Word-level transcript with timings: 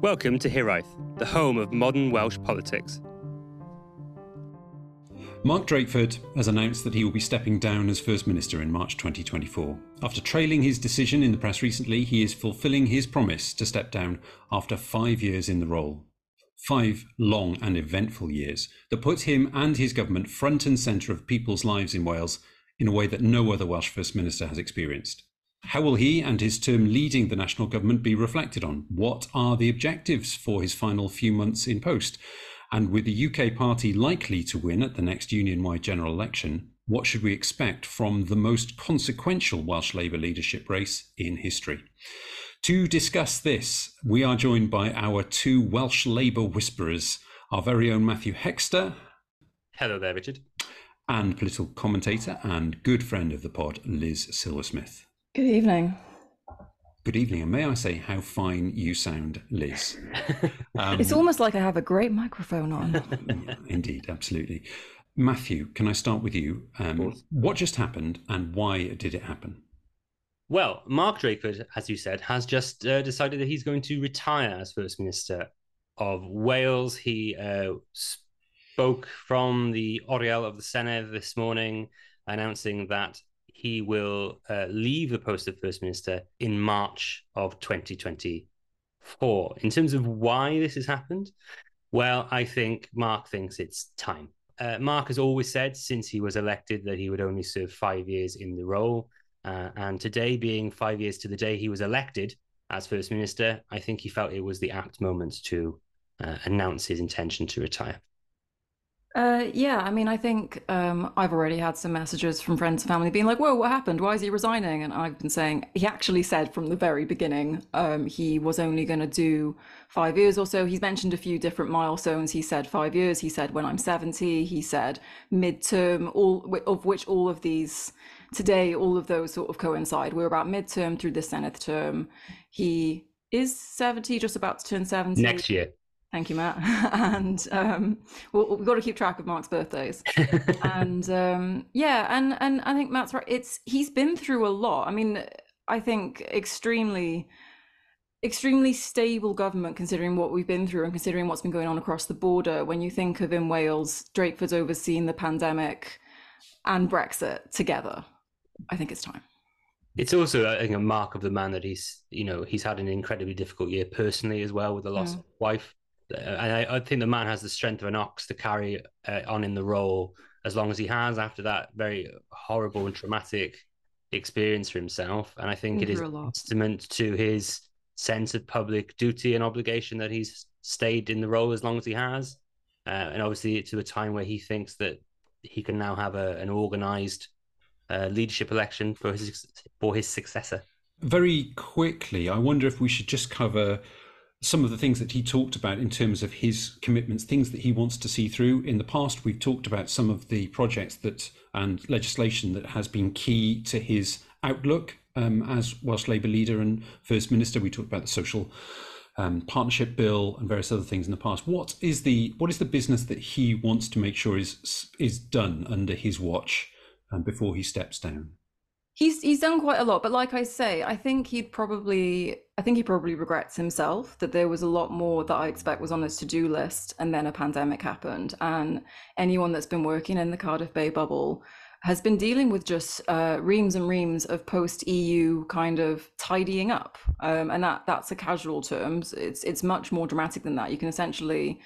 Welcome 0.00 0.38
to 0.38 0.48
Hiraeth, 0.48 0.86
the 1.18 1.26
home 1.26 1.58
of 1.58 1.72
modern 1.72 2.12
Welsh 2.12 2.38
politics. 2.44 3.00
Mark 5.42 5.66
Drakeford 5.66 6.20
has 6.36 6.46
announced 6.46 6.84
that 6.84 6.94
he 6.94 7.02
will 7.02 7.10
be 7.10 7.18
stepping 7.18 7.58
down 7.58 7.90
as 7.90 7.98
First 7.98 8.28
Minister 8.28 8.62
in 8.62 8.70
March 8.70 8.96
2024. 8.96 9.76
After 10.04 10.20
trailing 10.20 10.62
his 10.62 10.78
decision 10.78 11.24
in 11.24 11.32
the 11.32 11.36
press 11.36 11.62
recently, 11.62 12.04
he 12.04 12.22
is 12.22 12.32
fulfilling 12.32 12.86
his 12.86 13.08
promise 13.08 13.52
to 13.54 13.66
step 13.66 13.90
down 13.90 14.20
after 14.52 14.76
five 14.76 15.20
years 15.20 15.48
in 15.48 15.58
the 15.58 15.66
role. 15.66 16.04
Five 16.68 17.04
long 17.18 17.58
and 17.60 17.76
eventful 17.76 18.30
years 18.30 18.68
that 18.92 19.02
put 19.02 19.22
him 19.22 19.50
and 19.52 19.78
his 19.78 19.92
government 19.92 20.30
front 20.30 20.64
and 20.64 20.78
centre 20.78 21.10
of 21.10 21.26
people's 21.26 21.64
lives 21.64 21.96
in 21.96 22.04
Wales 22.04 22.38
in 22.78 22.86
a 22.86 22.92
way 22.92 23.08
that 23.08 23.20
no 23.20 23.52
other 23.52 23.66
Welsh 23.66 23.88
First 23.88 24.14
Minister 24.14 24.46
has 24.46 24.58
experienced. 24.58 25.24
How 25.64 25.82
will 25.82 25.96
he 25.96 26.20
and 26.20 26.40
his 26.40 26.58
term 26.58 26.92
leading 26.92 27.28
the 27.28 27.36
national 27.36 27.68
government 27.68 28.02
be 28.02 28.14
reflected 28.14 28.64
on? 28.64 28.86
What 28.88 29.26
are 29.34 29.56
the 29.56 29.68
objectives 29.68 30.34
for 30.34 30.62
his 30.62 30.74
final 30.74 31.08
few 31.08 31.32
months 31.32 31.66
in 31.66 31.80
post? 31.80 32.16
And 32.72 32.90
with 32.90 33.04
the 33.04 33.26
UK 33.26 33.54
party 33.56 33.92
likely 33.92 34.42
to 34.44 34.58
win 34.58 34.82
at 34.82 34.94
the 34.94 35.02
next 35.02 35.32
union 35.32 35.62
wide 35.62 35.82
general 35.82 36.12
election, 36.12 36.70
what 36.86 37.06
should 37.06 37.22
we 37.22 37.32
expect 37.32 37.84
from 37.84 38.26
the 38.26 38.36
most 38.36 38.76
consequential 38.78 39.62
Welsh 39.62 39.94
Labour 39.94 40.16
leadership 40.16 40.68
race 40.70 41.12
in 41.18 41.36
history? 41.36 41.84
To 42.62 42.88
discuss 42.88 43.38
this, 43.38 43.92
we 44.04 44.24
are 44.24 44.36
joined 44.36 44.70
by 44.70 44.92
our 44.92 45.22
two 45.22 45.62
Welsh 45.62 46.06
Labour 46.06 46.42
whisperers, 46.42 47.18
our 47.52 47.62
very 47.62 47.92
own 47.92 48.04
Matthew 48.04 48.32
Hexter. 48.32 48.94
Hello 49.76 49.98
there, 49.98 50.14
Richard. 50.14 50.40
And 51.08 51.38
political 51.38 51.66
commentator 51.66 52.38
and 52.42 52.82
good 52.82 53.04
friend 53.04 53.32
of 53.32 53.42
the 53.42 53.48
pod, 53.48 53.80
Liz 53.84 54.28
Silversmith. 54.30 55.07
Good 55.38 55.46
evening. 55.46 55.96
Good 57.04 57.14
evening, 57.14 57.42
and 57.42 57.50
may 57.52 57.64
I 57.64 57.74
say 57.74 57.94
how 57.94 58.20
fine 58.20 58.72
you 58.74 58.92
sound, 58.92 59.40
Liz? 59.52 59.96
Um, 60.76 61.00
it's 61.00 61.12
almost 61.12 61.38
like 61.38 61.54
I 61.54 61.60
have 61.60 61.76
a 61.76 61.80
great 61.80 62.10
microphone 62.10 62.72
on. 62.72 63.56
indeed, 63.68 64.06
absolutely. 64.08 64.64
Matthew, 65.14 65.66
can 65.66 65.86
I 65.86 65.92
start 65.92 66.24
with 66.24 66.34
you? 66.34 66.64
Um, 66.80 67.14
what 67.30 67.56
just 67.56 67.76
happened, 67.76 68.18
and 68.28 68.52
why 68.52 68.88
did 68.88 69.14
it 69.14 69.22
happen? 69.22 69.62
Well, 70.48 70.82
Mark 70.88 71.20
Drakeford, 71.20 71.64
as 71.76 71.88
you 71.88 71.96
said, 71.96 72.20
has 72.22 72.44
just 72.44 72.84
uh, 72.84 73.02
decided 73.02 73.38
that 73.38 73.46
he's 73.46 73.62
going 73.62 73.82
to 73.82 74.00
retire 74.00 74.58
as 74.60 74.72
First 74.72 74.98
Minister 74.98 75.46
of 75.98 76.26
Wales. 76.26 76.96
He 76.96 77.36
uh, 77.36 77.74
spoke 77.92 79.06
from 79.06 79.70
the 79.70 80.00
Oriel 80.08 80.44
of 80.44 80.56
the 80.56 80.64
Senedd 80.64 81.12
this 81.12 81.36
morning, 81.36 81.90
announcing 82.26 82.88
that 82.88 83.20
he 83.58 83.82
will 83.82 84.40
uh, 84.48 84.66
leave 84.70 85.10
the 85.10 85.18
post 85.18 85.48
of 85.48 85.58
First 85.58 85.82
Minister 85.82 86.22
in 86.38 86.60
March 86.60 87.24
of 87.34 87.58
2024. 87.58 89.56
In 89.62 89.70
terms 89.70 89.94
of 89.94 90.06
why 90.06 90.60
this 90.60 90.76
has 90.76 90.86
happened, 90.86 91.32
well, 91.90 92.28
I 92.30 92.44
think 92.44 92.88
Mark 92.94 93.26
thinks 93.26 93.58
it's 93.58 93.86
time. 93.96 94.28
Uh, 94.60 94.78
Mark 94.78 95.08
has 95.08 95.18
always 95.18 95.50
said 95.50 95.76
since 95.76 96.06
he 96.06 96.20
was 96.20 96.36
elected 96.36 96.84
that 96.84 97.00
he 97.00 97.10
would 97.10 97.20
only 97.20 97.42
serve 97.42 97.72
five 97.72 98.08
years 98.08 98.36
in 98.36 98.54
the 98.54 98.64
role. 98.64 99.08
Uh, 99.44 99.70
and 99.74 100.00
today, 100.00 100.36
being 100.36 100.70
five 100.70 101.00
years 101.00 101.18
to 101.18 101.26
the 101.26 101.36
day 101.36 101.56
he 101.56 101.68
was 101.68 101.80
elected 101.80 102.36
as 102.70 102.86
First 102.86 103.10
Minister, 103.10 103.60
I 103.72 103.80
think 103.80 104.00
he 104.00 104.08
felt 104.08 104.32
it 104.32 104.38
was 104.38 104.60
the 104.60 104.70
apt 104.70 105.00
moment 105.00 105.42
to 105.46 105.80
uh, 106.22 106.36
announce 106.44 106.86
his 106.86 107.00
intention 107.00 107.44
to 107.48 107.60
retire. 107.60 108.00
Uh, 109.18 109.50
yeah, 109.52 109.78
I 109.78 109.90
mean, 109.90 110.06
I 110.06 110.16
think 110.16 110.62
um, 110.68 111.12
I've 111.16 111.32
already 111.32 111.58
had 111.58 111.76
some 111.76 111.92
messages 111.92 112.40
from 112.40 112.56
friends 112.56 112.84
and 112.84 112.88
family 112.88 113.10
being 113.10 113.26
like, 113.26 113.40
"Whoa, 113.40 113.56
what 113.56 113.68
happened? 113.68 114.00
Why 114.00 114.14
is 114.14 114.20
he 114.20 114.30
resigning?" 114.30 114.84
And 114.84 114.92
I've 114.92 115.18
been 115.18 115.28
saying 115.28 115.66
he 115.74 115.88
actually 115.88 116.22
said 116.22 116.54
from 116.54 116.68
the 116.68 116.76
very 116.76 117.04
beginning 117.04 117.66
um, 117.74 118.06
he 118.06 118.38
was 118.38 118.60
only 118.60 118.84
going 118.84 119.00
to 119.00 119.08
do 119.08 119.56
five 119.88 120.16
years 120.16 120.38
or 120.38 120.46
so. 120.46 120.66
He's 120.66 120.80
mentioned 120.80 121.14
a 121.14 121.16
few 121.16 121.36
different 121.36 121.72
milestones. 121.72 122.30
He 122.30 122.42
said 122.42 122.68
five 122.68 122.94
years. 122.94 123.18
He 123.18 123.28
said 123.28 123.50
when 123.50 123.64
I'm 123.64 123.76
70. 123.76 124.44
He 124.44 124.62
said 124.62 125.00
midterm. 125.32 126.12
All 126.14 126.56
of 126.68 126.84
which 126.84 127.04
all 127.08 127.28
of 127.28 127.40
these 127.40 127.92
today, 128.32 128.72
all 128.72 128.96
of 128.96 129.08
those 129.08 129.32
sort 129.32 129.50
of 129.50 129.58
coincide. 129.58 130.12
We're 130.12 130.26
about 130.26 130.46
midterm 130.46 130.96
through 130.96 131.10
the 131.10 131.22
Senedd 131.22 131.58
term. 131.58 132.08
He 132.50 133.08
is 133.32 133.58
70, 133.58 134.20
just 134.20 134.36
about 134.36 134.60
to 134.60 134.64
turn 134.64 134.84
70 134.84 135.20
next 135.20 135.50
year. 135.50 135.72
Thank 136.10 136.30
you, 136.30 136.36
Matt. 136.36 136.58
and 136.92 137.46
um, 137.52 137.98
we'll, 138.32 138.56
we've 138.56 138.66
got 138.66 138.74
to 138.74 138.80
keep 138.80 138.96
track 138.96 139.18
of 139.18 139.26
Mark's 139.26 139.48
birthdays. 139.48 140.02
and 140.62 141.08
um, 141.10 141.66
yeah, 141.72 142.06
and 142.10 142.36
and 142.40 142.60
I 142.62 142.74
think 142.74 142.90
Matt's 142.90 143.12
right. 143.12 143.24
It's 143.26 143.60
he's 143.66 143.90
been 143.90 144.16
through 144.16 144.46
a 144.46 144.50
lot. 144.50 144.88
I 144.88 144.90
mean, 144.90 145.24
I 145.66 145.80
think 145.80 146.22
extremely, 146.22 147.28
extremely 148.24 148.72
stable 148.72 149.34
government 149.34 149.76
considering 149.76 150.16
what 150.16 150.32
we've 150.32 150.46
been 150.46 150.66
through 150.66 150.84
and 150.84 150.92
considering 150.92 151.28
what's 151.28 151.42
been 151.42 151.50
going 151.50 151.68
on 151.68 151.76
across 151.76 152.06
the 152.06 152.14
border. 152.14 152.64
When 152.64 152.80
you 152.80 152.90
think 152.90 153.20
of 153.20 153.32
in 153.32 153.48
Wales, 153.48 154.06
Drakeford's 154.14 154.54
overseen 154.54 155.04
the 155.04 155.12
pandemic 155.12 156.00
and 156.64 156.90
Brexit 156.90 157.50
together. 157.50 158.04
I 158.70 158.76
think 158.76 158.90
it's 158.90 159.02
time. 159.02 159.22
It's 159.98 160.14
also 160.14 160.48
I 160.48 160.60
think, 160.60 160.74
a 160.74 160.78
mark 160.78 161.16
of 161.16 161.20
the 161.20 161.30
man 161.30 161.52
that 161.52 161.64
he's 161.64 162.02
you 162.08 162.24
know 162.24 162.44
he's 162.44 162.62
had 162.62 162.80
an 162.80 162.88
incredibly 162.88 163.34
difficult 163.34 163.68
year 163.68 163.84
personally 163.84 164.40
as 164.40 164.54
well 164.54 164.74
with 164.74 164.84
the 164.84 164.90
loss 164.90 165.14
mm. 165.14 165.18
of 165.18 165.24
wife 165.38 165.74
I, 166.16 166.66
I, 166.76 166.80
think 166.80 167.00
the 167.00 167.06
man 167.06 167.26
has 167.26 167.42
the 167.42 167.48
strength 167.48 167.82
of 167.82 167.88
an 167.88 167.96
ox 167.96 168.26
to 168.28 168.34
carry 168.34 168.80
uh, 169.06 169.20
on 169.26 169.44
in 169.44 169.54
the 169.54 169.64
role 169.64 170.14
as 170.44 170.56
long 170.56 170.70
as 170.70 170.78
he 170.78 170.86
has 170.86 171.18
after 171.18 171.42
that 171.42 171.68
very 171.74 172.10
horrible 172.30 172.86
and 172.86 172.94
traumatic 172.94 173.58
experience 174.12 174.70
for 174.70 174.78
himself. 174.78 175.34
And 175.36 175.50
I 175.50 175.54
think 175.54 175.82
it 175.82 175.90
is 175.90 176.00
a 176.00 176.30
testament 176.32 176.88
to 176.90 177.12
his 177.12 177.60
sense 177.96 178.34
of 178.34 178.46
public 178.46 178.96
duty 178.96 179.34
and 179.34 179.44
obligation 179.44 179.98
that 179.98 180.10
he's 180.10 180.46
stayed 180.62 181.10
in 181.10 181.20
the 181.20 181.28
role 181.28 181.52
as 181.52 181.64
long 181.64 181.76
as 181.76 181.84
he 181.84 181.92
has. 181.92 182.36
Uh, 182.86 183.10
and 183.12 183.22
obviously, 183.22 183.62
to 183.62 183.78
a 183.78 183.84
time 183.84 184.14
where 184.14 184.24
he 184.24 184.38
thinks 184.38 184.76
that 184.76 184.98
he 185.42 185.62
can 185.62 185.78
now 185.78 185.94
have 185.94 186.14
a, 186.14 186.36
an 186.36 186.48
organized 186.48 187.28
uh, 187.90 188.08
leadership 188.10 188.50
election 188.50 188.94
for 188.94 189.12
his 189.12 189.46
for 189.80 189.94
his 189.94 190.08
successor. 190.08 190.62
Very 191.00 191.52
quickly, 191.56 192.28
I 192.28 192.38
wonder 192.38 192.66
if 192.66 192.80
we 192.80 192.88
should 192.88 193.06
just 193.06 193.30
cover 193.30 193.80
some 194.40 194.64
of 194.64 194.70
the 194.70 194.78
things 194.78 195.00
that 195.00 195.12
he 195.12 195.22
talked 195.22 195.56
about 195.56 195.78
in 195.78 195.90
terms 195.90 196.22
of 196.22 196.32
his 196.34 196.76
commitments, 196.80 197.24
things 197.24 197.50
that 197.50 197.62
he 197.62 197.72
wants 197.72 197.96
to 197.96 198.08
see 198.08 198.28
through. 198.28 198.60
In 198.60 198.78
the 198.78 198.84
past, 198.84 199.24
we've 199.24 199.40
talked 199.40 199.66
about 199.66 199.90
some 199.90 200.10
of 200.10 200.28
the 200.28 200.46
projects 200.48 200.94
that 200.96 201.30
and 201.54 201.88
legislation 201.90 202.52
that 202.52 202.66
has 202.66 202.86
been 202.88 203.10
key 203.12 203.62
to 203.62 203.80
his 203.80 204.22
outlook 204.42 204.96
um, 205.16 205.42
as 205.48 205.74
Welsh 205.82 206.06
Labour 206.06 206.28
leader 206.28 206.60
and 206.60 206.84
First 207.02 207.30
Minister. 207.30 207.58
We 207.58 207.70
talked 207.70 207.88
about 207.88 208.02
the 208.02 208.08
social 208.08 208.50
um, 209.16 209.40
partnership 209.42 209.96
bill 209.96 210.36
and 210.38 210.48
various 210.48 210.70
other 210.70 210.82
things 210.82 211.06
in 211.06 211.10
the 211.10 211.16
past. 211.16 211.46
What 211.46 211.74
is 211.80 212.02
the 212.02 212.32
what 212.38 212.50
is 212.50 212.58
the 212.58 212.64
business 212.64 213.04
that 213.04 213.18
he 213.18 213.54
wants 213.54 213.88
to 213.90 213.98
make 213.98 214.14
sure 214.14 214.38
is 214.38 214.88
is 215.00 215.18
done 215.18 215.66
under 215.68 215.94
his 215.94 216.20
watch 216.20 216.70
um, 217.12 217.22
before 217.22 217.56
he 217.56 217.62
steps 217.62 217.98
down? 217.98 218.37
He's 218.98 219.22
he's 219.22 219.38
done 219.38 219.60
quite 219.60 219.78
a 219.78 219.84
lot, 219.84 220.02
but 220.02 220.10
like 220.10 220.34
I 220.34 220.42
say, 220.42 220.82
I 220.82 220.96
think 220.96 221.28
he'd 221.28 221.52
probably 221.52 222.40
I 222.58 222.62
think 222.62 222.76
he 222.76 222.82
probably 222.82 223.14
regrets 223.14 223.54
himself 223.54 224.18
that 224.18 224.32
there 224.32 224.48
was 224.48 224.62
a 224.62 224.66
lot 224.66 224.90
more 224.90 225.22
that 225.22 225.34
I 225.36 225.46
expect 225.46 225.80
was 225.80 225.92
on 225.92 226.02
his 226.02 226.16
to-do 226.16 226.48
list 226.48 226.94
and 226.98 227.14
then 227.14 227.28
a 227.28 227.30
pandemic 227.30 227.80
happened. 227.80 228.34
And 228.40 228.82
anyone 229.16 229.52
that's 229.52 229.66
been 229.66 229.84
working 229.84 230.18
in 230.18 230.32
the 230.32 230.36
Cardiff 230.36 230.74
Bay 230.74 230.90
bubble 230.90 231.44
has 231.82 232.00
been 232.00 232.16
dealing 232.16 232.50
with 232.50 232.64
just 232.64 233.00
uh, 233.06 233.38
reams 233.40 233.76
and 233.76 233.86
reams 233.86 234.24
of 234.24 234.44
post-EU 234.44 235.44
kind 235.44 235.78
of 235.78 236.10
tidying 236.18 236.72
up. 236.72 236.98
Um, 237.20 237.52
and 237.52 237.62
that 237.62 237.84
that's 237.86 238.10
a 238.10 238.16
casual 238.16 238.62
terms. 238.62 239.12
It's 239.12 239.44
it's 239.44 239.62
much 239.62 239.92
more 239.92 240.08
dramatic 240.08 240.42
than 240.42 240.56
that. 240.56 240.72
You 240.72 240.76
can 240.76 240.88
essentially 240.88 241.60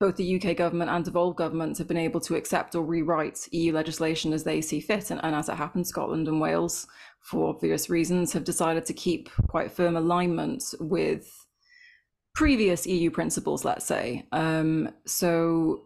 both 0.00 0.16
the 0.16 0.40
UK 0.40 0.56
government 0.56 0.90
and 0.90 1.04
devolved 1.04 1.36
governments 1.36 1.78
have 1.78 1.88
been 1.88 1.96
able 1.96 2.20
to 2.20 2.34
accept 2.34 2.74
or 2.74 2.84
rewrite 2.84 3.48
EU 3.52 3.72
legislation 3.72 4.32
as 4.32 4.44
they 4.44 4.60
see 4.60 4.80
fit. 4.80 5.10
And, 5.10 5.20
and, 5.22 5.34
as 5.34 5.48
it 5.48 5.54
happens, 5.54 5.88
Scotland 5.88 6.28
and 6.28 6.40
Wales, 6.40 6.86
for 7.20 7.48
obvious 7.48 7.88
reasons, 7.88 8.32
have 8.32 8.44
decided 8.44 8.84
to 8.86 8.92
keep 8.92 9.30
quite 9.48 9.70
firm 9.70 9.96
alignment 9.96 10.62
with 10.80 11.46
previous 12.34 12.86
EU 12.86 13.10
principles, 13.10 13.64
let's 13.64 13.86
say. 13.86 14.26
Um, 14.32 14.90
so 15.06 15.84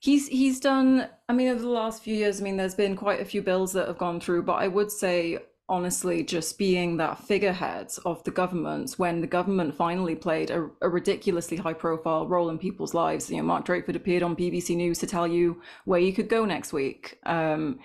he's 0.00 0.28
he's 0.28 0.60
done 0.60 1.08
i 1.28 1.32
mean 1.32 1.48
over 1.48 1.62
the 1.62 1.68
last 1.68 2.02
few 2.02 2.14
years 2.14 2.40
i 2.40 2.44
mean 2.44 2.56
there's 2.56 2.74
been 2.74 2.94
quite 2.94 3.20
a 3.20 3.24
few 3.24 3.42
bills 3.42 3.72
that 3.72 3.88
have 3.88 3.98
gone 3.98 4.20
through 4.20 4.42
but 4.42 4.54
i 4.54 4.68
would 4.68 4.90
say 4.90 5.38
honestly 5.68 6.22
just 6.22 6.58
being 6.58 6.96
that 6.96 7.18
figurehead 7.18 7.90
of 8.04 8.22
the 8.24 8.30
government 8.30 8.92
when 8.98 9.20
the 9.20 9.26
government 9.26 9.74
finally 9.74 10.14
played 10.14 10.50
a, 10.50 10.70
a, 10.80 10.88
ridiculously 10.88 11.56
high 11.56 11.72
profile 11.72 12.26
role 12.26 12.50
in 12.50 12.58
people's 12.58 12.94
lives. 12.94 13.28
You 13.30 13.38
know, 13.38 13.42
Mark 13.42 13.66
Drakeford 13.66 13.96
appeared 13.96 14.22
on 14.22 14.36
BBC 14.36 14.76
News 14.76 14.98
to 15.00 15.06
tell 15.06 15.26
you 15.26 15.60
where 15.84 16.00
you 16.00 16.12
could 16.12 16.28
go 16.28 16.44
next 16.44 16.72
week. 16.72 17.18
Um, 17.24 17.80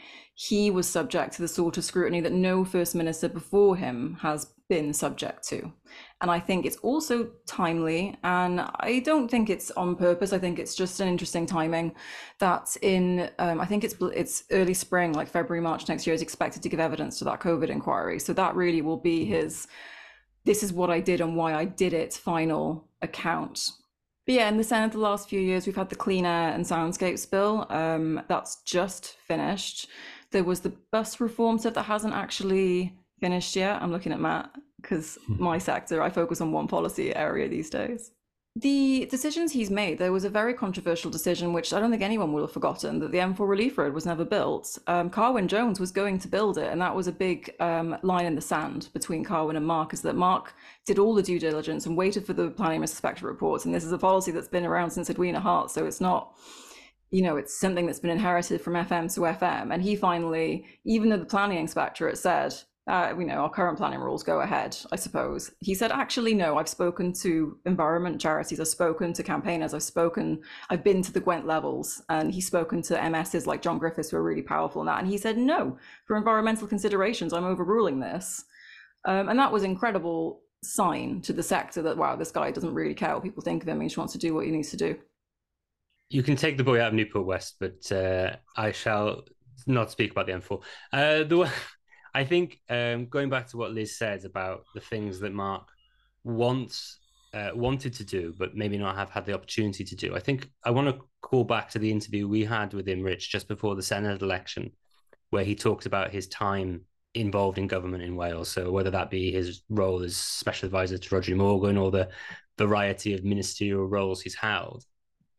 he 0.47 0.71
was 0.71 0.89
subject 0.89 1.35
to 1.35 1.41
the 1.43 1.47
sort 1.47 1.77
of 1.77 1.83
scrutiny 1.83 2.19
that 2.19 2.31
no 2.31 2.65
first 2.65 2.95
minister 2.95 3.29
before 3.29 3.75
him 3.75 4.17
has 4.21 4.45
been 4.69 4.91
subject 4.91 5.47
to. 5.47 5.71
And 6.19 6.31
I 6.31 6.39
think 6.39 6.65
it's 6.65 6.77
also 6.77 7.29
timely, 7.45 8.17
and 8.23 8.59
I 8.61 9.03
don't 9.05 9.29
think 9.29 9.51
it's 9.51 9.69
on 9.71 9.95
purpose. 9.95 10.33
I 10.33 10.39
think 10.39 10.57
it's 10.57 10.73
just 10.73 10.99
an 10.99 11.07
interesting 11.07 11.45
timing 11.45 11.93
that 12.39 12.75
in, 12.81 13.29
um, 13.37 13.61
I 13.61 13.65
think 13.65 13.83
it's 13.83 13.93
it's 14.15 14.45
early 14.49 14.73
spring, 14.73 15.13
like 15.13 15.27
February, 15.27 15.61
March 15.61 15.87
next 15.87 16.07
year, 16.07 16.15
is 16.15 16.23
expected 16.23 16.63
to 16.63 16.69
give 16.69 16.79
evidence 16.79 17.19
to 17.19 17.25
that 17.25 17.39
COVID 17.39 17.69
inquiry. 17.69 18.17
So 18.17 18.33
that 18.33 18.55
really 18.55 18.81
will 18.81 18.97
be 18.97 19.25
his 19.25 19.67
this 20.43 20.63
is 20.63 20.73
what 20.73 20.89
I 20.89 21.01
did 21.01 21.21
and 21.21 21.35
why 21.35 21.53
I 21.53 21.65
did 21.65 21.93
it 21.93 22.15
final 22.15 22.87
account. 23.03 23.69
But 24.25 24.35
yeah, 24.35 24.49
in 24.49 24.57
the 24.57 24.63
Senedd 24.63 24.85
of 24.85 24.91
the 24.93 24.99
last 24.99 25.29
few 25.29 25.39
years, 25.39 25.67
we've 25.67 25.75
had 25.75 25.89
the 25.89 25.95
Clean 25.95 26.25
Air 26.25 26.49
and 26.53 26.63
Soundscapes 26.63 27.29
bill. 27.29 27.67
Um, 27.69 28.21
that's 28.27 28.61
just 28.63 29.17
finished. 29.27 29.87
There 30.31 30.43
was 30.43 30.61
the 30.61 30.73
bus 30.91 31.19
reform 31.19 31.59
stuff 31.59 31.73
that 31.75 31.83
hasn't 31.83 32.13
actually 32.13 32.95
finished 33.19 33.55
yet. 33.55 33.81
I'm 33.81 33.91
looking 33.91 34.11
at 34.11 34.19
Matt 34.19 34.51
because 34.81 35.17
hmm. 35.27 35.43
my 35.43 35.57
sector, 35.57 36.01
I 36.01 36.09
focus 36.09 36.41
on 36.41 36.51
one 36.51 36.67
policy 36.67 37.15
area 37.15 37.47
these 37.47 37.69
days. 37.69 38.11
The 38.57 39.07
decisions 39.09 39.53
he's 39.53 39.71
made, 39.71 39.97
there 39.97 40.11
was 40.11 40.25
a 40.25 40.29
very 40.29 40.53
controversial 40.53 41.09
decision, 41.09 41.53
which 41.53 41.71
I 41.71 41.79
don't 41.79 41.89
think 41.89 42.03
anyone 42.03 42.33
will 42.33 42.41
have 42.41 42.51
forgotten, 42.51 42.99
that 42.99 43.13
the 43.13 43.19
M4 43.19 43.47
Relief 43.47 43.77
Road 43.77 43.93
was 43.93 44.05
never 44.05 44.25
built. 44.25 44.77
Um, 44.87 45.09
Carwyn 45.09 45.47
Jones 45.47 45.79
was 45.79 45.89
going 45.89 46.19
to 46.19 46.27
build 46.27 46.57
it, 46.57 46.69
and 46.69 46.81
that 46.81 46.93
was 46.93 47.07
a 47.07 47.13
big 47.13 47.55
um, 47.61 47.97
line 48.03 48.25
in 48.25 48.35
the 48.35 48.41
sand 48.41 48.89
between 48.93 49.23
Carwyn 49.23 49.55
and 49.55 49.65
Mark, 49.65 49.93
is 49.93 50.01
that 50.01 50.17
Mark 50.17 50.53
did 50.85 50.99
all 50.99 51.15
the 51.15 51.23
due 51.23 51.39
diligence 51.39 51.85
and 51.85 51.95
waited 51.95 52.25
for 52.25 52.33
the 52.33 52.49
planning 52.49 52.81
inspector 52.81 53.25
reports. 53.25 53.63
And 53.63 53.73
this 53.73 53.85
is 53.85 53.93
a 53.93 53.97
policy 53.97 54.31
that's 54.31 54.49
been 54.49 54.65
around 54.65 54.91
since 54.91 55.09
Edwina 55.09 55.39
Hart, 55.39 55.71
so 55.71 55.85
it's 55.85 56.01
not 56.01 56.35
you 57.11 57.21
know, 57.21 57.35
it's 57.35 57.59
something 57.59 57.85
that's 57.85 57.99
been 57.99 58.09
inherited 58.09 58.61
from 58.61 58.73
FM 58.73 59.13
to 59.13 59.21
FM. 59.21 59.73
And 59.73 59.83
he 59.83 59.95
finally, 59.95 60.65
even 60.85 61.09
though 61.09 61.17
the 61.17 61.25
planning 61.25 61.59
inspector 61.59 62.07
had 62.07 62.17
said, 62.17 62.55
uh, 62.87 63.13
you 63.17 63.25
know, 63.25 63.35
our 63.35 63.49
current 63.49 63.77
planning 63.77 63.99
rules 63.99 64.23
go 64.23 64.41
ahead, 64.41 64.75
I 64.91 64.95
suppose. 64.95 65.51
He 65.59 65.75
said, 65.75 65.91
actually, 65.91 66.33
no, 66.33 66.57
I've 66.57 66.69
spoken 66.69 67.13
to 67.21 67.57
environment 67.65 68.19
charities, 68.19 68.59
I've 68.59 68.67
spoken 68.67 69.13
to 69.13 69.23
campaigners, 69.23 69.73
I've 69.73 69.83
spoken, 69.83 70.41
I've 70.69 70.83
been 70.83 71.03
to 71.03 71.11
the 71.11 71.19
Gwent 71.19 71.45
levels, 71.45 72.01
and 72.09 72.33
he's 72.33 72.47
spoken 72.47 72.81
to 72.83 72.95
MSs 72.95 73.45
like 73.45 73.61
John 73.61 73.77
Griffiths 73.77 74.09
who 74.09 74.17
are 74.17 74.23
really 74.23 74.41
powerful 74.41 74.81
in 74.81 74.87
that. 74.87 74.99
And 74.99 75.07
he 75.07 75.17
said, 75.17 75.37
no, 75.37 75.77
for 76.05 76.17
environmental 76.17 76.67
considerations, 76.67 77.33
I'm 77.33 77.45
overruling 77.45 77.99
this. 77.99 78.45
Um, 79.05 79.29
and 79.29 79.37
that 79.37 79.51
was 79.51 79.63
incredible 79.63 80.41
sign 80.63 81.21
to 81.21 81.33
the 81.33 81.43
sector 81.43 81.81
that, 81.83 81.97
wow, 81.97 82.15
this 82.15 82.31
guy 82.31 82.51
doesn't 82.51 82.73
really 82.73 82.93
care 82.93 83.13
what 83.13 83.23
people 83.23 83.43
think 83.43 83.63
of 83.63 83.69
him. 83.69 83.81
He 83.81 83.87
just 83.87 83.97
wants 83.97 84.13
to 84.13 84.19
do 84.19 84.33
what 84.33 84.45
he 84.45 84.51
needs 84.51 84.71
to 84.71 84.77
do. 84.77 84.97
You 86.11 86.23
can 86.23 86.35
take 86.35 86.57
the 86.57 86.63
boy 86.65 86.81
out 86.81 86.89
of 86.89 86.93
Newport 86.93 87.25
West, 87.25 87.55
but 87.57 87.89
uh, 87.89 88.35
I 88.57 88.73
shall 88.73 89.23
not 89.65 89.91
speak 89.91 90.11
about 90.11 90.25
the 90.25 90.33
M4. 90.33 90.61
Uh, 90.91 91.23
the 91.23 91.49
I 92.13 92.25
think 92.25 92.59
um, 92.69 93.05
going 93.05 93.29
back 93.29 93.47
to 93.47 93.57
what 93.57 93.71
Liz 93.71 93.97
said 93.97 94.25
about 94.25 94.65
the 94.75 94.81
things 94.81 95.21
that 95.21 95.33
Mark 95.33 95.69
wants 96.25 96.99
uh, 97.33 97.51
wanted 97.53 97.93
to 97.93 98.03
do, 98.03 98.33
but 98.37 98.57
maybe 98.57 98.77
not 98.77 98.97
have 98.97 99.09
had 99.09 99.25
the 99.25 99.33
opportunity 99.33 99.85
to 99.85 99.95
do. 99.95 100.13
I 100.13 100.19
think 100.19 100.49
I 100.65 100.71
want 100.71 100.89
to 100.89 101.01
call 101.21 101.45
back 101.45 101.69
to 101.69 101.79
the 101.79 101.89
interview 101.89 102.27
we 102.27 102.43
had 102.43 102.73
with 102.73 102.89
him, 102.89 103.03
Rich, 103.03 103.31
just 103.31 103.47
before 103.47 103.75
the 103.75 103.81
Senedd 103.81 104.21
election, 104.21 104.71
where 105.29 105.45
he 105.45 105.55
talked 105.55 105.85
about 105.85 106.11
his 106.11 106.27
time 106.27 106.81
involved 107.13 107.57
in 107.57 107.67
government 107.67 108.03
in 108.03 108.17
Wales. 108.17 108.49
So 108.49 108.69
whether 108.69 108.91
that 108.91 109.09
be 109.09 109.31
his 109.31 109.61
role 109.69 110.03
as 110.03 110.17
special 110.17 110.65
advisor 110.65 110.97
to 110.97 111.09
Rhodri 111.09 111.37
Morgan 111.37 111.77
or 111.77 111.89
the 111.89 112.09
variety 112.57 113.13
of 113.13 113.23
ministerial 113.23 113.85
roles 113.85 114.21
he's 114.21 114.35
held, 114.35 114.83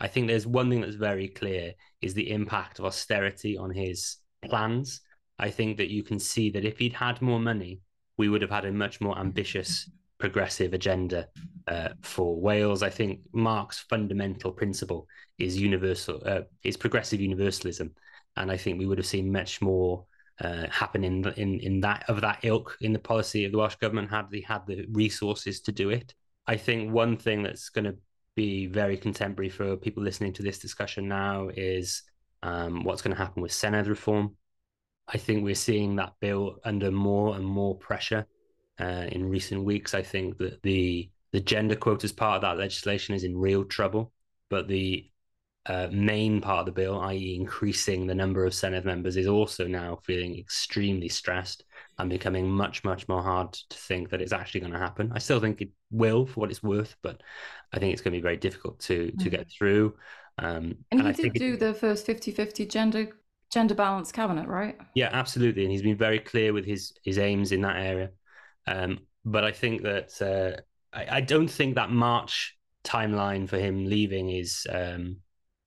I 0.03 0.09
think 0.09 0.27
there's 0.27 0.47
one 0.47 0.69
thing 0.69 0.83
that's 0.83 0.97
very 0.97 1.29
clear 1.29 1.73
is 2.03 2.13
the 2.13 2.31
impact 2.31 2.79
of 2.79 2.85
austerity 2.85 3.57
on 3.57 3.71
his 3.71 4.19
plans 4.45 5.01
I 5.43 5.51
think 5.51 5.77
that 5.79 5.91
you 5.91 6.05
can 6.05 6.21
see 6.21 6.51
that 6.51 6.65
if 6.65 6.79
he'd 6.79 6.93
had 6.93 7.21
more 7.21 7.41
money, 7.41 7.81
we 8.17 8.29
would 8.29 8.43
have 8.43 8.51
had 8.51 8.65
a 8.65 8.73
much 8.73 9.01
more 9.01 9.19
ambitious, 9.19 9.91
progressive 10.19 10.73
agenda 10.73 11.27
uh, 11.67 11.89
for 12.03 12.41
Wales. 12.41 12.85
I 12.85 12.91
think 12.91 13.21
Mark's 13.33 13.81
fundamental 13.81 14.53
principle 14.53 15.09
is 15.39 15.59
universal, 15.59 16.23
uh, 16.25 16.43
is 16.63 16.77
progressive 16.77 17.21
universalism, 17.21 17.93
and 18.37 18.53
I 18.53 18.57
think 18.57 18.79
we 18.79 18.87
would 18.87 18.99
have 18.99 19.07
seen 19.07 19.33
much 19.33 19.61
more 19.61 20.05
uh, 20.41 20.69
happen 20.71 21.03
in, 21.03 21.27
in 21.37 21.59
in 21.59 21.81
that 21.81 22.05
of 22.09 22.21
that 22.21 22.39
ilk 22.43 22.77
in 22.81 22.93
the 22.93 22.99
policy 22.99 23.45
of 23.45 23.51
the 23.53 23.59
Welsh 23.59 23.77
government 23.77 24.11
had 24.11 24.31
they 24.31 24.41
had 24.41 24.65
the 24.67 24.87
resources 24.93 25.61
to 25.63 25.73
do 25.73 25.91
it. 25.91 26.15
I 26.47 26.57
think 26.57 26.93
one 26.93 27.17
thing 27.17 27.43
that's 27.43 27.69
going 27.69 27.85
to 27.87 27.97
be 28.35 28.67
very 28.67 28.97
contemporary 28.97 29.51
for 29.51 29.77
people 29.77 30.03
listening 30.03 30.33
to 30.35 30.43
this 30.43 30.59
discussion 30.59 31.09
now 31.09 31.51
is 31.55 32.03
um, 32.43 32.85
what's 32.85 33.03
going 33.03 33.15
to 33.15 33.23
happen 33.23 33.43
with 33.43 33.53
Senedd 33.53 33.89
reform. 33.89 34.37
I 35.07 35.19
think 35.19 35.45
we're 35.45 35.55
seeing 35.55 35.97
that 35.97 36.15
bill 36.21 36.59
under 36.65 36.91
more 36.91 37.37
and 37.37 37.45
more 37.45 37.77
pressure 37.77 38.27
uh, 38.81 39.07
in 39.11 39.29
recent 39.29 39.65
weeks. 39.65 39.95
I 39.95 40.03
think 40.03 40.39
that 40.39 40.63
the 40.63 41.11
the 41.33 41.41
gender 41.41 41.77
quotas 41.77 42.13
part 42.13 42.37
of 42.37 42.43
that 42.43 42.61
legislation 42.61 43.15
is 43.15 43.25
in 43.25 43.37
real 43.37 43.65
trouble, 43.65 44.13
but 44.51 44.69
the 44.69 45.11
uh, 45.67 45.89
main 45.93 46.41
part 46.41 46.61
of 46.61 46.67
the 46.67 46.73
bill, 46.73 47.01
i.e., 47.03 47.37
increasing 47.39 48.07
the 48.07 48.15
number 48.15 48.45
of 48.45 48.53
Senedd 48.53 48.85
members, 48.85 49.17
is 49.17 49.29
also 49.29 49.67
now 49.67 49.99
feeling 50.03 50.37
extremely 50.39 51.09
stressed 51.09 51.65
and 51.99 52.11
becoming 52.11 52.51
much, 52.51 52.83
much 52.83 53.09
more 53.09 53.23
hard 53.23 53.53
to 53.53 53.77
think 53.77 54.11
that 54.11 54.21
it's 54.21 54.33
actually 54.33 54.61
going 54.61 54.73
to 54.73 54.79
happen. 54.79 55.13
I 55.15 55.19
still 55.19 55.41
think 55.41 55.61
it 55.61 55.71
will, 55.91 56.27
for 56.27 56.41
what 56.41 56.51
it's 56.51 56.63
worth, 56.63 56.97
but 57.03 57.23
I 57.73 57.79
think 57.79 57.93
it's 57.93 58.03
going 58.03 58.13
to 58.13 58.19
be 58.19 58.23
very 58.23 58.37
difficult 58.37 58.81
to 58.81 59.13
to 59.13 59.29
mm. 59.29 59.31
get 59.31 59.51
through. 59.51 59.95
Um, 60.39 60.77
and, 60.91 61.01
and 61.01 61.03
he 61.03 61.09
I 61.09 61.13
did 61.13 61.35
do 61.35 61.55
it, 61.55 61.61
the 61.61 61.75
first 61.75 62.07
50-50 62.07 62.69
gender 62.69 63.09
gender 63.53 63.75
balanced 63.75 64.15
cabinet, 64.15 64.49
right? 64.49 64.77
Yeah, 64.95 65.11
absolutely, 65.13 65.63
and 65.63 65.71
he's 65.71 65.83
been 65.83 65.97
very 65.97 66.19
clear 66.19 66.53
with 66.53 66.65
his 66.65 66.93
his 67.05 67.19
aims 67.19 67.53
in 67.53 67.61
that 67.61 67.77
area. 67.77 68.11
Um, 68.67 69.01
but 69.25 69.45
I 69.45 69.53
think 69.53 69.83
that 69.83 70.21
uh, 70.21 70.61
I, 70.97 71.17
I, 71.17 71.21
don't 71.21 71.49
think 71.49 71.75
that 71.75 71.91
March 71.91 72.57
timeline 72.85 73.49
for 73.49 73.59
him 73.59 73.87
leaving 73.87 74.31
is 74.31 74.67
um, 74.71 75.17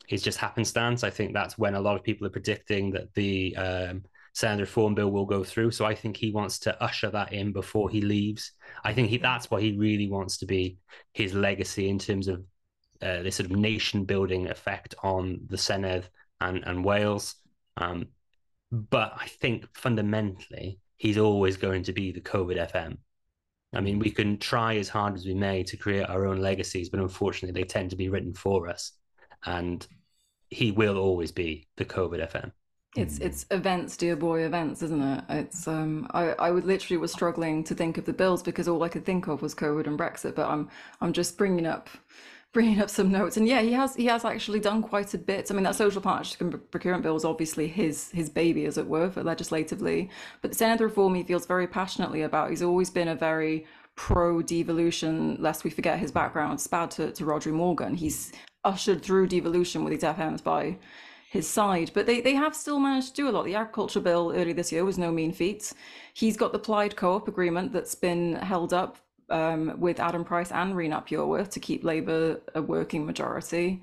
is 0.09 0.21
just 0.21 0.37
happenstance. 0.37 1.03
I 1.03 1.09
think 1.09 1.33
that's 1.33 1.57
when 1.57 1.75
a 1.75 1.81
lot 1.81 1.95
of 1.95 2.03
people 2.03 2.27
are 2.27 2.31
predicting 2.31 2.91
that 2.91 3.13
the 3.13 3.55
um, 3.55 4.03
reform 4.43 4.95
bill 4.95 5.11
will 5.11 5.25
go 5.25 5.43
through. 5.43 5.71
So 5.71 5.85
I 5.85 5.95
think 5.95 6.17
he 6.17 6.31
wants 6.31 6.59
to 6.59 6.83
usher 6.83 7.09
that 7.11 7.33
in 7.33 7.51
before 7.51 7.89
he 7.89 8.01
leaves. 8.01 8.51
I 8.83 8.93
think 8.93 9.09
he, 9.09 9.17
that's 9.17 9.49
what 9.49 9.61
he 9.61 9.77
really 9.77 10.09
wants 10.09 10.37
to 10.37 10.45
be 10.45 10.77
his 11.13 11.33
legacy 11.33 11.89
in 11.89 11.99
terms 11.99 12.27
of 12.27 12.43
uh, 13.01 13.23
this 13.23 13.35
sort 13.35 13.49
of 13.49 13.57
nation 13.57 14.05
building 14.05 14.49
effect 14.49 14.95
on 15.03 15.39
the 15.47 15.57
Senedd 15.57 16.05
and, 16.41 16.63
and 16.65 16.83
Wales. 16.83 17.35
Um, 17.77 18.07
but 18.71 19.13
I 19.17 19.27
think 19.27 19.65
fundamentally, 19.73 20.79
he's 20.97 21.17
always 21.17 21.57
going 21.57 21.83
to 21.83 21.93
be 21.93 22.11
the 22.11 22.21
COVID 22.21 22.71
FM. 22.71 22.97
I 23.73 23.81
mean, 23.81 23.99
we 23.99 24.09
can 24.09 24.37
try 24.37 24.77
as 24.77 24.87
hard 24.89 25.15
as 25.15 25.25
we 25.25 25.33
may 25.33 25.63
to 25.63 25.77
create 25.77 26.09
our 26.09 26.25
own 26.25 26.39
legacies, 26.39 26.89
but 26.89 26.99
unfortunately, 26.99 27.59
they 27.59 27.67
tend 27.67 27.89
to 27.89 27.95
be 27.95 28.09
written 28.09 28.33
for 28.33 28.69
us. 28.69 28.93
And 29.45 29.85
he 30.55 30.71
will 30.71 30.97
always 30.97 31.33
be 31.33 31.67
the 31.75 31.83
COVID 31.83 32.31
FM. 32.31 32.53
It's 32.95 33.17
it's 33.19 33.45
events, 33.51 33.97
dear 33.97 34.15
boy, 34.15 34.45
events, 34.45 34.81
isn't 34.81 35.01
it? 35.01 35.23
It's 35.27 35.67
um, 35.67 36.07
I 36.11 36.29
I 36.47 36.49
would 36.49 36.63
literally 36.63 36.97
was 36.97 37.11
struggling 37.11 37.61
to 37.65 37.75
think 37.75 37.97
of 37.97 38.05
the 38.05 38.13
bills 38.13 38.41
because 38.41 38.69
all 38.69 38.81
I 38.81 38.87
could 38.87 39.05
think 39.05 39.27
of 39.27 39.41
was 39.41 39.53
COVID 39.53 39.85
and 39.85 39.99
Brexit. 39.99 40.33
But 40.33 40.49
I'm 40.49 40.69
I'm 41.01 41.11
just 41.11 41.37
bringing 41.37 41.65
up 41.65 41.89
bringing 42.53 42.79
up 42.79 42.89
some 42.89 43.11
notes 43.11 43.35
and 43.35 43.45
yeah 43.49 43.59
he 43.59 43.73
has 43.73 43.95
he 43.95 44.05
has 44.05 44.23
actually 44.23 44.61
done 44.61 44.81
quite 44.81 45.13
a 45.13 45.17
bit 45.17 45.51
i 45.51 45.53
mean 45.53 45.65
that 45.65 45.75
social 45.75 45.99
partnership 45.99 46.39
and 46.39 46.71
procurement 46.71 47.03
bill 47.03 47.17
is 47.17 47.25
obviously 47.25 47.67
his 47.67 48.09
his 48.11 48.29
baby 48.29 48.65
as 48.65 48.77
it 48.77 48.87
were 48.87 49.11
for 49.11 49.21
legislatively 49.23 50.09
but 50.41 50.51
the 50.51 50.57
Senedd 50.57 50.79
reform 50.79 51.13
he 51.15 51.23
feels 51.23 51.45
very 51.45 51.67
passionately 51.67 52.21
about 52.21 52.49
he's 52.49 52.61
always 52.61 52.89
been 52.89 53.09
a 53.09 53.15
very 53.15 53.65
pro 53.95 54.41
devolution 54.41 55.35
lest 55.41 55.65
we 55.65 55.69
forget 55.69 55.99
his 55.99 56.13
background 56.13 56.61
spad 56.61 56.89
to, 56.91 57.11
to 57.11 57.25
Rhodri 57.25 57.51
Morgan 57.51 57.93
he's 57.93 58.31
ushered 58.65 59.01
through 59.01 59.27
devolution 59.27 59.83
with 59.83 59.93
his 59.93 60.03
fms 60.03 60.43
by 60.43 60.77
his 61.35 61.47
side. 61.47 61.91
But 61.93 62.05
they, 62.05 62.21
they 62.21 62.33
have 62.33 62.55
still 62.55 62.79
managed 62.79 63.09
to 63.09 63.21
do 63.21 63.29
a 63.29 63.31
lot. 63.31 63.45
The 63.45 63.55
agriculture 63.55 63.99
bill 63.99 64.31
early 64.33 64.53
this 64.53 64.71
year 64.71 64.85
was 64.85 64.97
no 64.97 65.11
mean 65.11 65.33
feat. 65.33 65.73
He's 66.13 66.37
got 66.37 66.53
the 66.53 66.59
Plaid 66.59 66.95
co-op 66.95 67.27
agreement 67.27 67.73
that's 67.73 67.93
been 67.93 68.35
held 68.35 68.73
up 68.73 68.97
um, 69.29 69.73
with 69.79 69.99
Adam 69.99 70.23
Price 70.23 70.51
and 70.51 70.75
Rhys 70.75 70.91
ap 70.91 71.07
to 71.07 71.59
keep 71.59 71.83
Labour 71.83 72.41
a 72.53 72.61
working 72.61 73.05
majority. 73.05 73.81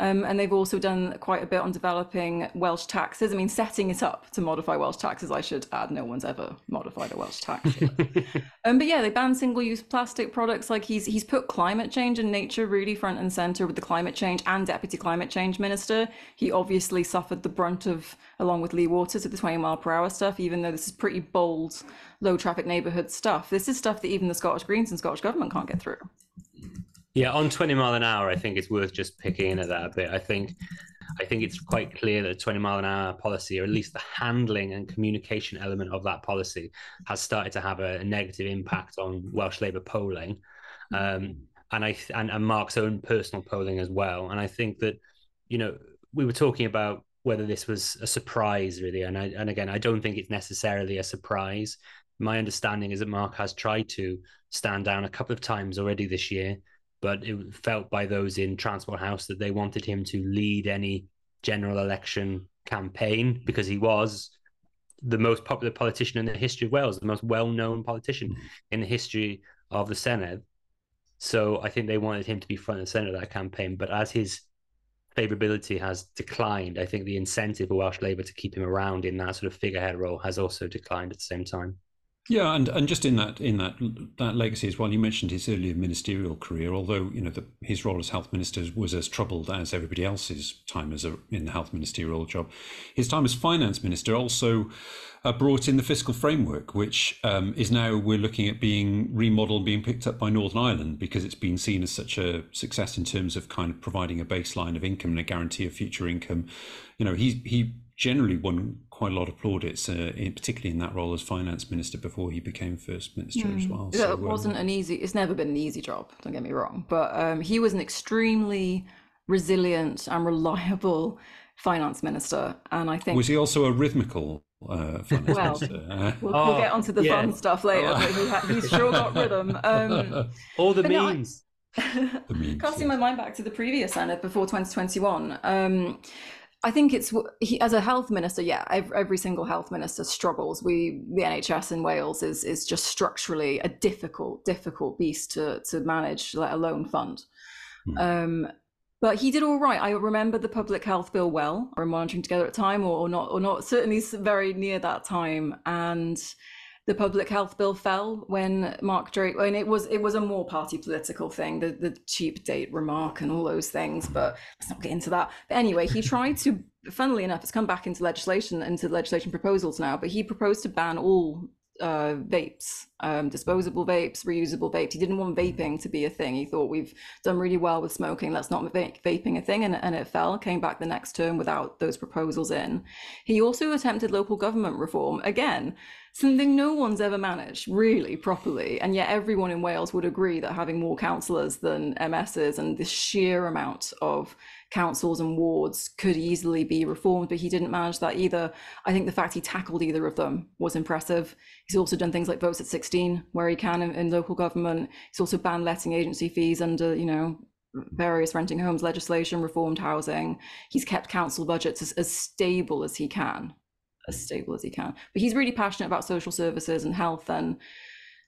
Um, 0.00 0.24
and 0.24 0.40
they've 0.40 0.52
also 0.52 0.78
done 0.78 1.14
quite 1.20 1.42
a 1.42 1.46
bit 1.46 1.60
on 1.60 1.72
developing 1.72 2.48
Welsh 2.54 2.86
taxes. 2.86 3.34
I 3.34 3.36
mean, 3.36 3.50
setting 3.50 3.90
it 3.90 4.02
up 4.02 4.30
to 4.30 4.40
modify 4.40 4.74
Welsh 4.76 4.96
taxes, 4.96 5.30
I 5.30 5.42
should 5.42 5.66
add. 5.72 5.90
No 5.90 6.06
one's 6.06 6.24
ever 6.24 6.56
modified 6.68 7.12
a 7.12 7.18
Welsh 7.18 7.40
tax. 7.40 7.70
um, 8.64 8.78
but 8.78 8.86
yeah, 8.86 9.02
they 9.02 9.10
ban 9.10 9.34
single-use 9.34 9.82
plastic 9.82 10.32
products. 10.32 10.70
Like 10.70 10.86
he's 10.86 11.04
he's 11.04 11.22
put 11.22 11.48
climate 11.48 11.90
change 11.90 12.18
and 12.18 12.32
nature 12.32 12.66
really 12.66 12.94
front 12.94 13.18
and 13.18 13.30
center 13.30 13.66
with 13.66 13.76
the 13.76 13.82
climate 13.82 14.14
change 14.14 14.42
and 14.46 14.66
deputy 14.66 14.96
climate 14.96 15.28
change 15.28 15.58
minister. 15.58 16.08
He 16.34 16.50
obviously 16.50 17.04
suffered 17.04 17.42
the 17.42 17.50
brunt 17.50 17.84
of, 17.84 18.16
along 18.38 18.62
with 18.62 18.72
Lee 18.72 18.86
Waters, 18.86 19.26
of 19.26 19.32
the 19.32 19.36
20 19.36 19.58
mile 19.58 19.76
per 19.76 19.92
hour 19.92 20.08
stuff. 20.08 20.40
Even 20.40 20.62
though 20.62 20.72
this 20.72 20.86
is 20.86 20.92
pretty 20.92 21.20
bold, 21.20 21.82
low 22.22 22.38
traffic 22.38 22.64
neighbourhood 22.64 23.10
stuff, 23.10 23.50
this 23.50 23.68
is 23.68 23.76
stuff 23.76 24.00
that 24.00 24.08
even 24.08 24.28
the 24.28 24.34
Scottish 24.34 24.64
Greens 24.64 24.90
and 24.90 24.98
Scottish 24.98 25.20
government 25.20 25.52
can't 25.52 25.68
get 25.68 25.78
through. 25.78 25.98
Yeah, 27.20 27.32
on 27.32 27.50
20 27.50 27.74
mile 27.74 27.92
an 27.92 28.02
hour, 28.02 28.30
I 28.30 28.34
think 28.34 28.56
it's 28.56 28.70
worth 28.70 28.94
just 28.94 29.18
picking 29.18 29.58
at 29.58 29.68
that 29.68 29.84
a 29.84 29.90
bit. 29.90 30.08
I 30.08 30.16
think 30.16 30.56
I 31.20 31.26
think 31.26 31.42
it's 31.42 31.60
quite 31.60 31.94
clear 31.94 32.22
that 32.22 32.28
the 32.28 32.34
20 32.34 32.58
mile 32.58 32.78
an 32.78 32.86
hour 32.86 33.12
policy, 33.12 33.60
or 33.60 33.64
at 33.64 33.68
least 33.68 33.92
the 33.92 34.00
handling 34.14 34.72
and 34.72 34.88
communication 34.88 35.58
element 35.58 35.92
of 35.92 36.02
that 36.04 36.22
policy, 36.22 36.72
has 37.04 37.20
started 37.20 37.52
to 37.52 37.60
have 37.60 37.80
a, 37.80 38.02
negative 38.04 38.46
impact 38.46 38.96
on 38.96 39.28
Welsh 39.34 39.60
Labour 39.60 39.80
polling, 39.80 40.38
um, 40.94 41.36
and 41.72 41.84
I 41.84 41.94
and, 42.14 42.30
and 42.30 42.46
Mark's 42.46 42.78
own 42.78 43.02
personal 43.02 43.42
polling 43.42 43.80
as 43.80 43.90
well. 43.90 44.30
And 44.30 44.40
I 44.40 44.46
think 44.46 44.78
that 44.78 44.98
you 45.48 45.58
know 45.58 45.76
we 46.14 46.24
were 46.24 46.32
talking 46.32 46.64
about 46.64 47.04
whether 47.22 47.44
this 47.44 47.66
was 47.66 47.98
a 48.00 48.06
surprise 48.06 48.80
really, 48.80 49.02
and 49.02 49.18
I, 49.18 49.26
and 49.36 49.50
again 49.50 49.68
I 49.68 49.76
don't 49.76 50.00
think 50.00 50.16
it's 50.16 50.30
necessarily 50.30 50.96
a 50.96 51.04
surprise. 51.04 51.76
My 52.18 52.38
understanding 52.38 52.92
is 52.92 53.00
that 53.00 53.08
Mark 53.08 53.34
has 53.34 53.52
tried 53.52 53.90
to 53.90 54.18
stand 54.48 54.86
down 54.86 55.04
a 55.04 55.10
couple 55.10 55.34
of 55.34 55.42
times 55.42 55.78
already 55.78 56.06
this 56.06 56.30
year, 56.30 56.56
but 57.00 57.24
it 57.24 57.54
felt 57.54 57.90
by 57.90 58.06
those 58.06 58.38
in 58.38 58.56
Transport 58.56 59.00
House 59.00 59.26
that 59.26 59.38
they 59.38 59.50
wanted 59.50 59.84
him 59.84 60.04
to 60.04 60.22
lead 60.24 60.66
any 60.66 61.06
general 61.42 61.78
election 61.78 62.46
campaign 62.66 63.40
because 63.44 63.66
he 63.66 63.78
was 63.78 64.30
the 65.02 65.18
most 65.18 65.44
popular 65.44 65.72
politician 65.72 66.18
in 66.18 66.26
the 66.26 66.38
history 66.38 66.66
of 66.66 66.72
Wales, 66.72 66.98
the 66.98 67.06
most 67.06 67.24
well-known 67.24 67.82
politician 67.82 68.30
mm. 68.30 68.36
in 68.70 68.80
the 68.80 68.86
history 68.86 69.42
of 69.70 69.88
the 69.88 69.94
Senedd. 69.94 70.42
So 71.18 71.60
I 71.62 71.70
think 71.70 71.86
they 71.86 71.98
wanted 71.98 72.26
him 72.26 72.40
to 72.40 72.48
be 72.48 72.56
front 72.56 72.80
and 72.80 72.88
center 72.88 73.14
of 73.14 73.20
that 73.20 73.30
campaign. 73.30 73.76
But 73.76 73.90
as 73.90 74.10
his 74.10 74.40
favorability 75.16 75.78
has 75.80 76.04
declined, 76.16 76.78
I 76.78 76.86
think 76.86 77.04
the 77.04 77.16
incentive 77.16 77.68
for 77.68 77.76
Welsh 77.76 78.00
Labour 78.00 78.22
to 78.22 78.34
keep 78.34 78.56
him 78.56 78.62
around 78.62 79.04
in 79.04 79.16
that 79.18 79.36
sort 79.36 79.52
of 79.52 79.58
figurehead 79.58 79.96
role 79.96 80.18
has 80.18 80.38
also 80.38 80.66
declined 80.66 81.12
at 81.12 81.18
the 81.18 81.24
same 81.24 81.44
time. 81.44 81.76
Yeah, 82.30 82.54
and, 82.54 82.68
and 82.68 82.86
just 82.86 83.04
in 83.04 83.16
that 83.16 83.40
in 83.40 83.56
that 83.56 83.74
that 84.18 84.36
legacy 84.36 84.68
as 84.68 84.78
well, 84.78 84.92
you 84.92 85.00
mentioned 85.00 85.32
his 85.32 85.48
earlier 85.48 85.74
ministerial 85.74 86.36
career. 86.36 86.72
Although 86.72 87.10
you 87.12 87.22
know 87.22 87.30
the, 87.30 87.42
his 87.60 87.84
role 87.84 87.98
as 87.98 88.10
health 88.10 88.32
minister 88.32 88.64
was 88.76 88.94
as 88.94 89.08
troubled 89.08 89.50
as 89.50 89.74
everybody 89.74 90.04
else's 90.04 90.60
time 90.68 90.92
as 90.92 91.04
a, 91.04 91.16
in 91.32 91.46
the 91.46 91.50
health 91.50 91.72
ministerial 91.72 92.24
job, 92.26 92.48
his 92.94 93.08
time 93.08 93.24
as 93.24 93.34
finance 93.34 93.82
minister 93.82 94.14
also 94.14 94.70
uh, 95.24 95.32
brought 95.32 95.66
in 95.66 95.76
the 95.76 95.82
fiscal 95.82 96.14
framework, 96.14 96.72
which 96.72 97.18
um, 97.24 97.52
is 97.56 97.72
now 97.72 97.96
we're 97.96 98.16
looking 98.16 98.46
at 98.46 98.60
being 98.60 99.12
remodeled, 99.12 99.64
being 99.64 99.82
picked 99.82 100.06
up 100.06 100.16
by 100.16 100.30
Northern 100.30 100.62
Ireland 100.62 101.00
because 101.00 101.24
it's 101.24 101.34
been 101.34 101.58
seen 101.58 101.82
as 101.82 101.90
such 101.90 102.16
a 102.16 102.44
success 102.52 102.96
in 102.96 103.02
terms 103.02 103.34
of 103.34 103.48
kind 103.48 103.72
of 103.72 103.80
providing 103.80 104.20
a 104.20 104.24
baseline 104.24 104.76
of 104.76 104.84
income 104.84 105.10
and 105.10 105.18
a 105.18 105.24
guarantee 105.24 105.66
of 105.66 105.72
future 105.72 106.06
income. 106.06 106.46
You 106.96 107.06
know, 107.06 107.14
he 107.14 107.42
he 107.44 107.74
generally 107.96 108.36
won 108.36 108.78
quite 109.00 109.12
a 109.12 109.14
lot 109.14 109.30
of 109.30 109.38
plaudits, 109.38 109.88
uh, 109.88 110.12
in, 110.14 110.30
particularly 110.34 110.70
in 110.70 110.78
that 110.78 110.94
role 110.94 111.14
as 111.14 111.22
finance 111.22 111.70
minister 111.70 111.96
before 111.96 112.30
he 112.30 112.38
became 112.38 112.76
first 112.76 113.16
minister 113.16 113.46
mm. 113.48 113.56
as 113.56 113.64
hmm. 113.64 113.72
well. 113.72 113.90
So, 113.94 114.12
it 114.12 114.18
wasn't 114.18 114.56
um, 114.56 114.60
an 114.60 114.68
easy. 114.68 114.96
It's 114.96 115.14
never 115.14 115.32
been 115.32 115.48
an 115.48 115.56
easy 115.56 115.80
job. 115.80 116.10
Don't 116.20 116.34
get 116.34 116.42
me 116.42 116.52
wrong, 116.52 116.84
but 116.86 117.14
um, 117.14 117.40
he 117.40 117.58
was 117.60 117.72
an 117.72 117.80
extremely 117.80 118.84
resilient 119.26 120.06
and 120.06 120.26
reliable 120.26 121.18
finance 121.56 122.02
minister, 122.02 122.54
and 122.72 122.90
I 122.90 122.98
think 122.98 123.16
was 123.16 123.26
he 123.26 123.38
also 123.38 123.64
a 123.64 123.72
rhythmical 123.72 124.44
uh, 124.68 124.98
well, 125.10 125.58
uh, 125.62 126.12
we'll, 126.20 126.36
oh, 126.36 126.46
we'll, 126.48 126.58
get 126.58 126.70
onto 126.70 126.92
the 126.92 127.02
yeah. 127.02 127.22
fun 127.22 127.32
stuff 127.32 127.64
later. 127.64 127.88
Oh. 127.88 127.94
But 127.94 128.10
he 128.10 128.28
ha- 128.28 128.46
he's 128.48 128.68
sure 128.76 128.92
got 128.92 129.14
rhythm. 129.16 129.58
Um, 129.64 130.28
All 130.58 130.74
the 130.74 130.82
memes. 130.82 131.44
No, 131.78 131.84
I, 131.84 132.20
the 132.28 132.34
memes 132.34 132.60
casting 132.60 132.82
yeah. 132.82 132.88
my 132.88 132.96
mind 132.96 133.16
back 133.16 133.32
to 133.36 133.42
the 133.42 133.50
previous 133.50 133.94
Senedd 133.94 134.20
before 134.20 134.44
2021. 134.44 135.38
Um, 135.42 136.02
I 136.62 136.70
think 136.70 136.92
it's 136.92 137.12
he 137.40 137.60
as 137.60 137.72
a 137.72 137.80
health 137.80 138.10
minister. 138.10 138.42
Yeah, 138.42 138.64
every, 138.70 138.96
every, 138.96 139.16
single 139.16 139.44
health 139.44 139.70
minister 139.70 140.04
struggles. 140.04 140.62
We 140.62 141.02
the 141.14 141.22
NHS 141.22 141.72
in 141.72 141.82
Wales 141.82 142.22
is 142.22 142.44
is 142.44 142.66
just 142.66 142.84
structurally 142.84 143.60
a 143.60 143.68
difficult, 143.68 144.44
difficult 144.44 144.98
beast 144.98 145.30
to 145.32 145.60
to 145.70 145.80
manage, 145.80 146.34
let 146.34 146.52
alone 146.52 146.84
fund. 146.84 147.24
Mm. 147.88 148.00
Um, 148.00 148.52
but 149.00 149.16
he 149.16 149.30
did 149.30 149.42
all 149.42 149.58
right. 149.58 149.80
I 149.80 149.92
remember 149.92 150.36
the 150.36 150.48
public 150.48 150.84
health 150.84 151.14
bill 151.14 151.30
well. 151.30 151.70
We 151.76 151.82
are 151.82 151.86
monitoring 151.86 152.22
together 152.22 152.46
at 152.46 152.52
the 152.52 152.60
time, 152.60 152.84
or, 152.84 152.98
or 152.98 153.08
not, 153.08 153.30
or 153.30 153.40
not. 153.40 153.64
Certainly, 153.64 154.00
very 154.18 154.52
near 154.52 154.78
that 154.80 155.04
time, 155.04 155.56
and 155.64 156.22
the 156.86 156.94
public 156.94 157.28
health 157.28 157.56
bill 157.58 157.74
fell 157.74 158.24
when 158.26 158.76
Mark 158.82 159.12
Drake. 159.12 159.36
I 159.38 159.44
mean, 159.44 159.54
it 159.54 159.66
was 159.66 159.86
it 159.86 159.98
was 159.98 160.14
a 160.14 160.20
more 160.20 160.46
party 160.46 160.78
political 160.78 161.30
thing, 161.30 161.60
the 161.60 161.72
the 161.72 161.96
cheap 162.06 162.44
date 162.44 162.72
remark 162.72 163.20
and 163.20 163.30
all 163.30 163.44
those 163.44 163.70
things. 163.70 164.08
But 164.08 164.36
let's 164.58 164.70
not 164.70 164.82
get 164.82 164.92
into 164.92 165.10
that. 165.10 165.30
But 165.48 165.56
anyway, 165.56 165.86
he 165.86 166.02
tried 166.02 166.36
to. 166.38 166.62
Funnily 166.90 167.24
enough, 167.24 167.42
it's 167.42 167.52
come 167.52 167.66
back 167.66 167.86
into 167.86 168.02
legislation, 168.02 168.62
into 168.62 168.88
legislation 168.88 169.30
proposals 169.30 169.78
now. 169.78 169.98
But 169.98 170.08
he 170.08 170.22
proposed 170.22 170.62
to 170.62 170.70
ban 170.70 170.96
all 170.96 171.50
uh, 171.80 172.14
vapes, 172.28 172.86
um, 173.00 173.28
disposable 173.28 173.86
vapes, 173.86 174.24
reusable 174.24 174.72
vapes. 174.72 174.92
He 174.92 174.98
didn't 174.98 175.18
want 175.18 175.36
vaping 175.36 175.80
to 175.82 175.88
be 175.88 176.04
a 176.04 176.10
thing. 176.10 176.34
He 176.34 176.44
thought 176.44 176.70
we've 176.70 176.94
done 177.24 177.38
really 177.38 177.56
well 177.56 177.80
with 177.80 177.92
smoking. 177.92 178.32
Let's 178.32 178.50
not 178.50 178.72
make 178.74 179.02
vaping 179.02 179.38
a 179.38 179.40
thing. 179.40 179.64
And, 179.64 179.76
and 179.76 179.94
it 179.94 180.06
fell, 180.06 180.38
came 180.38 180.60
back 180.60 180.78
the 180.78 180.86
next 180.86 181.16
term 181.16 181.38
without 181.38 181.78
those 181.78 181.96
proposals 181.96 182.50
in. 182.50 182.84
He 183.24 183.40
also 183.40 183.72
attempted 183.72 184.10
local 184.10 184.36
government 184.36 184.76
reform. 184.76 185.20
Again, 185.24 185.74
something 186.12 186.56
no 186.56 186.74
one's 186.74 187.00
ever 187.00 187.18
managed 187.18 187.68
really 187.68 188.16
properly. 188.16 188.80
And 188.80 188.94
yet 188.94 189.08
everyone 189.08 189.50
in 189.50 189.62
Wales 189.62 189.94
would 189.94 190.04
agree 190.04 190.40
that 190.40 190.52
having 190.52 190.78
more 190.78 190.96
councillors 190.96 191.56
than 191.56 191.94
MSs 191.94 192.58
and 192.58 192.76
the 192.76 192.84
sheer 192.84 193.46
amount 193.46 193.92
of 194.02 194.36
councils 194.70 195.20
and 195.20 195.36
wards 195.36 195.88
could 195.88 196.16
easily 196.16 196.64
be 196.64 196.84
reformed, 196.84 197.28
but 197.28 197.38
he 197.38 197.48
didn't 197.48 197.70
manage 197.70 197.98
that 197.98 198.16
either. 198.16 198.52
I 198.86 198.92
think 198.92 199.06
the 199.06 199.12
fact 199.12 199.34
he 199.34 199.40
tackled 199.40 199.82
either 199.82 200.06
of 200.06 200.16
them 200.16 200.48
was 200.58 200.76
impressive. 200.76 201.34
He's 201.66 201.76
also 201.76 201.96
done 201.96 202.12
things 202.12 202.28
like 202.28 202.40
votes 202.40 202.60
at 202.60 202.66
16 202.66 203.24
where 203.32 203.48
he 203.48 203.56
can 203.56 203.82
in, 203.82 203.92
in 203.92 204.10
local 204.10 204.34
government. 204.34 204.90
He's 205.10 205.20
also 205.20 205.38
banned 205.38 205.64
letting 205.64 205.92
agency 205.92 206.28
fees 206.28 206.62
under, 206.62 206.94
you 206.94 207.06
know, 207.06 207.38
various 207.74 208.34
renting 208.34 208.58
homes 208.58 208.82
legislation, 208.82 209.42
reformed 209.42 209.78
housing. 209.78 210.38
He's 210.70 210.84
kept 210.84 211.10
council 211.10 211.44
budgets 211.44 211.82
as, 211.82 211.92
as 211.92 212.10
stable 212.10 212.84
as 212.84 212.96
he 212.96 213.08
can, 213.08 213.52
as 214.08 214.20
stable 214.20 214.54
as 214.54 214.62
he 214.62 214.70
can. 214.70 214.94
But 215.12 215.22
he's 215.22 215.34
really 215.34 215.52
passionate 215.52 215.86
about 215.86 216.04
social 216.04 216.32
services 216.32 216.84
and 216.84 216.94
health 216.94 217.28
and 217.28 217.56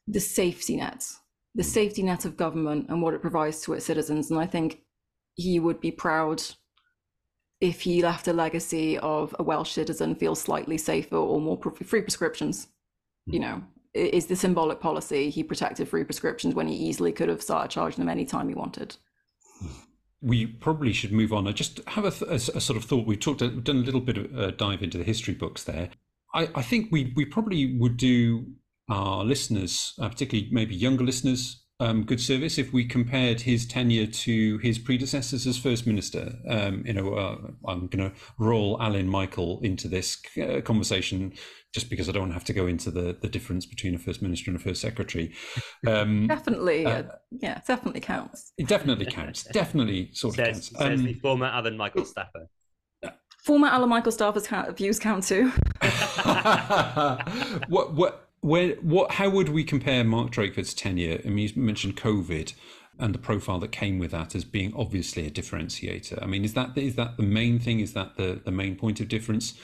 the 0.08 0.20
safety 0.20 0.76
nets, 0.76 1.20
the 1.54 1.62
safety 1.62 2.02
net 2.02 2.24
of 2.24 2.36
government 2.36 2.86
and 2.88 3.00
what 3.00 3.14
it 3.14 3.22
provides 3.22 3.60
to 3.62 3.74
its 3.74 3.86
citizens. 3.86 4.30
And 4.30 4.40
I 4.40 4.46
think 4.46 4.80
he 5.34 5.58
would 5.58 5.80
be 5.80 5.90
proud 5.90 6.42
if 7.60 7.82
he 7.82 8.02
left 8.02 8.26
a 8.26 8.32
legacy 8.32 8.98
of 8.98 9.34
a 9.38 9.42
Welsh 9.42 9.70
citizen 9.70 10.16
feels 10.16 10.40
slightly 10.40 10.76
safer 10.76 11.16
or 11.16 11.40
more 11.40 11.58
free 11.84 12.02
prescriptions. 12.02 12.68
You 13.26 13.38
hmm. 13.38 13.44
know, 13.44 13.62
is 13.94 14.26
the 14.26 14.36
symbolic 14.36 14.80
policy 14.80 15.30
he 15.30 15.42
protected 15.42 15.88
free 15.88 16.04
prescriptions 16.04 16.54
when 16.54 16.66
he 16.66 16.74
easily 16.74 17.12
could 17.12 17.28
have 17.28 17.42
started 17.42 17.70
charging 17.70 18.00
them 18.00 18.08
anytime 18.08 18.48
he 18.48 18.54
wanted. 18.54 18.96
We 20.20 20.46
probably 20.46 20.92
should 20.92 21.12
move 21.12 21.32
on. 21.32 21.46
I 21.46 21.52
just 21.52 21.80
have 21.88 22.04
a, 22.04 22.24
a, 22.26 22.34
a 22.34 22.60
sort 22.60 22.76
of 22.76 22.84
thought. 22.84 23.06
We've 23.06 23.18
talked, 23.18 23.40
we've 23.40 23.64
done 23.64 23.76
a 23.76 23.80
little 23.80 24.00
bit 24.00 24.18
of 24.18 24.38
a 24.38 24.52
dive 24.52 24.82
into 24.82 24.98
the 24.98 25.04
history 25.04 25.34
books 25.34 25.64
there. 25.64 25.90
I, 26.34 26.48
I 26.54 26.62
think 26.62 26.90
we 26.90 27.12
we 27.14 27.24
probably 27.24 27.76
would 27.76 27.96
do 27.96 28.46
our 28.88 29.24
listeners, 29.24 29.94
uh, 30.00 30.08
particularly 30.08 30.48
maybe 30.50 30.74
younger 30.74 31.04
listeners, 31.04 31.61
um, 31.82 32.04
good 32.04 32.20
service 32.20 32.58
if 32.58 32.72
we 32.72 32.84
compared 32.84 33.40
his 33.40 33.66
tenure 33.66 34.06
to 34.06 34.58
his 34.58 34.78
predecessors 34.78 35.46
as 35.48 35.58
first 35.58 35.84
minister. 35.86 36.34
Um, 36.48 36.84
you 36.86 36.92
know, 36.92 37.14
uh, 37.14 37.38
I'm 37.66 37.88
going 37.88 38.10
to 38.10 38.16
roll 38.38 38.78
Alun 38.78 39.06
Michael 39.06 39.60
into 39.62 39.88
this 39.88 40.22
uh, 40.40 40.60
conversation 40.60 41.32
just 41.74 41.90
because 41.90 42.08
I 42.08 42.12
don't 42.12 42.30
have 42.30 42.44
to 42.44 42.52
go 42.52 42.66
into 42.66 42.92
the 42.92 43.16
the 43.20 43.28
difference 43.28 43.66
between 43.66 43.96
a 43.96 43.98
first 43.98 44.22
minister 44.22 44.50
and 44.50 44.60
a 44.60 44.62
first 44.62 44.80
secretary. 44.80 45.34
Um, 45.86 46.26
definitely, 46.28 46.86
uh, 46.86 47.02
yeah, 47.30 47.60
definitely 47.66 48.00
counts. 48.00 48.52
It 48.58 48.68
definitely 48.68 49.06
counts. 49.06 49.42
definitely 49.44 50.10
sort 50.12 50.34
says, 50.34 50.70
of 50.70 50.78
counts. 50.78 50.78
Says 50.78 51.00
um, 51.00 51.06
the 51.06 51.14
former 51.14 51.50
Alun 51.50 51.76
Michael 51.76 52.04
Stafford. 52.04 52.46
Former 53.42 53.68
Alun 53.68 53.88
Michael 53.88 54.12
Stafford's 54.12 54.48
views 54.76 55.00
count 55.00 55.24
too. 55.24 55.48
what 57.68 57.94
what 57.94 58.28
where, 58.42 58.74
what, 58.76 59.12
how 59.12 59.30
would 59.30 59.48
we 59.48 59.64
compare 59.64 60.04
Mark 60.04 60.32
Drakeford's 60.32 60.74
tenure? 60.74 61.20
I 61.24 61.28
mean, 61.28 61.48
you 61.54 61.62
mentioned 61.62 61.96
COVID 61.96 62.52
and 62.98 63.14
the 63.14 63.18
profile 63.18 63.60
that 63.60 63.72
came 63.72 63.98
with 63.98 64.10
that 64.10 64.34
as 64.34 64.44
being 64.44 64.74
obviously 64.76 65.26
a 65.26 65.30
differentiator. 65.30 66.20
I 66.20 66.26
mean, 66.26 66.44
is 66.44 66.54
that 66.54 66.76
is 66.76 66.96
that 66.96 67.16
the 67.16 67.22
main 67.22 67.58
thing? 67.58 67.80
Is 67.80 67.94
that 67.94 68.16
the, 68.16 68.40
the 68.44 68.50
main 68.50 68.76
point 68.76 69.00
of 69.00 69.08
difference? 69.08 69.54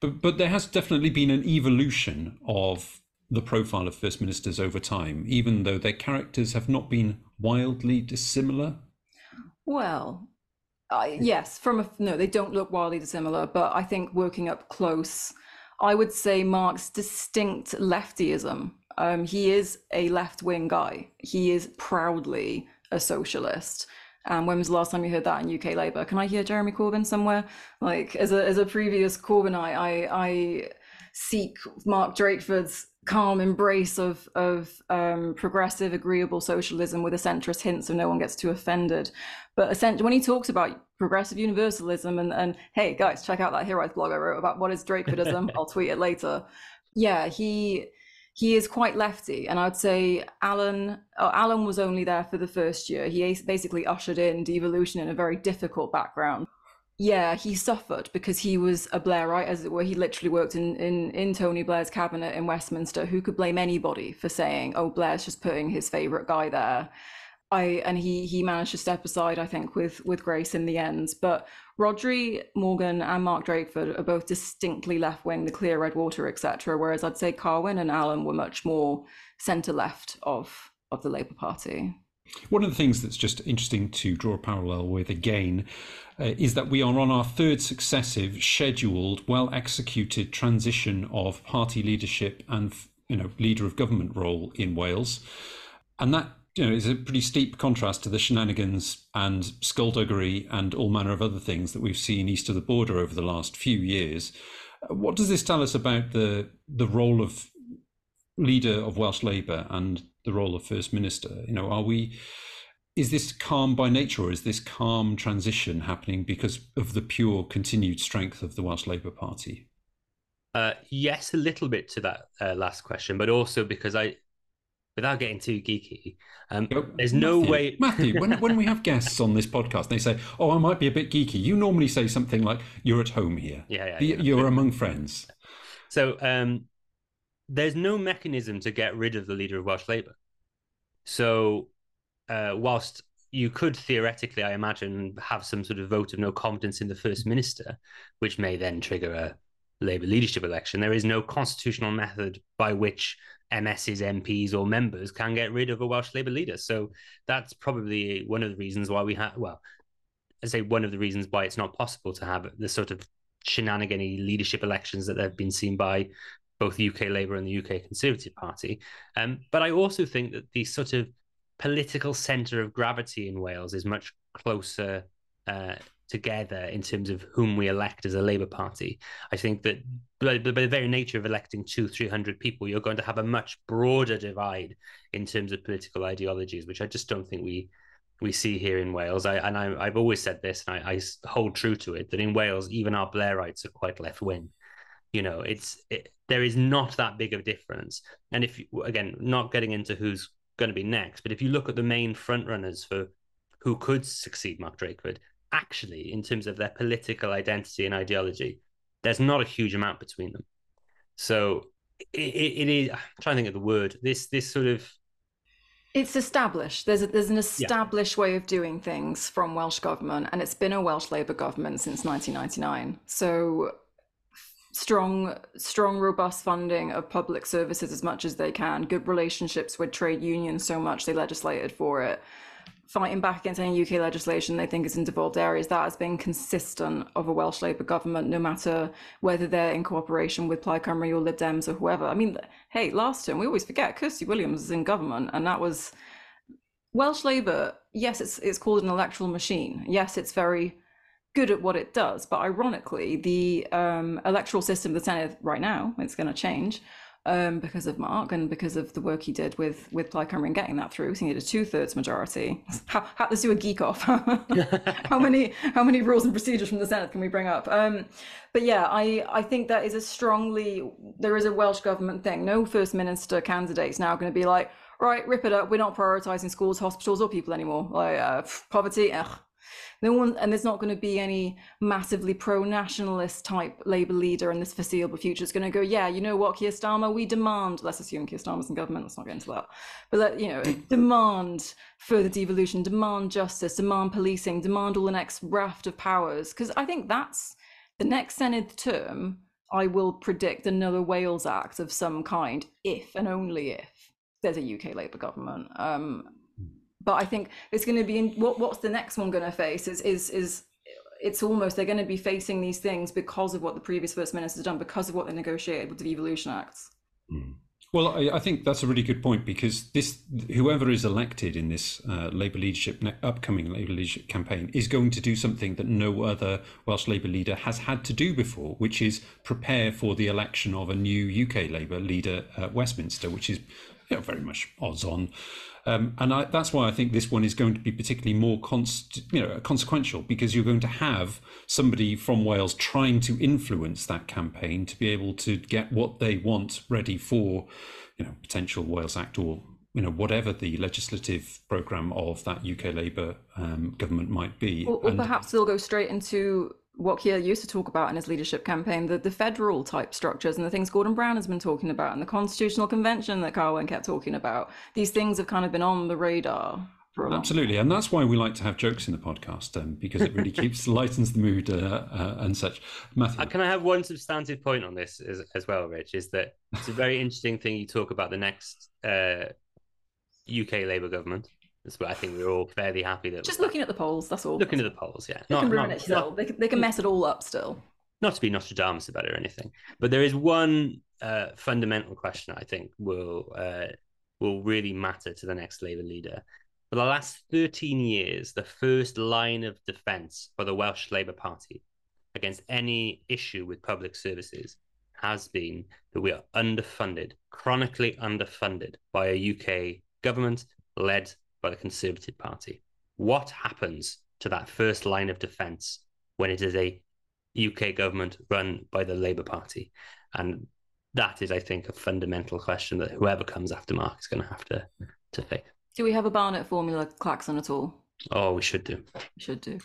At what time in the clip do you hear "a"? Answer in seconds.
11.80-11.90, 19.92-20.08, 22.90-22.98, 28.32-28.44, 28.58-28.66, 37.14-37.16, 55.08-55.14, 58.90-58.98, 84.34-84.38, 96.88-96.94, 121.34-121.36, 130.86-130.90, 149.12-149.36, 155.82-155.86, 178.14-178.22, 183.18-183.24, 197.40-197.44, 209.40-209.44, 217.00-217.06, 220.74-220.80, 237.26-237.32, 261.42-261.46, 263.50-263.54, 269.94-270.00, 271.44-271.52, 304.58-304.74, 318.82-318.86, 330.90-330.94, 376.88-376.92, 409.28-409.50, 416.74-417.00, 421.88-421.92, 426.26-426.30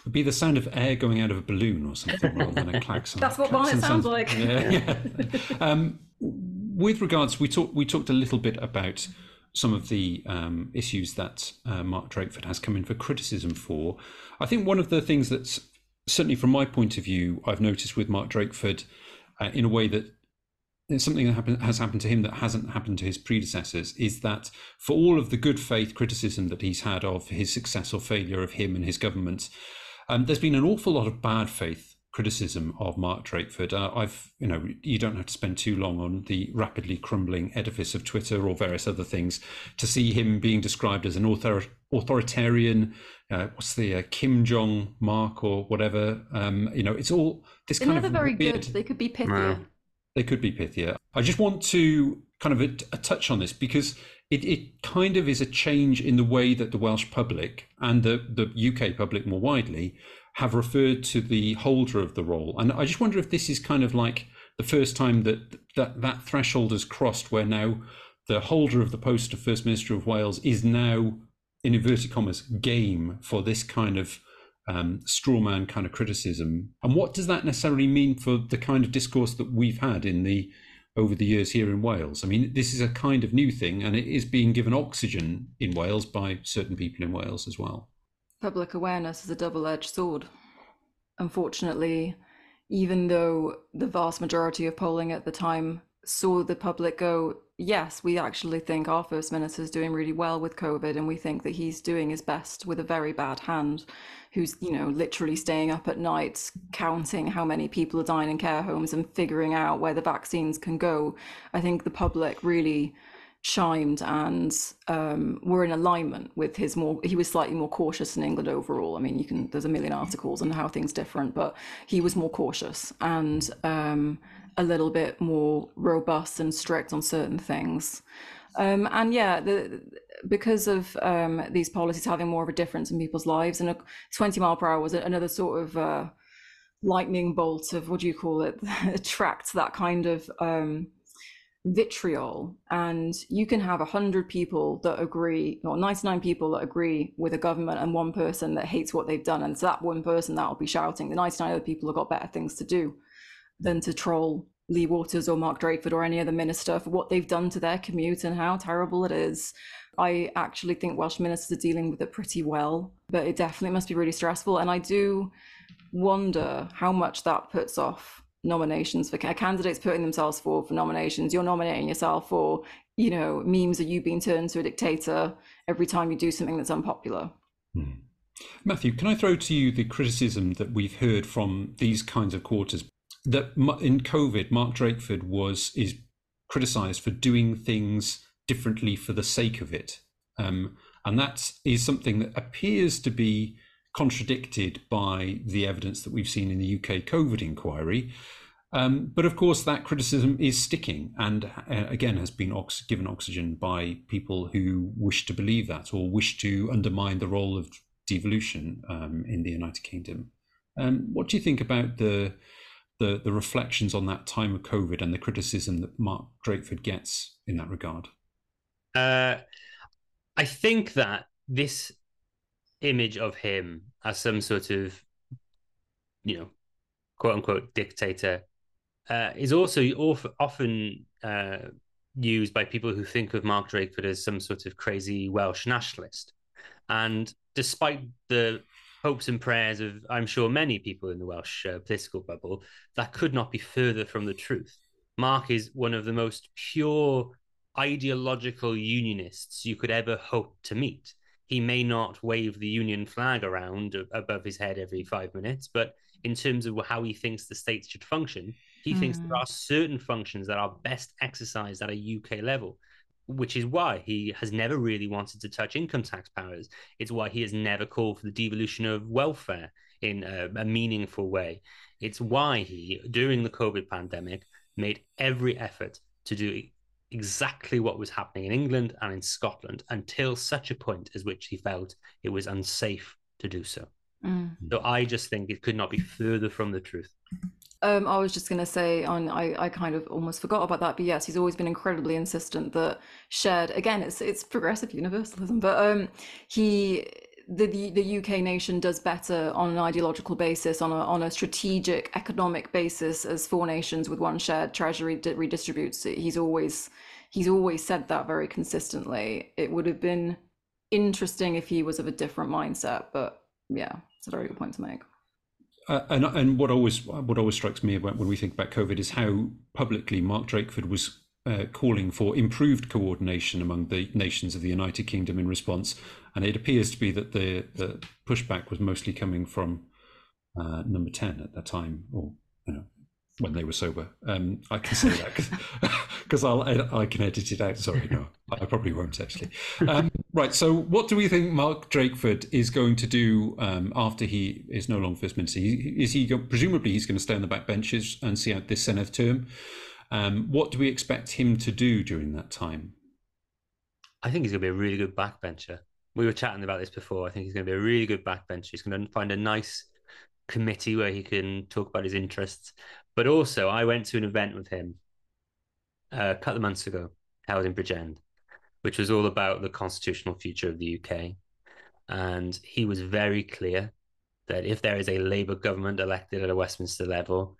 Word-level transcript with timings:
It'd 0.00 0.12
be 0.12 0.22
the 0.22 0.32
sound 0.32 0.58
of 0.58 0.68
air 0.72 0.94
going 0.94 1.20
out 1.20 1.30
of 1.30 1.38
a 1.38 1.42
balloon 1.42 1.86
or 1.86 1.96
something 1.96 2.34
rather 2.34 2.52
than 2.52 2.74
a 2.74 2.80
klaxon. 2.80 3.20
That's 3.20 3.38
what 3.38 3.48
klaxon 3.48 3.80
Barnett 3.80 4.04
sounds, 4.04 4.04
sounds 4.04 4.06
like. 4.06 4.32
Yeah. 4.38 4.70
yeah. 4.70 5.56
um, 5.60 5.98
with 6.20 7.00
regards, 7.00 7.40
we 7.40 7.48
talked 7.48 7.74
we 7.74 7.84
talked 7.84 8.10
a 8.10 8.14
little 8.14 8.38
bit 8.38 8.56
about 8.62 9.08
some 9.54 9.74
of 9.74 9.88
the 9.88 10.22
um, 10.26 10.70
issues 10.74 11.14
that 11.14 11.52
uh, 11.66 11.82
Mark 11.82 12.10
Drakeford 12.10 12.46
has 12.46 12.58
come 12.58 12.76
in 12.76 12.84
for 12.84 12.94
criticism 12.94 13.54
for. 13.54 13.96
I 14.40 14.46
think 14.46 14.66
one 14.66 14.78
of 14.78 14.88
the 14.88 15.02
things 15.02 15.28
that's 15.28 15.60
certainly 16.06 16.34
from 16.34 16.50
my 16.50 16.64
point 16.64 16.98
of 16.98 17.04
view, 17.04 17.42
I've 17.46 17.60
noticed 17.60 17.96
with 17.96 18.08
Mark 18.08 18.30
Drakeford, 18.30 18.84
uh, 19.40 19.50
in 19.52 19.64
a 19.64 19.68
way 19.68 19.88
that 19.88 20.10
it's 20.88 21.04
something 21.04 21.26
that 21.26 21.34
happen, 21.34 21.60
has 21.60 21.78
happened 21.78 22.00
to 22.02 22.08
him 22.08 22.22
that 22.22 22.34
hasn't 22.34 22.70
happened 22.70 22.98
to 22.98 23.04
his 23.04 23.18
predecessors 23.18 23.94
is 23.96 24.20
that 24.20 24.50
for 24.78 24.94
all 24.94 25.18
of 25.18 25.30
the 25.30 25.36
good 25.36 25.60
faith 25.60 25.94
criticism 25.94 26.48
that 26.48 26.62
he's 26.62 26.82
had 26.82 27.04
of 27.04 27.28
his 27.28 27.52
success 27.52 27.92
or 27.92 28.00
failure 28.00 28.42
of 28.42 28.52
him 28.52 28.74
and 28.74 28.84
his 28.84 28.98
government, 28.98 29.48
um, 30.08 30.26
there's 30.26 30.38
been 30.38 30.54
an 30.54 30.64
awful 30.64 30.94
lot 30.94 31.06
of 31.06 31.22
bad 31.22 31.48
faith 31.48 31.91
criticism 32.12 32.74
of 32.78 32.98
Mark 32.98 33.24
Drakeford. 33.24 33.72
Uh, 33.72 33.90
I've, 33.94 34.32
you 34.38 34.46
know, 34.46 34.68
you 34.82 34.98
don't 34.98 35.16
have 35.16 35.26
to 35.26 35.32
spend 35.32 35.56
too 35.56 35.76
long 35.76 35.98
on 35.98 36.24
the 36.26 36.50
rapidly 36.54 36.98
crumbling 36.98 37.50
edifice 37.54 37.94
of 37.94 38.04
Twitter 38.04 38.46
or 38.46 38.54
various 38.54 38.86
other 38.86 39.02
things 39.02 39.40
to 39.78 39.86
see 39.86 40.12
him 40.12 40.38
being 40.38 40.60
described 40.60 41.06
as 41.06 41.16
an 41.16 41.24
author- 41.24 41.64
authoritarian. 41.92 42.94
Uh, 43.30 43.48
what's 43.54 43.74
the 43.74 43.94
uh, 43.94 44.02
Kim 44.10 44.44
Jong 44.44 44.94
Mark 45.00 45.42
or 45.42 45.64
whatever? 45.64 46.20
Um, 46.32 46.70
you 46.74 46.82
know, 46.82 46.92
it's 46.92 47.10
all 47.10 47.44
this 47.66 47.78
They're 47.78 47.86
kind 47.86 47.96
never 47.96 48.08
of 48.08 48.12
very 48.12 48.34
weird... 48.34 48.60
good. 48.60 48.74
They 48.74 48.82
could 48.82 48.98
be 48.98 49.08
pithier. 49.08 49.64
They 50.14 50.22
could 50.22 50.42
be 50.42 50.52
pithier. 50.52 50.96
I 51.14 51.22
just 51.22 51.38
want 51.38 51.62
to 51.62 52.22
kind 52.40 52.52
of 52.52 52.60
a, 52.60 52.76
a 52.94 52.98
touch 52.98 53.30
on 53.30 53.38
this 53.38 53.54
because 53.54 53.96
it, 54.30 54.44
it 54.44 54.82
kind 54.82 55.16
of 55.16 55.28
is 55.28 55.40
a 55.40 55.46
change 55.46 56.02
in 56.02 56.16
the 56.16 56.24
way 56.24 56.52
that 56.52 56.72
the 56.72 56.78
Welsh 56.78 57.10
public 57.10 57.68
and 57.80 58.02
the, 58.02 58.26
the 58.28 58.68
UK 58.68 58.96
public 58.96 59.26
more 59.26 59.40
widely 59.40 59.94
have 60.34 60.54
referred 60.54 61.04
to 61.04 61.20
the 61.20 61.54
holder 61.54 62.00
of 62.00 62.14
the 62.14 62.24
role. 62.24 62.54
And 62.58 62.72
I 62.72 62.84
just 62.84 63.00
wonder 63.00 63.18
if 63.18 63.30
this 63.30 63.50
is 63.50 63.58
kind 63.58 63.84
of 63.84 63.94
like 63.94 64.26
the 64.58 64.64
first 64.64 64.96
time 64.96 65.22
that 65.24 65.56
that, 65.76 66.00
that 66.00 66.22
threshold 66.22 66.72
is 66.72 66.84
crossed 66.84 67.32
where 67.32 67.44
now 67.44 67.82
the 68.28 68.40
holder 68.40 68.80
of 68.80 68.90
the 68.90 68.98
post 68.98 69.32
of 69.32 69.40
First 69.40 69.64
Minister 69.64 69.94
of 69.94 70.06
Wales 70.06 70.38
is 70.40 70.64
now, 70.64 71.18
in 71.64 71.74
inverted 71.74 72.10
commas, 72.10 72.42
game 72.42 73.18
for 73.20 73.42
this 73.42 73.62
kind 73.62 73.98
of 73.98 74.20
um, 74.68 75.00
straw 75.04 75.40
man 75.40 75.66
kind 75.66 75.86
of 75.86 75.92
criticism. 75.92 76.70
And 76.82 76.94
what 76.94 77.14
does 77.14 77.26
that 77.26 77.44
necessarily 77.44 77.86
mean 77.86 78.16
for 78.16 78.38
the 78.38 78.58
kind 78.58 78.84
of 78.84 78.92
discourse 78.92 79.34
that 79.34 79.52
we've 79.52 79.80
had 79.80 80.04
in 80.04 80.22
the 80.22 80.50
over 80.96 81.14
the 81.14 81.24
years 81.24 81.50
here 81.50 81.70
in 81.70 81.82
Wales? 81.82 82.22
I 82.22 82.28
mean, 82.28 82.52
this 82.54 82.72
is 82.72 82.80
a 82.80 82.88
kind 82.88 83.24
of 83.24 83.32
new 83.32 83.50
thing, 83.50 83.82
and 83.82 83.96
it 83.96 84.06
is 84.06 84.24
being 84.24 84.52
given 84.52 84.72
oxygen 84.72 85.48
in 85.58 85.72
Wales 85.72 86.06
by 86.06 86.38
certain 86.42 86.76
people 86.76 87.04
in 87.04 87.12
Wales 87.12 87.48
as 87.48 87.58
well. 87.58 87.88
Public 88.42 88.74
awareness 88.74 89.22
is 89.22 89.30
a 89.30 89.36
double-edged 89.36 89.94
sword. 89.94 90.24
Unfortunately, 91.20 92.16
even 92.68 93.06
though 93.06 93.58
the 93.72 93.86
vast 93.86 94.20
majority 94.20 94.66
of 94.66 94.76
polling 94.76 95.12
at 95.12 95.24
the 95.24 95.30
time 95.30 95.80
saw 96.04 96.42
the 96.42 96.56
public 96.56 96.98
go, 96.98 97.36
yes, 97.56 98.02
we 98.02 98.18
actually 98.18 98.58
think 98.58 98.88
our 98.88 99.04
First 99.04 99.30
Minister 99.30 99.62
is 99.62 99.70
doing 99.70 99.92
really 99.92 100.12
well 100.12 100.40
with 100.40 100.56
COVID, 100.56 100.96
and 100.96 101.06
we 101.06 101.14
think 101.14 101.44
that 101.44 101.50
he's 101.50 101.80
doing 101.80 102.10
his 102.10 102.20
best 102.20 102.66
with 102.66 102.80
a 102.80 102.82
very 102.82 103.12
bad 103.12 103.38
hand 103.38 103.84
who's 104.32 104.56
you 104.60 104.72
know 104.72 104.88
literally 104.88 105.36
staying 105.36 105.70
up 105.70 105.86
at 105.86 105.98
night 105.98 106.50
counting 106.72 107.28
how 107.28 107.44
many 107.44 107.68
people 107.68 108.00
are 108.00 108.04
dying 108.04 108.30
in 108.30 108.38
care 108.38 108.62
homes 108.62 108.92
and 108.92 109.08
figuring 109.14 109.54
out 109.54 109.78
where 109.78 109.94
the 109.94 110.00
vaccines 110.00 110.56
can 110.56 110.78
go 110.78 111.14
i 111.52 111.60
think 111.60 111.84
the 111.84 111.90
public 111.90 112.42
really 112.42 112.94
chimed 113.42 114.02
and 114.02 114.56
um, 114.88 115.40
were 115.42 115.64
in 115.64 115.72
alignment 115.72 116.30
with 116.36 116.56
his 116.56 116.76
more 116.76 117.00
he 117.02 117.16
was 117.16 117.28
slightly 117.28 117.54
more 117.54 117.68
cautious 117.68 118.16
in 118.16 118.22
england 118.22 118.48
overall. 118.48 118.96
I 118.96 119.00
mean 119.00 119.18
you 119.18 119.24
can 119.24 119.48
there's 119.48 119.64
a 119.64 119.68
million 119.68 119.92
articles 119.92 120.42
on 120.42 120.50
how 120.50 120.68
things 120.68 120.92
different 120.92 121.34
but 121.34 121.56
he 121.86 122.00
was 122.00 122.14
more 122.14 122.30
cautious 122.30 122.92
and 123.00 123.50
um, 123.64 124.18
a 124.56 124.62
little 124.62 124.90
bit 124.90 125.20
more 125.20 125.68
robust 125.76 126.40
and 126.40 126.54
strict 126.54 126.92
on 126.92 127.02
certain 127.02 127.38
things. 127.38 128.02
Um, 128.56 128.86
and 128.92 129.14
yeah, 129.14 129.40
the, 129.40 129.80
because 130.28 130.68
of 130.68 130.96
um, 131.00 131.42
these 131.50 131.68
policies 131.68 132.04
having 132.04 132.28
more 132.28 132.42
of 132.42 132.48
a 132.48 132.52
difference 132.52 132.90
in 132.90 132.98
people's 132.98 133.26
lives, 133.26 133.60
and 133.60 133.70
a 133.70 133.76
20 134.14 134.40
mile 134.40 134.56
per 134.56 134.68
hour 134.68 134.80
was 134.80 134.94
another 134.94 135.28
sort 135.28 135.62
of 135.62 135.76
uh, 135.76 136.04
lightning 136.82 137.34
bolt 137.34 137.72
of 137.72 137.88
what 137.88 138.00
do 138.00 138.06
you 138.06 138.14
call 138.14 138.42
it? 138.42 138.58
attracts 138.86 139.52
that 139.52 139.72
kind 139.72 140.06
of 140.06 140.30
um, 140.40 140.88
vitriol. 141.64 142.56
And 142.70 143.14
you 143.28 143.46
can 143.46 143.60
have 143.60 143.80
100 143.80 144.28
people 144.28 144.80
that 144.82 145.00
agree, 145.00 145.60
or 145.64 145.76
99 145.76 146.20
people 146.20 146.50
that 146.52 146.62
agree 146.62 147.14
with 147.16 147.34
a 147.34 147.38
government, 147.38 147.78
and 147.78 147.94
one 147.94 148.12
person 148.12 148.54
that 148.54 148.64
hates 148.64 148.92
what 148.92 149.06
they've 149.06 149.24
done. 149.24 149.42
And 149.42 149.56
so 149.56 149.66
that 149.66 149.82
one 149.82 150.02
person 150.02 150.34
that 150.36 150.48
will 150.48 150.56
be 150.56 150.66
shouting. 150.66 151.08
The 151.08 151.16
99 151.16 151.52
other 151.52 151.60
people 151.60 151.88
have 151.88 151.96
got 151.96 152.10
better 152.10 152.28
things 152.28 152.54
to 152.56 152.64
do 152.64 152.94
than 153.60 153.80
to 153.80 153.94
troll 153.94 154.48
Lee 154.68 154.86
Waters 154.86 155.28
or 155.28 155.36
Mark 155.36 155.60
Drakeford 155.60 155.92
or 155.92 156.02
any 156.02 156.18
other 156.20 156.32
minister 156.32 156.80
for 156.80 156.90
what 156.90 157.10
they've 157.10 157.26
done 157.26 157.50
to 157.50 157.60
their 157.60 157.78
commute 157.78 158.24
and 158.24 158.36
how 158.36 158.56
terrible 158.56 159.04
it 159.04 159.12
is. 159.12 159.52
I 159.98 160.30
actually 160.36 160.74
think 160.74 160.98
Welsh 160.98 161.20
ministers 161.20 161.58
are 161.58 161.60
dealing 161.60 161.90
with 161.90 162.00
it 162.00 162.12
pretty 162.12 162.42
well, 162.42 162.92
but 163.10 163.26
it 163.26 163.36
definitely 163.36 163.74
must 163.74 163.88
be 163.88 163.94
really 163.94 164.12
stressful. 164.12 164.58
And 164.58 164.70
I 164.70 164.78
do 164.78 165.30
wonder 165.92 166.68
how 166.72 166.92
much 166.92 167.24
that 167.24 167.50
puts 167.50 167.76
off 167.76 168.22
nominations 168.44 169.10
for 169.10 169.18
candidates 169.18 169.78
putting 169.78 170.02
themselves 170.02 170.40
forward 170.40 170.68
for 170.68 170.74
nominations. 170.74 171.32
You're 171.32 171.42
nominating 171.42 171.88
yourself 171.88 172.28
for, 172.28 172.62
you 172.96 173.10
know, 173.10 173.42
memes 173.44 173.80
of 173.80 173.88
you 173.88 174.00
being 174.00 174.20
turned 174.20 174.50
to 174.50 174.60
a 174.60 174.62
dictator 174.62 175.34
every 175.68 175.86
time 175.86 176.10
you 176.10 176.18
do 176.18 176.30
something 176.30 176.56
that's 176.56 176.70
unpopular. 176.70 177.30
Hmm. 177.74 177.92
Matthew, 178.64 178.92
can 178.94 179.08
I 179.08 179.14
throw 179.14 179.36
to 179.36 179.54
you 179.54 179.70
the 179.70 179.84
criticism 179.84 180.54
that 180.54 180.72
we've 180.72 180.96
heard 180.96 181.26
from 181.26 181.74
these 181.78 182.02
kinds 182.02 182.34
of 182.34 182.42
quarters 182.42 182.84
that 183.24 183.52
in 183.56 184.00
COVID, 184.00 184.50
Mark 184.50 184.74
Drakeford 184.74 185.22
was 185.22 185.70
is 185.76 185.94
criticised 186.48 187.00
for 187.00 187.10
doing 187.10 187.54
things 187.56 188.26
differently 188.48 188.96
for 188.96 189.12
the 189.12 189.22
sake 189.22 189.60
of 189.60 189.72
it, 189.72 190.00
um, 190.38 190.76
and 191.04 191.18
that 191.18 191.52
is 191.64 191.84
something 191.84 192.18
that 192.18 192.36
appears 192.36 192.98
to 193.00 193.10
be 193.10 193.56
contradicted 193.96 194.80
by 194.88 195.40
the 195.44 195.66
evidence 195.66 196.02
that 196.02 196.12
we've 196.12 196.28
seen 196.28 196.50
in 196.50 196.58
the 196.58 196.76
UK 196.76 197.04
COVID 197.04 197.42
inquiry. 197.42 198.12
Um, 198.72 199.12
but 199.14 199.26
of 199.26 199.36
course, 199.36 199.64
that 199.64 199.84
criticism 199.84 200.38
is 200.40 200.60
sticking, 200.60 201.12
and 201.18 201.44
uh, 201.44 201.84
again 201.88 202.16
has 202.16 202.30
been 202.30 202.52
ox- 202.52 202.82
given 202.82 203.06
oxygen 203.06 203.54
by 203.54 203.98
people 204.08 204.48
who 204.52 204.92
wish 204.96 205.26
to 205.26 205.34
believe 205.34 205.68
that 205.68 205.92
or 205.92 206.10
wish 206.10 206.38
to 206.38 206.70
undermine 206.72 207.18
the 207.18 207.26
role 207.26 207.58
of 207.58 207.68
devolution 208.06 208.82
um, 208.88 209.24
in 209.28 209.42
the 209.42 209.50
United 209.50 209.82
Kingdom. 209.82 210.30
Um, 210.78 211.08
what 211.12 211.28
do 211.28 211.36
you 211.36 211.42
think 211.42 211.60
about 211.60 211.98
the 211.98 212.32
the 212.98 213.20
the 213.22 213.32
reflections 213.32 213.94
on 213.94 214.06
that 214.06 214.26
time 214.26 214.54
of 214.54 214.62
COVID 214.62 215.02
and 215.02 215.12
the 215.12 215.18
criticism 215.18 215.82
that 215.82 215.98
Mark 215.98 216.24
Drakeford 216.46 216.82
gets 216.82 217.36
in 217.46 217.58
that 217.58 217.68
regard? 217.68 218.08
Uh, 218.94 219.36
I 220.36 220.44
think 220.44 220.94
that 220.94 221.26
this 221.46 221.92
image 222.82 223.16
of 223.16 223.34
him 223.34 223.82
as 224.04 224.18
some 224.18 224.40
sort 224.40 224.70
of 224.70 225.02
you 226.24 226.38
know, 226.38 226.50
quote 227.18 227.34
unquote 227.34 227.74
dictator, 227.74 228.42
uh, 229.08 229.30
is 229.36 229.52
also 229.52 229.82
often 230.38 231.04
uh, 231.24 231.58
used 232.16 232.54
by 232.54 232.64
people 232.64 232.92
who 232.94 233.04
think 233.04 233.34
of 233.34 233.44
Mark 233.44 233.70
Drakeford 233.70 234.04
as 234.04 234.24
some 234.24 234.40
sort 234.40 234.66
of 234.66 234.76
crazy 234.76 235.28
Welsh 235.28 235.66
nationalist. 235.66 236.32
And 236.88 237.32
despite 237.54 238.02
the 238.28 238.62
hopes 239.02 239.28
and 239.28 239.40
prayers 239.40 239.80
of, 239.80 240.04
I'm 240.08 240.26
sure, 240.26 240.48
many 240.48 240.78
people 240.78 241.10
in 241.10 241.18
the 241.18 241.26
Welsh 241.26 241.66
uh, 241.66 241.80
political 241.80 242.20
bubble, 242.20 242.62
that 242.96 243.12
could 243.12 243.34
not 243.34 243.50
be 243.50 243.58
further 243.58 244.04
from 244.04 244.24
the 244.24 244.34
truth. 244.34 244.78
Mark 245.18 245.50
is 245.50 245.70
one 245.74 245.94
of 245.94 246.04
the 246.04 246.12
most 246.12 246.48
pure 246.54 247.30
ideological 247.78 248.76
unionists 248.76 249.64
you 249.64 249.74
could 249.76 249.90
ever 249.90 250.16
hope 250.16 250.56
to 250.62 250.74
meet. 250.74 251.14
He 251.52 251.60
may 251.60 251.84
not 251.84 252.22
wave 252.22 252.58
the 252.58 252.66
union 252.66 253.04
flag 253.04 253.44
around 253.44 253.94
above 254.14 254.42
his 254.42 254.56
head 254.56 254.78
every 254.78 255.04
five 255.04 255.34
minutes, 255.34 255.68
but 255.68 255.94
in 256.24 256.34
terms 256.34 256.64
of 256.64 256.78
how 256.86 257.02
he 257.02 257.12
thinks 257.12 257.44
the 257.44 257.54
state 257.54 257.84
should 257.86 258.02
function, 258.02 258.54
he 258.82 258.94
mm. 258.94 258.98
thinks 258.98 259.18
there 259.18 259.26
hmm. 259.26 259.34
are 259.34 259.44
certain 259.44 259.98
functions 259.98 260.46
that 260.46 260.56
are 260.56 260.74
best 260.82 261.12
exercised 261.20 261.82
at 261.82 261.90
a 261.90 262.16
UK 262.16 262.42
level, 262.42 262.78
which 263.26 263.54
is 263.58 263.66
why 263.66 264.02
he 264.06 264.34
has 264.40 264.50
never 264.50 264.78
really 264.78 265.08
wanted 265.08 265.42
to 265.42 265.50
touch 265.50 265.76
income 265.76 266.02
tax 266.02 266.30
powers. 266.30 266.70
It's 266.98 267.12
why 267.12 267.28
he 267.28 267.42
has 267.42 267.52
never 267.52 267.84
called 267.84 268.20
for 268.20 268.24
the 268.24 268.32
devolution 268.32 268.86
of 268.86 269.10
welfare 269.10 269.74
in 270.00 270.24
a, 270.24 270.48
a 270.56 270.64
meaningful 270.64 271.28
way. 271.28 271.60
It's 272.00 272.18
why 272.18 272.60
he, 272.60 273.02
during 273.10 273.42
the 273.42 273.50
COVID 273.50 273.90
pandemic, 273.90 274.46
made 274.78 275.02
every 275.18 275.58
effort 275.58 276.00
to 276.24 276.34
do 276.34 276.62
exactly 277.12 277.80
what 277.80 277.98
was 277.98 278.10
happening 278.10 278.46
in 278.46 278.52
England 278.52 278.94
and 279.00 279.12
in 279.12 279.22
Scotland 279.22 279.84
until 279.90 280.36
such 280.36 280.70
a 280.70 280.74
point 280.74 281.10
as 281.14 281.24
which 281.24 281.46
he 281.46 281.56
felt 281.56 281.94
it 282.22 282.28
was 282.30 282.46
unsafe 282.46 283.16
to 283.38 283.48
do 283.48 283.64
so. 283.64 283.86
Mm. 284.24 284.56
So 284.70 284.80
I 284.84 285.04
just 285.04 285.28
think 285.28 285.50
it 285.50 285.62
could 285.62 285.76
not 285.76 285.90
be 285.90 285.98
further 285.98 286.48
from 286.48 286.70
the 286.70 286.80
truth. 286.80 287.12
Um, 287.82 288.06
I 288.06 288.18
was 288.18 288.32
just 288.32 288.48
going 288.48 288.60
to 288.60 288.66
say, 288.66 289.04
on 289.04 289.28
I, 289.28 289.54
I 289.64 289.68
kind 289.68 289.96
of 289.96 290.06
almost 290.06 290.40
forgot 290.40 290.62
about 290.62 290.78
that, 290.80 290.96
but 290.96 291.04
yes, 291.04 291.26
he's 291.26 291.36
always 291.36 291.56
been 291.56 291.66
incredibly 291.66 292.14
insistent 292.14 292.72
that 292.74 293.00
shared. 293.28 293.72
Again, 293.72 294.02
it's 294.02 294.20
it's 294.20 294.44
progressive 294.44 294.94
universalism, 294.94 295.58
but 295.58 295.84
um, 295.84 296.08
he 296.46 297.04
the, 297.48 297.90
the, 297.90 298.18
UK 298.18 298.40
nation 298.40 298.80
does 298.80 298.98
better 299.00 299.52
on 299.54 299.70
an 299.70 299.78
ideological 299.78 300.36
basis, 300.36 300.82
on 300.82 300.92
a 300.92 300.96
on 300.96 301.22
a 301.22 301.30
strategic 301.30 302.10
economic 302.14 302.72
basis, 302.72 303.24
as 303.24 303.46
four 303.46 303.66
nations 303.66 304.08
with 304.08 304.18
one 304.18 304.38
shared 304.38 304.74
treasury 304.74 305.16
redistributes. 305.16 306.04
He's 306.14 306.36
always 306.36 306.90
he's 307.30 307.48
always 307.48 307.84
said 307.84 308.08
that 308.08 308.26
very 308.26 308.48
consistently. 308.48 309.52
It 309.56 309.70
would 309.70 309.86
have 309.86 310.00
been 310.00 310.36
interesting 310.90 311.56
if 311.56 311.68
he 311.68 311.82
was 311.82 311.98
of 311.98 312.06
a 312.06 312.12
different 312.12 312.50
mindset, 312.50 313.06
but 313.12 313.42
yeah, 313.68 313.92
it's 314.18 314.28
a 314.28 314.30
very 314.30 314.48
good 314.48 314.58
point 314.58 314.74
to 314.74 314.82
make. 314.82 315.00
Uh, 315.88 316.02
and 316.10 316.24
and 316.24 316.58
what 316.58 316.70
always 316.70 317.04
what 317.06 317.38
always 317.38 317.56
strikes 317.56 317.82
me 317.82 317.98
when 317.98 318.16
we 318.28 318.36
think 318.36 318.54
about 318.54 318.70
COVID 318.70 318.98
is 318.98 319.10
how 319.10 319.48
publicly 319.74 320.20
Mark 320.20 320.46
Drakeford 320.46 320.88
was 320.88 321.18
uh, 321.44 321.64
calling 321.72 322.10
for 322.10 322.36
improved 322.36 322.88
coordination 322.88 323.60
among 323.60 323.86
the 323.86 324.10
nations 324.14 324.54
of 324.54 324.62
the 324.62 324.68
United 324.68 325.06
Kingdom 325.06 325.38
in 325.38 325.48
response, 325.48 325.96
and 326.34 326.44
it 326.44 326.56
appears 326.56 326.90
to 326.90 326.98
be 326.98 327.10
that 327.10 327.32
the 327.32 327.64
the 327.74 328.00
pushback 328.26 328.70
was 328.70 328.80
mostly 328.80 329.12
coming 329.12 329.44
from 329.44 329.84
uh, 330.56 330.82
number 330.86 331.10
ten 331.10 331.40
at 331.40 331.54
that 331.54 331.66
time, 331.66 332.04
or 332.12 332.32
you 332.66 332.74
know 332.74 332.84
when 333.38 333.52
they 333.52 333.64
were 333.64 333.72
sober. 333.72 334.08
Um, 334.26 334.60
I 334.70 334.78
can 334.78 334.94
say 334.94 335.08
that 335.08 335.34
because 336.22 336.44
I'll 336.44 336.62
I 336.62 337.06
can 337.06 337.22
edit 337.22 337.50
it 337.50 337.60
out. 337.60 337.78
Sorry, 337.78 338.06
no, 338.10 338.28
I 338.50 338.64
probably 338.64 338.92
won't 338.92 339.20
actually. 339.20 339.50
Um, 339.88 340.10
right. 340.32 340.54
So, 340.54 340.72
what 340.74 341.08
do 341.08 341.16
we 341.16 341.28
think 341.28 341.50
Mark 341.50 341.90
Drakeford 341.90 342.46
is 342.52 342.70
going 342.70 342.96
to 342.96 343.06
do 343.06 343.56
um, 343.58 343.92
after 343.96 344.26
he 344.26 344.64
is 344.68 344.88
no 344.88 344.98
longer 344.98 345.18
first 345.18 345.36
minister? 345.36 345.60
Is 345.60 346.12
he 346.12 346.26
presumably 346.36 346.92
he's 346.92 347.06
going 347.06 347.16
to 347.16 347.22
stay 347.22 347.34
on 347.34 347.40
the 347.40 347.46
back 347.46 347.66
benches 347.66 348.18
and 348.22 348.38
see 348.38 348.54
out 348.54 348.68
this 348.68 348.86
Senedd 348.86 349.12
term? 349.12 349.46
Um, 350.12 350.48
what 350.50 350.70
do 350.70 350.78
we 350.78 350.88
expect 350.88 351.30
him 351.30 351.56
to 351.56 351.72
do 351.72 352.04
during 352.04 352.34
that 352.34 352.50
time? 352.50 352.92
I 354.22 354.30
think 354.30 354.44
he's 354.44 354.52
going 354.52 354.60
to 354.60 354.66
be 354.66 354.68
a 354.68 354.72
really 354.74 354.98
good 354.98 355.16
backbencher. 355.16 355.78
We 356.14 356.26
were 356.26 356.34
chatting 356.34 356.62
about 356.62 356.80
this 356.80 356.90
before. 356.90 357.26
I 357.26 357.30
think 357.30 357.46
he's 357.46 357.54
going 357.54 357.64
to 357.64 357.72
be 357.72 357.76
a 357.76 357.80
really 357.80 358.04
good 358.04 358.22
backbencher. 358.22 358.70
He's 358.72 358.82
going 358.82 359.06
to 359.06 359.10
find 359.10 359.32
a 359.32 359.36
nice 359.36 359.86
committee 360.48 360.96
where 360.96 361.10
he 361.10 361.22
can 361.22 361.64
talk 361.70 361.88
about 361.88 362.04
his 362.04 362.12
interests. 362.12 362.74
But 363.16 363.26
also, 363.26 363.68
I 363.68 363.86
went 363.86 364.04
to 364.06 364.18
an 364.18 364.24
event 364.24 364.54
with 364.54 364.68
him 364.68 364.96
uh, 366.12 366.34
a 366.36 366.38
couple 366.38 366.56
of 366.56 366.62
months 366.62 366.86
ago, 366.86 367.08
held 367.48 367.64
in 367.64 367.72
Bridgend, 367.72 368.18
which 368.82 368.98
was 368.98 369.10
all 369.10 369.24
about 369.24 369.62
the 369.62 369.70
constitutional 369.70 370.34
future 370.34 370.68
of 370.68 370.78
the 370.78 371.00
UK. 371.02 371.36
And 372.10 372.54
he 372.62 372.84
was 372.84 373.00
very 373.00 373.44
clear 373.44 373.94
that 374.48 374.66
if 374.66 374.82
there 374.82 374.98
is 374.98 375.08
a 375.08 375.18
Labour 375.18 375.54
government 375.54 376.00
elected 376.00 376.42
at 376.42 376.50
a 376.50 376.54
Westminster 376.54 377.06
level, 377.06 377.56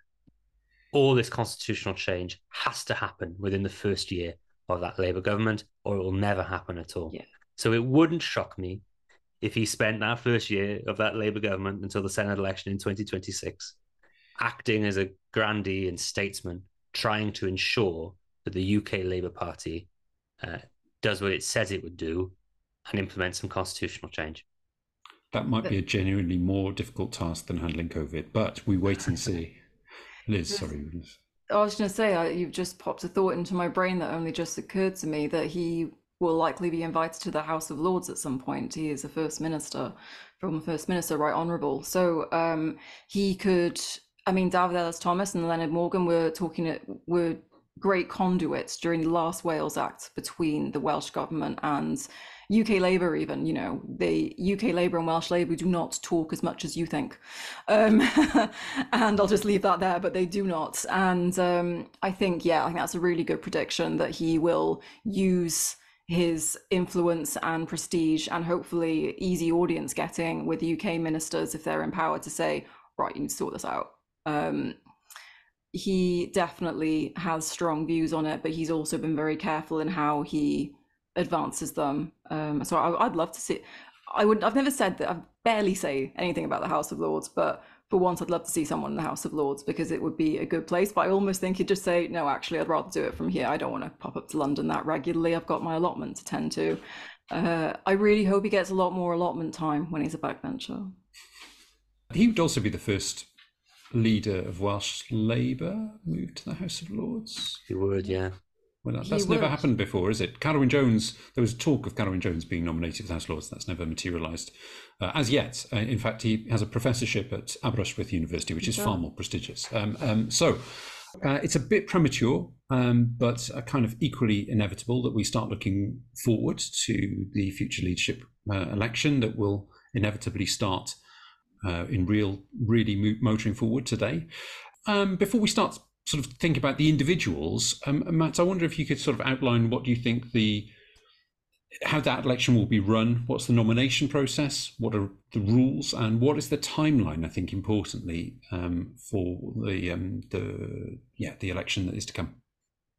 all 0.93 1.15
this 1.15 1.29
constitutional 1.29 1.95
change 1.95 2.41
has 2.49 2.85
to 2.85 2.93
happen 2.93 3.35
within 3.39 3.63
the 3.63 3.69
first 3.69 4.11
year 4.11 4.33
of 4.69 4.81
that 4.81 4.97
Labour 4.97 5.21
government, 5.21 5.65
or 5.83 5.97
it 5.97 6.03
will 6.03 6.11
never 6.11 6.43
happen 6.43 6.77
at 6.77 6.95
all. 6.95 7.11
Yeah. 7.13 7.25
So 7.57 7.73
it 7.73 7.83
wouldn't 7.83 8.21
shock 8.21 8.57
me 8.57 8.81
if 9.41 9.53
he 9.53 9.65
spent 9.65 9.99
that 9.99 10.19
first 10.19 10.49
year 10.49 10.79
of 10.87 10.97
that 10.97 11.15
Labour 11.15 11.39
government 11.39 11.83
until 11.83 12.01
the 12.01 12.09
Senedd 12.09 12.37
election 12.37 12.71
in 12.71 12.77
2026 12.77 13.75
acting 14.39 14.85
as 14.85 14.97
a 14.97 15.09
grandee 15.33 15.87
and 15.87 15.99
statesman, 15.99 16.63
trying 16.93 17.33
to 17.33 17.47
ensure 17.47 18.13
that 18.45 18.53
the 18.53 18.77
UK 18.77 19.03
Labour 19.03 19.29
Party 19.29 19.87
uh, 20.41 20.57
does 21.01 21.21
what 21.21 21.31
it 21.31 21.43
says 21.43 21.71
it 21.71 21.83
would 21.83 21.97
do 21.97 22.31
and 22.89 22.99
implement 22.99 23.35
some 23.35 23.49
constitutional 23.49 24.09
change. 24.09 24.45
That 25.31 25.47
might 25.47 25.67
be 25.67 25.77
a 25.77 25.81
genuinely 25.81 26.37
more 26.37 26.71
difficult 26.71 27.11
task 27.11 27.47
than 27.47 27.57
handling 27.57 27.89
COVID, 27.89 28.27
but 28.33 28.61
we 28.67 28.77
wait 28.77 29.07
and 29.07 29.17
see. 29.17 29.57
Liz, 30.27 30.57
sorry. 30.57 30.85
Liz. 30.93 31.17
I 31.51 31.57
was 31.57 31.75
going 31.75 31.89
to 31.89 31.95
say, 31.95 32.35
you've 32.35 32.51
just 32.51 32.79
popped 32.79 33.03
a 33.03 33.07
thought 33.07 33.33
into 33.33 33.53
my 33.53 33.67
brain 33.67 33.99
that 33.99 34.13
only 34.13 34.31
just 34.31 34.57
occurred 34.57 34.95
to 34.97 35.07
me 35.07 35.27
that 35.27 35.47
he 35.47 35.89
will 36.19 36.35
likely 36.35 36.69
be 36.69 36.83
invited 36.83 37.21
to 37.21 37.31
the 37.31 37.41
House 37.41 37.69
of 37.69 37.79
Lords 37.79 38.09
at 38.09 38.17
some 38.17 38.39
point. 38.39 38.73
He 38.73 38.89
is 38.89 39.03
a 39.03 39.09
First 39.09 39.41
Minister, 39.41 39.93
from 40.39 40.61
First 40.61 40.87
Minister, 40.87 41.17
right 41.17 41.33
honourable. 41.33 41.83
So 41.83 42.31
um, 42.31 42.77
he 43.07 43.35
could 43.35 43.79
I 44.25 44.31
mean, 44.31 44.49
Dafydd 44.49 44.75
Elis-Thomas 44.75 45.35
and 45.35 45.43
Eluned 45.45 45.71
Morgan 45.71 46.05
were 46.05 46.29
talking 46.31 46.79
were 47.07 47.35
great 47.79 48.07
conduits 48.07 48.77
during 48.77 49.01
the 49.01 49.09
last 49.09 49.43
Wales 49.43 49.77
Act 49.77 50.11
between 50.15 50.71
the 50.71 50.79
Welsh 50.79 51.09
government 51.09 51.59
and 51.63 52.07
UK 52.51 52.79
Labour, 52.81 53.15
even, 53.15 53.45
you 53.45 53.53
know, 53.53 53.81
the 53.87 54.35
UK 54.39 54.73
Labour 54.73 54.97
and 54.97 55.07
Welsh 55.07 55.31
Labour 55.31 55.55
do 55.55 55.65
not 55.65 55.99
talk 56.01 56.33
as 56.33 56.43
much 56.43 56.65
as 56.65 56.75
you 56.75 56.85
think. 56.85 57.19
Um, 57.67 58.01
and 58.91 59.19
I'll 59.19 59.27
just 59.27 59.45
leave 59.45 59.61
that 59.61 59.79
there, 59.79 59.99
but 59.99 60.13
they 60.13 60.25
do 60.25 60.43
not. 60.43 60.83
And 60.89 61.37
um, 61.39 61.89
I 62.01 62.11
think, 62.11 62.45
yeah, 62.45 62.63
I 62.63 62.67
think 62.67 62.77
that's 62.77 62.95
a 62.95 62.99
really 62.99 63.23
good 63.23 63.41
prediction 63.41 63.97
that 63.97 64.11
he 64.11 64.39
will 64.39 64.81
use 65.03 65.77
his 66.07 66.57
influence 66.69 67.37
and 67.43 67.67
prestige 67.67 68.27
and 68.29 68.43
hopefully 68.43 69.15
easy 69.17 69.51
audience 69.51 69.93
getting 69.93 70.45
with 70.45 70.61
UK 70.61 70.99
ministers 70.99 71.55
if 71.55 71.63
they're 71.63 71.83
empowered 71.83 72.23
to 72.23 72.29
say, 72.29 72.65
right, 72.97 73.15
you 73.15 73.21
need 73.21 73.29
to 73.29 73.35
sort 73.35 73.53
this 73.53 73.65
out 73.65 73.91
um, 74.25 74.75
he 75.71 76.27
definitely 76.33 77.13
has 77.17 77.47
strong 77.47 77.87
views 77.87 78.13
on 78.13 78.25
it, 78.25 78.41
but 78.43 78.51
he's 78.51 78.71
also 78.71 78.97
been 78.97 79.15
very 79.15 79.35
careful 79.35 79.79
in 79.79 79.87
how 79.87 80.21
he 80.21 80.75
advances 81.15 81.71
them. 81.71 82.11
Um, 82.29 82.63
so 82.63 82.77
I, 82.77 83.07
would 83.07 83.15
love 83.15 83.31
to 83.33 83.41
see. 83.41 83.61
I 84.13 84.25
would. 84.25 84.43
I've 84.43 84.55
never 84.55 84.71
said 84.71 84.97
that. 84.97 85.09
I 85.09 85.17
barely 85.43 85.75
say 85.75 86.13
anything 86.15 86.45
about 86.45 86.61
the 86.61 86.67
House 86.67 86.91
of 86.91 86.99
Lords, 86.99 87.27
but 87.27 87.63
for 87.89 87.97
once, 87.97 88.21
I'd 88.21 88.29
love 88.29 88.45
to 88.45 88.51
see 88.51 88.65
someone 88.65 88.91
in 88.91 88.97
the 88.97 89.03
House 89.03 89.25
of 89.25 89.33
Lords 89.33 89.63
because 89.63 89.91
it 89.91 90.01
would 90.01 90.17
be 90.17 90.39
a 90.39 90.45
good 90.45 90.67
place. 90.67 90.91
But 90.91 91.01
I 91.01 91.09
almost 91.09 91.41
think 91.41 91.57
he'd 91.57 91.67
just 91.67 91.83
say, 91.83 92.07
"No, 92.07 92.27
actually, 92.27 92.59
I'd 92.59 92.67
rather 92.67 92.89
do 92.89 93.03
it 93.03 93.15
from 93.15 93.29
here. 93.29 93.47
I 93.47 93.57
don't 93.57 93.71
want 93.71 93.83
to 93.83 93.89
pop 93.89 94.15
up 94.15 94.29
to 94.29 94.37
London 94.37 94.67
that 94.67 94.85
regularly. 94.85 95.35
I've 95.35 95.47
got 95.47 95.63
my 95.63 95.75
allotment 95.75 96.17
to 96.17 96.25
tend 96.25 96.51
to." 96.53 96.77
Uh, 97.31 97.73
I 97.85 97.93
really 97.93 98.25
hope 98.25 98.43
he 98.43 98.49
gets 98.49 98.69
a 98.69 98.75
lot 98.75 98.93
more 98.93 99.13
allotment 99.13 99.53
time 99.53 99.89
when 99.91 100.01
he's 100.01 100.13
a 100.13 100.17
backbencher. 100.17 100.91
He 102.13 102.27
would 102.27 102.39
also 102.39 102.61
be 102.61 102.69
the 102.69 102.77
first 102.77 103.25
leader 103.93 104.39
of 104.39 104.59
Welsh 104.59 105.03
Labour 105.11 105.91
moved 106.05 106.37
to 106.37 106.45
the 106.45 106.55
House 106.55 106.81
of 106.81 106.91
Lords? 106.91 107.59
He 107.67 107.73
would, 107.73 108.07
yeah. 108.07 108.31
Well, 108.83 108.95
that, 108.95 109.07
that's 109.07 109.27
never 109.27 109.47
happened 109.47 109.77
before, 109.77 110.11
is 110.11 110.19
it? 110.19 110.41
Carwyn 110.41 110.67
Jones, 110.67 111.17
there 111.35 111.41
was 111.41 111.53
talk 111.53 111.85
of 111.87 111.95
Carwyn 111.95 112.19
Jones 112.19 112.43
being 112.43 112.65
nominated 112.65 113.05
for 113.05 113.07
the 113.07 113.13
House 113.13 113.23
of 113.23 113.29
Lords. 113.29 113.49
That's 113.49 113.67
never 113.67 113.85
materialised 113.85 114.51
uh, 114.99 115.11
as 115.15 115.29
yet. 115.29 115.65
Uh, 115.71 115.77
in 115.77 115.97
fact, 115.97 116.21
he 116.21 116.45
has 116.49 116.61
a 116.61 116.65
professorship 116.65 117.31
at 117.31 117.55
Aberystwyth 117.63 118.11
University, 118.11 118.53
which 118.53 118.67
is 118.67 118.75
far 118.75 118.97
more 118.97 119.11
prestigious. 119.11 119.71
Um, 119.71 119.97
um, 120.01 120.29
so 120.29 120.57
uh, 121.25 121.39
it's 121.41 121.55
a 121.55 121.61
bit 121.61 121.87
premature, 121.87 122.51
um, 122.69 123.15
but 123.17 123.49
kind 123.67 123.85
of 123.85 123.95
equally 124.01 124.49
inevitable 124.49 125.01
that 125.03 125.13
we 125.13 125.23
start 125.23 125.49
looking 125.49 126.01
forward 126.25 126.61
to 126.85 127.25
the 127.31 127.51
future 127.51 127.83
leadership 127.83 128.21
uh, 128.51 128.69
election 128.71 129.21
that 129.21 129.37
will 129.37 129.69
inevitably 129.93 130.45
start 130.45 130.93
uh, 131.65 131.85
in 131.89 132.05
real, 132.05 132.43
really 132.65 133.17
motoring 133.21 133.55
forward 133.55 133.85
today. 133.85 134.27
Um, 134.87 135.15
before 135.15 135.39
we 135.39 135.47
start 135.47 135.79
sort 136.05 136.25
of 136.25 136.31
think 136.33 136.57
about 136.57 136.77
the 136.77 136.89
individuals, 136.89 137.81
um, 137.85 138.03
Matt, 138.09 138.39
I 138.39 138.43
wonder 138.43 138.65
if 138.65 138.77
you 138.77 138.85
could 138.85 138.99
sort 138.99 139.19
of 139.19 139.25
outline 139.25 139.69
what 139.69 139.83
do 139.83 139.89
you 139.89 139.95
think 139.95 140.31
the 140.31 140.67
how 141.85 141.99
that 141.99 142.23
election 142.23 142.53
will 142.55 142.67
be 142.67 142.79
run, 142.79 143.23
what's 143.25 143.47
the 143.47 143.53
nomination 143.53 144.07
process, 144.07 144.73
what 144.77 144.93
are 144.93 145.09
the 145.31 145.39
rules, 145.39 145.93
and 145.93 146.21
what 146.21 146.37
is 146.37 146.49
the 146.49 146.57
timeline? 146.57 147.25
I 147.25 147.29
think 147.29 147.51
importantly 147.51 148.35
um, 148.51 148.93
for 149.09 149.53
the 149.65 149.91
um, 149.91 150.21
the 150.29 150.99
yeah 151.17 151.33
the 151.39 151.49
election 151.49 151.85
that 151.87 151.95
is 151.95 152.05
to 152.07 152.13
come. 152.13 152.35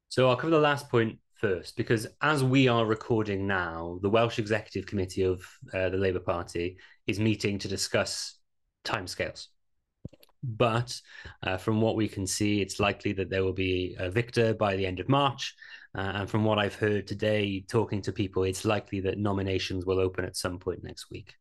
So 0.09 0.29
I'll 0.29 0.37
cover 0.37 0.51
the 0.51 0.59
last 0.59 0.89
point 0.89 1.19
first, 1.41 1.77
because 1.77 2.07
as 2.23 2.43
we 2.43 2.69
are 2.69 2.87
recording 2.87 3.47
now, 3.47 3.99
the 4.03 4.11
Welsh 4.11 4.39
Executive 4.39 4.87
Committee 4.87 5.23
of 5.23 5.45
uh, 5.73 5.91
the 5.91 5.99
Labour 5.99 6.21
Party 6.21 6.79
is 7.07 7.21
meeting 7.21 7.59
to 7.59 7.69
discuss 7.69 8.39
timescales. 8.85 9.49
But 10.45 11.01
uh, 11.43 11.57
from 11.57 11.81
what 11.81 11.97
we 11.97 12.09
can 12.09 12.27
see, 12.27 12.61
it's 12.61 12.79
likely 12.79 13.13
that 13.15 13.31
there 13.31 13.43
will 13.43 13.53
be 13.55 13.97
a 13.99 14.11
victor 14.11 14.55
by 14.55 14.77
the 14.77 14.87
end 14.87 15.01
of 15.01 15.09
March. 15.09 15.55
Uh, 15.97 16.13
and 16.15 16.31
from 16.31 16.45
what 16.45 16.59
I've 16.59 16.75
heard 16.75 17.07
today, 17.07 17.65
talking 17.69 18.03
to 18.03 18.13
people, 18.13 18.43
it's 18.43 18.65
likely 18.65 19.01
that 19.01 19.19
nominations 19.19 19.87
will 19.87 20.01
open 20.01 20.25
at 20.25 20.37
some 20.37 20.59
point 20.59 20.83
next 20.83 21.11
week. 21.11 21.35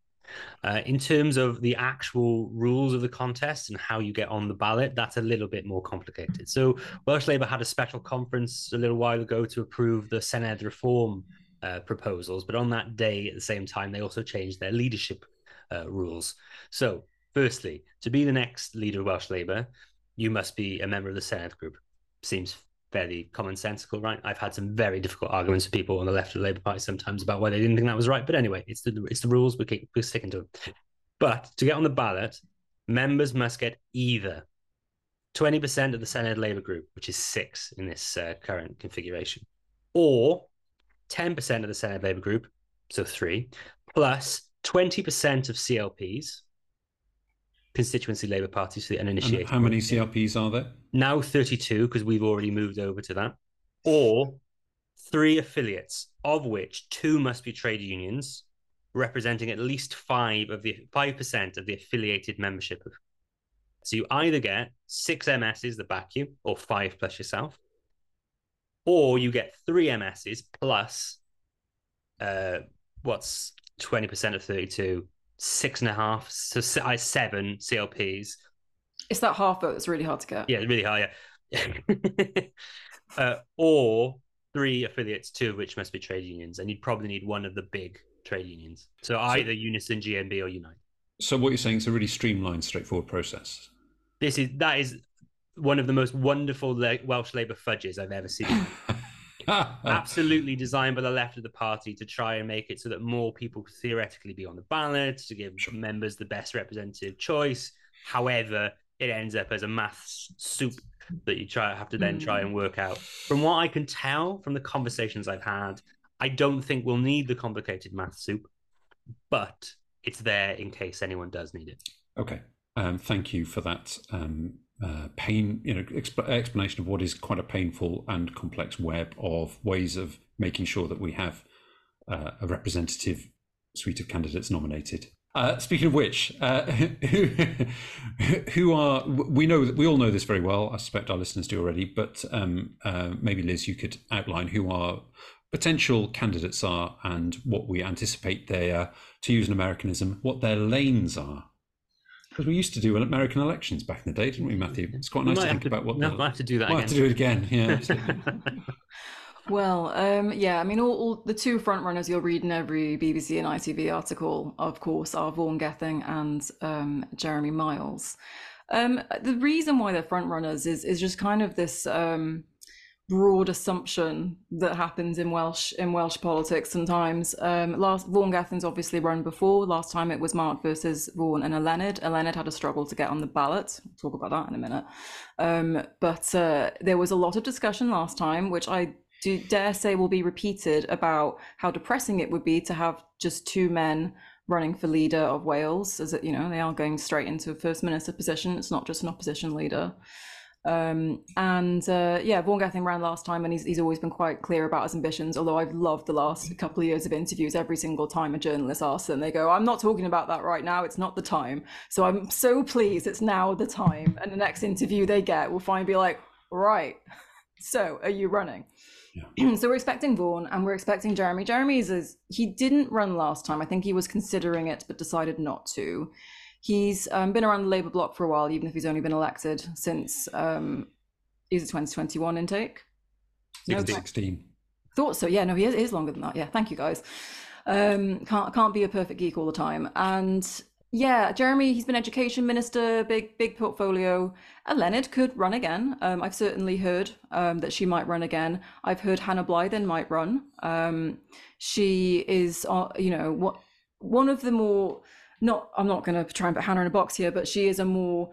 Uh, 0.63 0.81
in 0.85 0.97
terms 0.97 1.37
of 1.37 1.59
the 1.61 1.75
actual 1.75 2.49
rules 2.49 2.93
of 2.93 3.01
the 3.01 3.09
contest 3.09 3.69
and 3.69 3.79
how 3.79 3.99
you 3.99 4.13
get 4.13 4.29
on 4.29 4.47
the 4.47 4.53
ballot, 4.53 4.95
that's 4.95 5.17
a 5.17 5.21
little 5.21 5.47
bit 5.47 5.65
more 5.65 5.81
complicated. 5.81 6.47
So, 6.47 6.77
Welsh 7.05 7.27
Labour 7.27 7.45
had 7.45 7.61
a 7.61 7.65
special 7.65 7.99
conference 7.99 8.71
a 8.73 8.77
little 8.77 8.97
while 8.97 9.21
ago 9.21 9.45
to 9.45 9.61
approve 9.61 10.09
the 10.09 10.17
Senedd 10.17 10.63
reform 10.63 11.23
uh, 11.61 11.81
proposals, 11.81 12.45
but 12.45 12.55
on 12.55 12.69
that 12.69 12.95
day, 12.95 13.27
at 13.27 13.35
the 13.35 13.41
same 13.41 13.65
time, 13.65 13.91
they 13.91 14.01
also 14.01 14.23
changed 14.23 14.59
their 14.59 14.71
leadership 14.71 15.25
uh, 15.71 15.89
rules. 15.89 16.35
So, 16.69 17.03
firstly, 17.33 17.83
to 18.01 18.09
be 18.09 18.23
the 18.23 18.31
next 18.31 18.75
leader 18.75 18.99
of 18.99 19.05
Welsh 19.05 19.29
Labour, 19.29 19.67
you 20.15 20.29
must 20.29 20.55
be 20.55 20.79
a 20.81 20.87
member 20.87 21.09
of 21.09 21.15
the 21.15 21.21
Senedd 21.21 21.57
group. 21.57 21.75
Seems 22.21 22.57
fairly 22.91 23.29
commonsensical, 23.33 24.01
right? 24.01 24.19
I've 24.23 24.37
had 24.37 24.53
some 24.53 24.75
very 24.75 24.99
difficult 24.99 25.31
arguments 25.31 25.65
with 25.65 25.73
people 25.73 25.99
on 25.99 26.05
the 26.05 26.11
left 26.11 26.35
of 26.35 26.41
the 26.41 26.47
Labour 26.47 26.61
Party 26.61 26.79
sometimes 26.79 27.23
about 27.23 27.41
why 27.41 27.49
they 27.49 27.59
didn't 27.59 27.75
think 27.75 27.87
that 27.87 27.95
was 27.95 28.07
right. 28.07 28.25
But 28.25 28.35
anyway, 28.35 28.63
it's 28.67 28.81
the 28.81 29.05
it's 29.09 29.21
the 29.21 29.27
rules. 29.27 29.57
We 29.57 29.65
keep 29.65 29.89
we're 29.95 30.03
sticking 30.03 30.31
to 30.31 30.37
them. 30.37 30.49
But 31.19 31.49
to 31.57 31.65
get 31.65 31.75
on 31.75 31.83
the 31.83 31.89
ballot, 31.89 32.39
members 32.87 33.33
must 33.33 33.59
get 33.59 33.77
either 33.93 34.45
20% 35.35 35.93
of 35.93 35.99
the 35.99 36.05
Senedd 36.05 36.37
Labour 36.37 36.61
group, 36.61 36.85
which 36.95 37.09
is 37.09 37.15
six 37.15 37.73
in 37.77 37.87
this 37.87 38.17
uh, 38.17 38.35
current 38.43 38.77
configuration, 38.79 39.45
or 39.93 40.45
10% 41.09 41.37
of 41.61 41.67
the 41.67 41.73
Senedd 41.73 42.03
Labour 42.03 42.19
group, 42.19 42.47
so 42.91 43.03
three, 43.03 43.49
plus 43.95 44.41
20% 44.63 45.49
of 45.49 45.55
CLPs, 45.55 46.41
constituency 47.75 48.27
Labour 48.27 48.47
parties, 48.47 48.87
so 48.87 48.93
the 48.93 48.99
uninitiated. 48.99 49.41
And 49.41 49.49
how 49.49 49.59
many 49.59 49.77
CLPs 49.77 50.39
are 50.39 50.49
there? 50.49 50.67
now 50.93 51.19
32 51.19 51.87
because 51.87 52.03
we've 52.03 52.23
already 52.23 52.51
moved 52.51 52.79
over 52.79 53.01
to 53.01 53.13
that, 53.15 53.35
or 53.83 54.35
three 55.11 55.39
affiliates, 55.39 56.07
of 56.23 56.45
which 56.45 56.87
two 56.89 57.19
must 57.19 57.43
be 57.43 57.51
trade 57.51 57.81
unions, 57.81 58.43
representing 58.93 59.49
at 59.49 59.59
least 59.59 59.95
five 59.95 60.49
of 60.51 60.61
the 60.61 60.87
five 60.91 61.17
percent 61.17 61.57
of 61.57 61.65
the 61.65 61.73
affiliated 61.73 62.39
membership. 62.39 62.83
So 63.83 63.97
you 63.97 64.05
either 64.11 64.39
get 64.39 64.71
six 64.87 65.27
MSs 65.27 65.75
that 65.77 65.89
back 65.89 66.11
you, 66.15 66.27
or 66.43 66.55
five 66.55 66.97
plus 66.99 67.17
yourself, 67.17 67.59
or 68.85 69.17
you 69.17 69.31
get 69.31 69.55
three 69.65 69.87
MSs 69.87 70.43
plus 70.59 71.17
uh, 72.21 72.59
what's 73.01 73.53
twenty 73.79 74.07
percent 74.07 74.35
of 74.35 74.43
thirty-two, 74.43 75.07
six 75.43 75.81
and 75.81 75.89
a 75.89 75.93
half, 75.93 76.29
so 76.29 76.81
I 76.83 76.95
seven 76.95 77.57
CLPs 77.59 78.37
it's 79.09 79.19
that 79.19 79.35
half 79.35 79.61
vote 79.61 79.73
that's 79.73 79.87
really 79.87 80.03
hard 80.03 80.19
to 80.21 80.27
get. 80.27 80.49
Yeah, 80.49 80.59
really 80.59 80.83
hard. 80.83 81.09
Yeah. 81.51 81.67
uh, 83.17 83.35
or 83.57 84.15
three 84.53 84.85
affiliates, 84.85 85.31
two 85.31 85.51
of 85.51 85.57
which 85.57 85.77
must 85.77 85.91
be 85.91 85.99
trade 85.99 86.23
unions, 86.23 86.59
and 86.59 86.69
you'd 86.69 86.81
probably 86.81 87.07
need 87.07 87.25
one 87.25 87.45
of 87.45 87.55
the 87.55 87.63
big 87.71 87.99
trade 88.23 88.45
unions. 88.45 88.87
So 89.01 89.19
either 89.19 89.51
Unison, 89.51 89.99
GMB, 89.99 90.43
or 90.43 90.47
Unite. 90.47 90.75
So 91.19 91.37
what 91.37 91.49
you're 91.49 91.57
saying 91.57 91.77
is 91.77 91.87
a 91.87 91.91
really 91.91 92.07
streamlined, 92.07 92.63
straightforward 92.63 93.07
process. 93.07 93.69
This 94.19 94.37
is 94.37 94.49
that 94.57 94.79
is 94.79 94.97
one 95.55 95.79
of 95.79 95.87
the 95.87 95.93
most 95.93 96.15
wonderful 96.15 96.75
Welsh 97.05 97.33
Labour 97.33 97.55
fudges 97.55 97.99
I've 97.99 98.11
ever 98.11 98.27
seen. 98.27 98.65
Absolutely 99.85 100.55
designed 100.55 100.95
by 100.95 101.01
the 101.01 101.09
left 101.09 101.37
of 101.37 101.43
the 101.43 101.49
party 101.49 101.93
to 101.95 102.05
try 102.05 102.35
and 102.35 102.47
make 102.47 102.69
it 102.69 102.79
so 102.79 102.89
that 102.89 103.01
more 103.01 103.33
people 103.33 103.61
could 103.63 103.75
theoretically 103.75 104.33
be 104.33 104.45
on 104.45 104.55
the 104.55 104.63
ballot 104.63 105.17
to 105.17 105.35
give 105.35 105.53
sure. 105.57 105.73
members 105.73 106.15
the 106.15 106.25
best 106.25 106.53
representative 106.53 107.17
choice. 107.17 107.71
However, 108.05 108.71
it 108.99 109.09
ends 109.09 109.35
up 109.35 109.51
as 109.51 109.63
a 109.63 109.67
maths 109.67 110.33
soup 110.37 110.73
that 111.25 111.37
you 111.37 111.47
try 111.47 111.75
have 111.75 111.89
to 111.89 111.97
then 111.97 112.19
try 112.19 112.39
and 112.39 112.53
work 112.53 112.77
out. 112.77 112.97
From 112.97 113.41
what 113.41 113.55
I 113.55 113.67
can 113.67 113.85
tell 113.85 114.39
from 114.39 114.53
the 114.53 114.59
conversations 114.59 115.27
I've 115.27 115.43
had, 115.43 115.81
I 116.19 116.29
don't 116.29 116.61
think 116.61 116.85
we'll 116.85 116.97
need 116.97 117.27
the 117.27 117.35
complicated 117.35 117.93
math 117.93 118.17
soup, 118.17 118.47
but 119.29 119.73
it's 120.03 120.19
there 120.19 120.51
in 120.51 120.71
case 120.71 121.01
anyone 121.01 121.29
does 121.29 121.53
need 121.53 121.67
it. 121.67 121.83
Okay. 122.17 122.41
Um, 122.75 122.97
thank 122.97 123.33
you 123.33 123.45
for 123.45 123.61
that 123.61 123.97
um, 124.11 124.53
uh, 124.83 125.07
pain, 125.15 125.61
you 125.63 125.73
know, 125.73 125.83
exp- 125.83 126.27
explanation 126.27 126.81
of 126.81 126.87
what 126.87 127.01
is 127.01 127.13
quite 127.13 127.39
a 127.39 127.43
painful 127.43 128.03
and 128.07 128.35
complex 128.35 128.79
web 128.79 129.15
of 129.17 129.57
ways 129.63 129.97
of 129.97 130.17
making 130.37 130.65
sure 130.65 130.87
that 130.87 130.99
we 130.99 131.13
have 131.13 131.43
uh, 132.07 132.31
a 132.41 132.47
representative 132.47 133.27
suite 133.75 133.99
of 133.99 134.07
candidates 134.07 134.51
nominated. 134.51 135.07
Uh, 135.35 135.57
speaking 135.57 135.87
of 135.87 135.93
which, 135.93 136.31
uh, 136.41 136.63
who, 136.63 137.25
who 138.51 138.73
are 138.73 139.07
we 139.07 139.47
know 139.47 139.61
we 139.75 139.87
all 139.87 139.97
know 139.97 140.11
this 140.11 140.25
very 140.25 140.41
well. 140.41 140.69
I 140.69 140.77
suspect 140.77 141.09
our 141.09 141.17
listeners 141.17 141.47
do 141.47 141.59
already, 141.59 141.85
but 141.85 142.23
um, 142.31 142.75
uh, 142.83 143.13
maybe 143.19 143.41
Liz, 143.41 143.67
you 143.67 143.73
could 143.73 143.97
outline 144.11 144.49
who 144.49 144.71
our 144.71 145.01
potential 145.51 146.07
candidates 146.07 146.63
are 146.63 146.97
and 147.03 147.35
what 147.45 147.67
we 147.67 147.83
anticipate 147.83 148.47
their, 148.47 148.91
to 149.21 149.33
use 149.33 149.47
an 149.47 149.53
Americanism, 149.53 150.19
what 150.23 150.41
their 150.41 150.55
lanes 150.55 151.17
are. 151.17 151.45
Because 152.33 152.47
we 152.47 152.55
used 152.55 152.73
to 152.73 152.79
do 152.79 152.97
American 152.97 153.41
elections 153.41 153.83
back 153.83 154.01
in 154.05 154.11
the 154.11 154.19
day, 154.19 154.31
didn't 154.31 154.47
we, 154.47 154.55
Matthew? 154.55 154.89
It's 154.91 155.07
quite 155.07 155.25
nice 155.25 155.37
to 155.37 155.45
think 155.45 155.61
to, 155.61 155.67
about 155.67 155.85
what. 155.85 155.99
No, 155.99 156.09
we'll 156.09 156.25
have 156.25 156.37
to 156.37 156.43
do 156.43 156.57
that. 156.59 156.69
We'll 156.69 156.79
again. 156.79 156.87
have 156.87 156.89
to 156.89 156.95
do 156.95 157.05
it 157.05 157.11
again. 157.11 157.47
Yeah. 157.51 158.63
Well, 159.49 159.89
um, 159.89 160.31
yeah, 160.31 160.59
I 160.59 160.63
mean, 160.63 160.79
all, 160.79 160.93
all, 160.93 161.15
the 161.25 161.33
two 161.33 161.59
frontrunners 161.59 162.07
you'll 162.07 162.21
read 162.21 162.43
in 162.43 162.51
every 162.51 162.97
BBC 162.97 163.37
and 163.37 163.45
ITV 163.45 163.93
article, 163.93 164.55
of 164.57 164.79
course, 164.79 165.13
are 165.13 165.33
Vaughan 165.33 165.57
Gething 165.57 166.01
and 166.03 166.49
um, 166.61 167.05
Jeremy 167.15 167.51
Miles. 167.51 168.15
Um, 168.69 169.01
the 169.21 169.35
reason 169.35 169.79
why 169.79 169.91
they're 169.91 170.01
frontrunners 170.01 170.65
is 170.65 170.85
is 170.85 170.99
just 170.99 171.17
kind 171.17 171.41
of 171.41 171.55
this 171.55 171.85
um, 171.85 172.45
broad 173.13 173.47
assumption 173.47 174.35
that 174.49 174.75
happens 174.75 175.19
in 175.19 175.29
Welsh 175.29 175.71
in 175.73 175.93
Welsh 175.93 176.19
politics 176.19 176.71
sometimes. 176.71 177.35
Um, 177.37 177.79
last 177.79 178.07
Vaughan 178.07 178.31
Gething's 178.31 178.63
obviously 178.63 178.99
run 178.99 179.21
before. 179.21 179.67
Last 179.67 179.91
time 179.91 180.09
it 180.09 180.19
was 180.19 180.33
Mark 180.33 180.63
versus 180.63 181.11
Vaughan 181.15 181.43
and 181.43 181.53
Eluned. 181.53 181.99
Eluned 181.99 182.33
had 182.33 182.47
a 182.47 182.51
struggle 182.51 182.87
to 182.87 182.95
get 182.95 183.11
on 183.11 183.21
the 183.21 183.27
ballot. 183.27 183.79
We'll 183.85 184.09
talk 184.09 184.19
about 184.19 184.31
that 184.31 184.49
in 184.49 184.55
a 184.55 184.57
minute. 184.57 184.83
Um, 185.37 185.83
but 185.99 186.33
uh, 186.33 186.71
there 186.81 186.97
was 186.97 187.11
a 187.11 187.15
lot 187.15 187.35
of 187.35 187.43
discussion 187.43 187.91
last 187.91 188.17
time, 188.17 188.49
which 188.49 188.67
I 188.67 188.95
do 189.21 189.37
dare 189.37 189.75
say 189.75 189.93
will 189.93 190.07
be 190.07 190.23
repeated 190.23 190.87
about 190.89 191.37
how 191.57 191.69
depressing 191.69 192.19
it 192.19 192.31
would 192.31 192.43
be 192.43 192.59
to 192.61 192.73
have 192.73 193.03
just 193.19 193.45
two 193.45 193.69
men 193.69 194.11
running 194.47 194.73
for 194.73 194.87
leader 194.87 195.21
of 195.21 195.43
Wales, 195.43 195.99
as 195.99 196.13
it, 196.13 196.23
you 196.23 196.31
know, 196.31 196.49
they 196.49 196.61
are 196.61 196.73
going 196.73 196.97
straight 196.97 197.27
into 197.27 197.51
a 197.51 197.55
first 197.55 197.83
minister 197.83 198.11
position. 198.11 198.57
It's 198.57 198.71
not 198.71 198.87
just 198.87 199.03
an 199.03 199.09
opposition 199.09 199.53
leader. 199.53 199.93
Um, 200.65 201.23
and 201.35 201.87
uh, 201.89 202.19
yeah, 202.23 202.41
Vaughan 202.41 202.59
Gething 202.59 202.83
ran 202.83 203.01
last 203.01 203.25
time, 203.25 203.43
and 203.43 203.51
he's, 203.51 203.65
he's 203.65 203.79
always 203.79 203.99
been 203.99 204.09
quite 204.09 204.41
clear 204.41 204.65
about 204.65 204.83
his 204.83 204.95
ambitions. 204.95 205.37
Although 205.37 205.57
I've 205.57 205.73
loved 205.73 206.07
the 206.07 206.13
last 206.13 206.57
couple 206.57 206.81
of 206.81 206.87
years 206.87 207.05
of 207.05 207.11
interviews, 207.11 207.53
every 207.55 207.75
single 207.75 208.07
time 208.07 208.33
a 208.33 208.37
journalist 208.37 208.81
asks 208.81 209.07
them, 209.07 209.19
they 209.19 209.31
go, 209.31 209.49
"I'm 209.49 209.65
not 209.65 209.81
talking 209.81 210.05
about 210.05 210.27
that 210.29 210.43
right 210.43 210.63
now. 210.63 210.83
It's 210.83 210.97
not 210.97 211.15
the 211.15 211.21
time." 211.21 211.63
So 211.89 212.05
I'm 212.05 212.29
so 212.29 212.63
pleased 212.63 213.07
it's 213.07 213.21
now 213.21 213.53
the 213.53 213.67
time. 213.67 214.17
And 214.21 214.31
the 214.31 214.37
next 214.37 214.63
interview 214.63 215.05
they 215.05 215.21
get 215.21 215.51
will 215.51 215.59
finally 215.59 215.85
be 215.85 215.97
like, 215.97 216.19
"Right, 216.51 216.95
so 217.59 217.99
are 218.01 218.09
you 218.09 218.29
running?" 218.29 218.65
Yeah. 219.13 219.55
so 219.55 219.67
we're 219.67 219.75
expecting 219.75 220.15
Vaughan 220.15 220.47
and 220.51 220.65
we're 220.65 220.73
expecting 220.73 221.13
Jeremy. 221.13 221.43
Jeremy's 221.43 221.89
is 221.89 222.17
he 222.29 222.47
didn't 222.47 222.91
run 222.91 223.15
last 223.15 223.45
time. 223.45 223.61
I 223.61 223.65
think 223.65 223.83
he 223.83 223.93
was 223.93 224.07
considering 224.07 224.67
it 224.67 224.85
but 224.87 224.97
decided 224.97 225.39
not 225.39 225.65
to. 225.75 226.11
He's 226.63 227.09
um, 227.11 227.33
been 227.33 227.43
around 227.43 227.63
the 227.63 227.67
Labour 227.67 227.89
bloc 227.89 228.15
for 228.15 228.23
a 228.23 228.29
while, 228.29 228.49
even 228.49 228.69
if 228.69 228.73
he's 228.73 228.85
only 228.85 229.01
been 229.01 229.11
elected 229.11 229.65
since 229.75 230.29
um, 230.33 230.87
is 231.51 231.61
it 231.61 231.65
2021 231.65 232.37
intake? 232.37 232.85
16. 233.95 234.45
Thought 234.95 235.17
so. 235.17 235.27
Yeah, 235.27 235.43
no, 235.43 235.55
he 235.55 235.65
is, 235.65 235.75
is 235.75 235.91
longer 235.91 236.13
than 236.13 236.21
that. 236.21 236.37
Yeah, 236.37 236.45
thank 236.45 236.71
you 236.71 236.77
guys. 236.77 237.03
Um, 237.65 238.23
can't 238.25 238.53
can't 238.53 238.73
be 238.73 238.83
a 238.83 238.87
perfect 238.87 239.19
geek 239.19 239.37
all 239.37 239.45
the 239.45 239.51
time. 239.51 239.89
And 239.97 240.47
yeah, 240.93 241.33
Jeremy, 241.33 241.73
he's 241.73 241.83
been 241.83 241.97
education 241.97 242.45
minister, 242.45 243.03
big 243.03 243.37
big 243.37 243.57
portfolio. 243.57 244.33
Eluned 244.65 245.11
could 245.11 245.37
run 245.37 245.55
again. 245.55 245.97
Um, 245.99 246.23
I've 246.23 246.33
certainly 246.33 246.77
heard 246.77 247.11
um, 247.31 247.59
that 247.59 247.73
she 247.73 247.85
might 247.85 248.07
run 248.07 248.23
again. 248.23 248.61
I've 248.85 249.01
heard 249.01 249.19
Hannah 249.19 249.43
Blythyn 249.43 249.83
might 249.83 250.09
run. 250.09 250.43
Um, 250.61 251.17
she 251.57 252.23
is, 252.29 252.65
uh, 252.69 252.87
you 252.97 253.09
know, 253.09 253.33
what 253.33 253.57
one 253.99 254.29
of 254.29 254.39
the 254.39 254.51
more 254.51 255.01
not. 255.43 255.69
I'm 255.77 255.87
not 255.87 256.03
going 256.03 256.23
to 256.23 256.33
try 256.33 256.47
and 256.47 256.55
put 256.55 256.65
Hannah 256.65 256.81
in 256.81 256.87
a 256.87 256.91
box 256.91 257.15
here, 257.15 257.31
but 257.31 257.47
she 257.47 257.67
is 257.67 257.79
a 257.79 257.85
more 257.85 258.31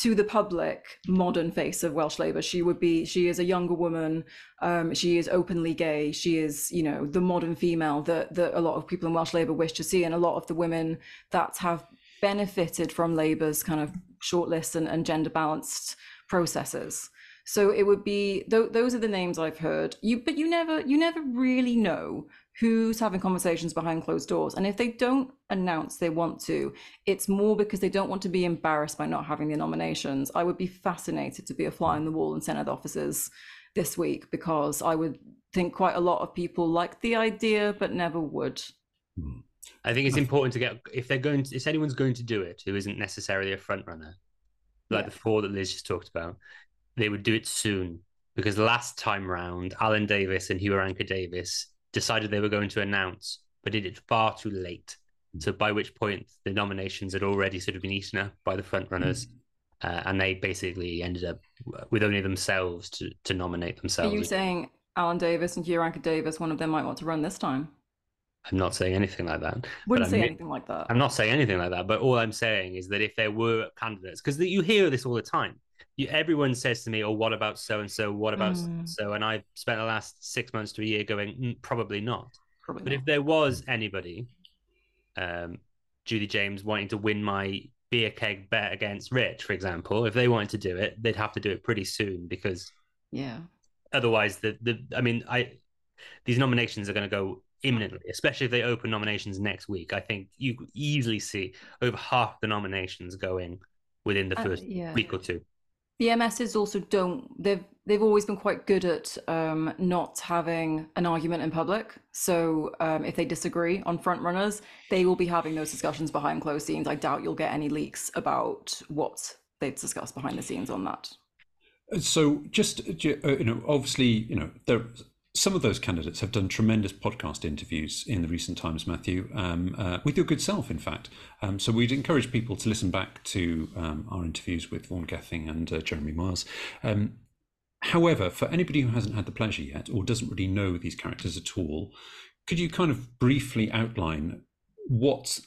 to 0.00 0.14
the 0.14 0.24
public 0.24 0.98
modern 1.06 1.50
face 1.50 1.84
of 1.84 1.92
Welsh 1.92 2.18
Labour. 2.18 2.42
She 2.42 2.62
would 2.62 2.80
be 2.80 3.04
she 3.04 3.28
is 3.28 3.38
a 3.38 3.44
younger 3.44 3.74
woman. 3.74 4.24
Um, 4.62 4.94
she 4.94 5.18
is 5.18 5.28
openly 5.28 5.74
gay. 5.74 6.12
She 6.12 6.38
is 6.38 6.70
you 6.72 6.82
know 6.82 7.06
the 7.06 7.20
modern 7.20 7.54
female 7.54 8.02
that 8.02 8.34
that 8.34 8.58
a 8.58 8.60
lot 8.60 8.76
of 8.76 8.86
people 8.86 9.08
in 9.08 9.14
Welsh 9.14 9.34
Labour 9.34 9.52
wish 9.52 9.72
to 9.72 9.84
see, 9.84 10.04
and 10.04 10.14
a 10.14 10.18
lot 10.18 10.36
of 10.36 10.46
the 10.46 10.54
women 10.54 10.98
that 11.30 11.56
have 11.58 11.86
benefited 12.20 12.90
from 12.90 13.14
Labour's 13.14 13.62
kind 13.62 13.80
of 13.80 13.92
shortlist 14.22 14.74
and, 14.74 14.88
and 14.88 15.04
gender 15.04 15.30
balanced 15.30 15.96
processes. 16.28 17.10
So 17.44 17.70
it 17.70 17.82
would 17.82 18.02
be 18.04 18.44
th- 18.50 18.72
those 18.72 18.94
are 18.94 18.98
the 18.98 19.08
names 19.08 19.38
I've 19.38 19.58
heard. 19.58 19.96
You 20.00 20.20
but 20.20 20.38
you 20.38 20.48
never 20.48 20.80
you 20.80 20.96
never 20.96 21.20
really 21.20 21.76
know 21.76 22.26
who's 22.60 23.00
having 23.00 23.20
conversations 23.20 23.74
behind 23.74 24.04
closed 24.04 24.28
doors. 24.28 24.54
And 24.54 24.66
if 24.66 24.76
they 24.76 24.88
don't 24.88 25.32
announce 25.50 25.96
they 25.96 26.10
want 26.10 26.40
to, 26.44 26.72
it's 27.04 27.28
more 27.28 27.56
because 27.56 27.80
they 27.80 27.88
don't 27.88 28.08
want 28.08 28.22
to 28.22 28.28
be 28.28 28.44
embarrassed 28.44 28.96
by 28.98 29.06
not 29.06 29.24
having 29.24 29.48
the 29.48 29.56
nominations. 29.56 30.30
I 30.34 30.44
would 30.44 30.56
be 30.56 30.68
fascinated 30.68 31.46
to 31.48 31.54
be 31.54 31.64
a 31.64 31.70
fly 31.70 31.96
on 31.96 32.04
the 32.04 32.12
wall 32.12 32.34
in 32.34 32.40
Senedd 32.40 32.68
offices 32.68 33.30
this 33.74 33.98
week 33.98 34.30
because 34.30 34.82
I 34.82 34.94
would 34.94 35.18
think 35.52 35.74
quite 35.74 35.96
a 35.96 36.00
lot 36.00 36.20
of 36.20 36.34
people 36.34 36.68
like 36.68 37.00
the 37.00 37.16
idea 37.16 37.74
but 37.78 37.92
never 37.92 38.20
would. 38.20 38.62
Hmm. 39.18 39.40
I 39.84 39.92
think 39.94 40.06
it's 40.06 40.16
important 40.16 40.52
to 40.54 40.58
get 40.58 40.80
if 40.92 41.08
they're 41.08 41.18
going 41.18 41.42
to 41.42 41.56
if 41.56 41.66
anyone's 41.66 41.94
going 41.94 42.14
to 42.14 42.22
do 42.22 42.42
it 42.42 42.62
who 42.64 42.76
isn't 42.76 42.98
necessarily 42.98 43.52
a 43.52 43.58
front 43.58 43.86
runner, 43.86 44.14
like 44.90 45.04
Yeah. 45.04 45.08
the 45.10 45.16
four 45.16 45.42
that 45.42 45.50
Liz 45.50 45.72
just 45.72 45.86
talked 45.86 46.08
about, 46.08 46.36
they 46.96 47.08
would 47.08 47.22
do 47.22 47.34
it 47.34 47.46
soon 47.46 48.00
because 48.36 48.58
last 48.58 48.98
time 48.98 49.26
round, 49.26 49.74
Alun 49.80 50.06
Davies 50.06 50.50
and 50.50 50.60
Hugh 50.60 50.78
Davis 51.06 51.68
decided 51.94 52.30
they 52.30 52.40
were 52.40 52.50
going 52.50 52.68
to 52.68 52.82
announce, 52.82 53.38
but 53.62 53.72
did 53.72 53.86
it 53.86 53.98
far 54.06 54.36
too 54.36 54.50
late. 54.50 54.98
So 55.38 55.50
by 55.52 55.72
which 55.72 55.94
point 55.94 56.26
the 56.44 56.52
nominations 56.52 57.14
had 57.14 57.22
already 57.22 57.58
sort 57.58 57.76
of 57.76 57.82
been 57.82 57.90
eaten 57.90 58.18
up 58.18 58.32
by 58.44 58.56
the 58.56 58.62
front 58.62 58.90
runners, 58.90 59.26
uh, 59.82 60.02
and 60.04 60.20
they 60.20 60.34
basically 60.34 61.02
ended 61.02 61.24
up 61.24 61.40
with 61.90 62.02
only 62.02 62.20
themselves 62.20 62.90
to 62.90 63.10
to 63.24 63.34
nominate 63.34 63.80
themselves. 63.80 64.12
Are 64.12 64.16
you 64.16 64.24
saying 64.24 64.70
Alun 64.96 65.18
Davies 65.18 65.56
and 65.56 65.66
Hugh 65.66 65.82
Davis, 66.02 66.38
one 66.38 66.52
of 66.52 66.58
them 66.58 66.70
might 66.70 66.84
want 66.84 66.98
to 66.98 67.04
run 67.04 67.22
this 67.22 67.38
time? 67.38 67.68
I'm 68.50 68.58
not 68.58 68.74
saying 68.74 68.94
anything 68.94 69.26
like 69.26 69.40
that. 69.40 69.66
Wouldn't 69.88 70.10
say 70.10 70.22
anything 70.22 70.48
like 70.48 70.66
that. 70.66 70.86
I'm 70.90 70.98
not 70.98 71.12
saying 71.14 71.32
anything 71.32 71.58
like 71.58 71.70
that, 71.70 71.86
but 71.86 72.00
all 72.00 72.18
I'm 72.18 72.32
saying 72.32 72.76
is 72.76 72.88
that 72.88 73.00
if 73.00 73.16
there 73.16 73.30
were 73.30 73.70
candidates, 73.76 74.20
because 74.20 74.38
you 74.38 74.60
hear 74.60 74.90
this 74.90 75.06
all 75.06 75.14
the 75.14 75.22
time, 75.22 75.58
you, 75.96 76.08
everyone 76.08 76.54
says 76.54 76.84
to 76.84 76.90
me, 76.90 77.04
"Oh, 77.04 77.12
what 77.12 77.32
about 77.32 77.58
so 77.58 77.80
and 77.80 77.90
so? 77.90 78.12
What 78.12 78.34
about 78.34 78.54
Mm. 78.56 78.88
so?" 78.88 79.12
And 79.12 79.24
I've 79.24 79.44
spent 79.54 79.78
the 79.78 79.84
last 79.84 80.32
six 80.32 80.52
months 80.52 80.72
to 80.72 80.82
a 80.82 80.84
year 80.84 81.04
going, 81.04 81.36
mm, 81.36 81.62
probably 81.62 82.00
not. 82.00 82.36
Probably 82.62 82.82
But 82.84 82.92
not. 82.92 83.00
if 83.00 83.04
there 83.04 83.22
was 83.22 83.62
anybody, 83.68 84.26
um, 85.16 85.58
Julie 86.04 86.26
James 86.26 86.64
wanting 86.64 86.88
to 86.88 86.98
win 86.98 87.22
my 87.22 87.62
beer 87.90 88.10
keg 88.10 88.50
bet 88.50 88.72
against 88.72 89.12
Rich, 89.12 89.44
for 89.44 89.52
example, 89.52 90.06
if 90.06 90.14
they 90.14 90.28
wanted 90.28 90.50
to 90.50 90.58
do 90.58 90.76
it, 90.76 91.00
they'd 91.02 91.16
have 91.16 91.32
to 91.32 91.40
do 91.40 91.50
it 91.50 91.62
pretty 91.64 91.84
soon 91.84 92.26
because 92.28 92.72
yeah. 93.10 93.38
otherwise, 93.92 94.38
the 94.38 94.56
the 94.62 94.84
I 94.96 95.00
mean, 95.00 95.24
I 95.28 95.52
these 96.24 96.38
nominations 96.38 96.88
are 96.88 96.92
going 96.92 97.08
to 97.08 97.16
go 97.16 97.42
imminently, 97.62 98.00
especially 98.10 98.46
if 98.46 98.50
they 98.50 98.62
open 98.62 98.90
nominations 98.90 99.40
next 99.40 99.68
week. 99.68 99.92
I 99.92 100.00
think 100.00 100.28
you 100.36 100.56
could 100.56 100.70
easily 100.74 101.18
see 101.18 101.54
over 101.82 101.96
half 101.96 102.40
the 102.40 102.46
nominations 102.46 103.16
going 103.16 103.60
within 104.04 104.28
the 104.28 104.36
Uh, 104.36 104.42
first 104.42 104.64
yeah. 104.64 104.92
week 104.92 105.12
or 105.14 105.18
two. 105.18 105.40
The 105.98 106.08
MSs 106.08 106.56
also 106.56 106.80
don't 106.80 107.30
they've 107.42 107.64
they've 107.86 108.02
always 108.02 108.24
been 108.24 108.36
quite 108.36 108.66
good 108.66 108.84
at 108.84 109.16
um, 109.28 109.72
not 109.78 110.18
having 110.20 110.86
an 110.96 111.06
argument 111.06 111.42
in 111.42 111.50
public. 111.50 111.94
So 112.12 112.74
um, 112.80 113.04
if 113.04 113.14
they 113.14 113.24
disagree 113.24 113.82
on 113.86 113.98
front 113.98 114.22
runners, 114.22 114.62
they 114.90 115.04
will 115.04 115.16
be 115.16 115.26
having 115.26 115.54
those 115.54 115.70
discussions 115.70 116.10
behind 116.10 116.42
closed 116.42 116.66
scenes. 116.66 116.88
I 116.88 116.94
doubt 116.94 117.22
you'll 117.22 117.34
get 117.34 117.52
any 117.52 117.68
leaks 117.68 118.10
about 118.14 118.80
what 118.88 119.36
they've 119.60 119.74
discussed 119.74 120.14
behind 120.14 120.38
the 120.38 120.42
scenes 120.42 120.70
on 120.70 120.84
that. 120.84 121.10
So, 122.00 122.42
just 122.50 122.80
uh, 122.80 123.36
you 123.36 123.44
know, 123.44 123.62
obviously, 123.68 124.06
you 124.06 124.36
know, 124.36 124.50
there 124.66 124.82
some 125.34 125.54
of 125.56 125.62
those 125.62 125.80
candidates 125.80 126.20
have 126.20 126.30
done 126.30 126.48
tremendous 126.48 126.92
podcast 126.92 127.44
interviews 127.44 128.04
in 128.06 128.22
the 128.22 128.28
recent 128.28 128.56
times, 128.56 128.86
Matthew, 128.86 129.28
um, 129.34 129.74
uh, 129.76 129.98
with 130.04 130.16
your 130.16 130.24
good 130.24 130.40
self, 130.40 130.70
in 130.70 130.78
fact. 130.78 131.10
Um, 131.42 131.58
so, 131.58 131.72
we'd 131.72 131.90
encourage 131.90 132.30
people 132.30 132.54
to 132.56 132.68
listen 132.68 132.90
back 132.90 133.22
to 133.24 133.68
um, 133.76 134.06
our 134.10 134.24
interviews 134.24 134.70
with 134.70 134.86
Vaughan 134.86 135.04
Gething 135.04 135.48
and 135.48 135.72
uh, 135.72 135.80
Jeremy 135.80 136.12
Miles. 136.12 136.44
Um, 136.84 137.14
however, 137.82 138.30
for 138.30 138.46
anybody 138.48 138.82
who 138.82 138.88
hasn't 138.88 139.16
had 139.16 139.26
the 139.26 139.32
pleasure 139.32 139.62
yet 139.62 139.90
or 139.92 140.04
doesn't 140.04 140.30
really 140.30 140.46
know 140.46 140.78
these 140.78 140.94
characters 140.94 141.36
at 141.36 141.58
all, 141.58 141.92
could 142.46 142.60
you 142.60 142.68
kind 142.68 142.90
of 142.90 143.18
briefly 143.18 143.72
outline 143.72 144.42
what 144.86 145.40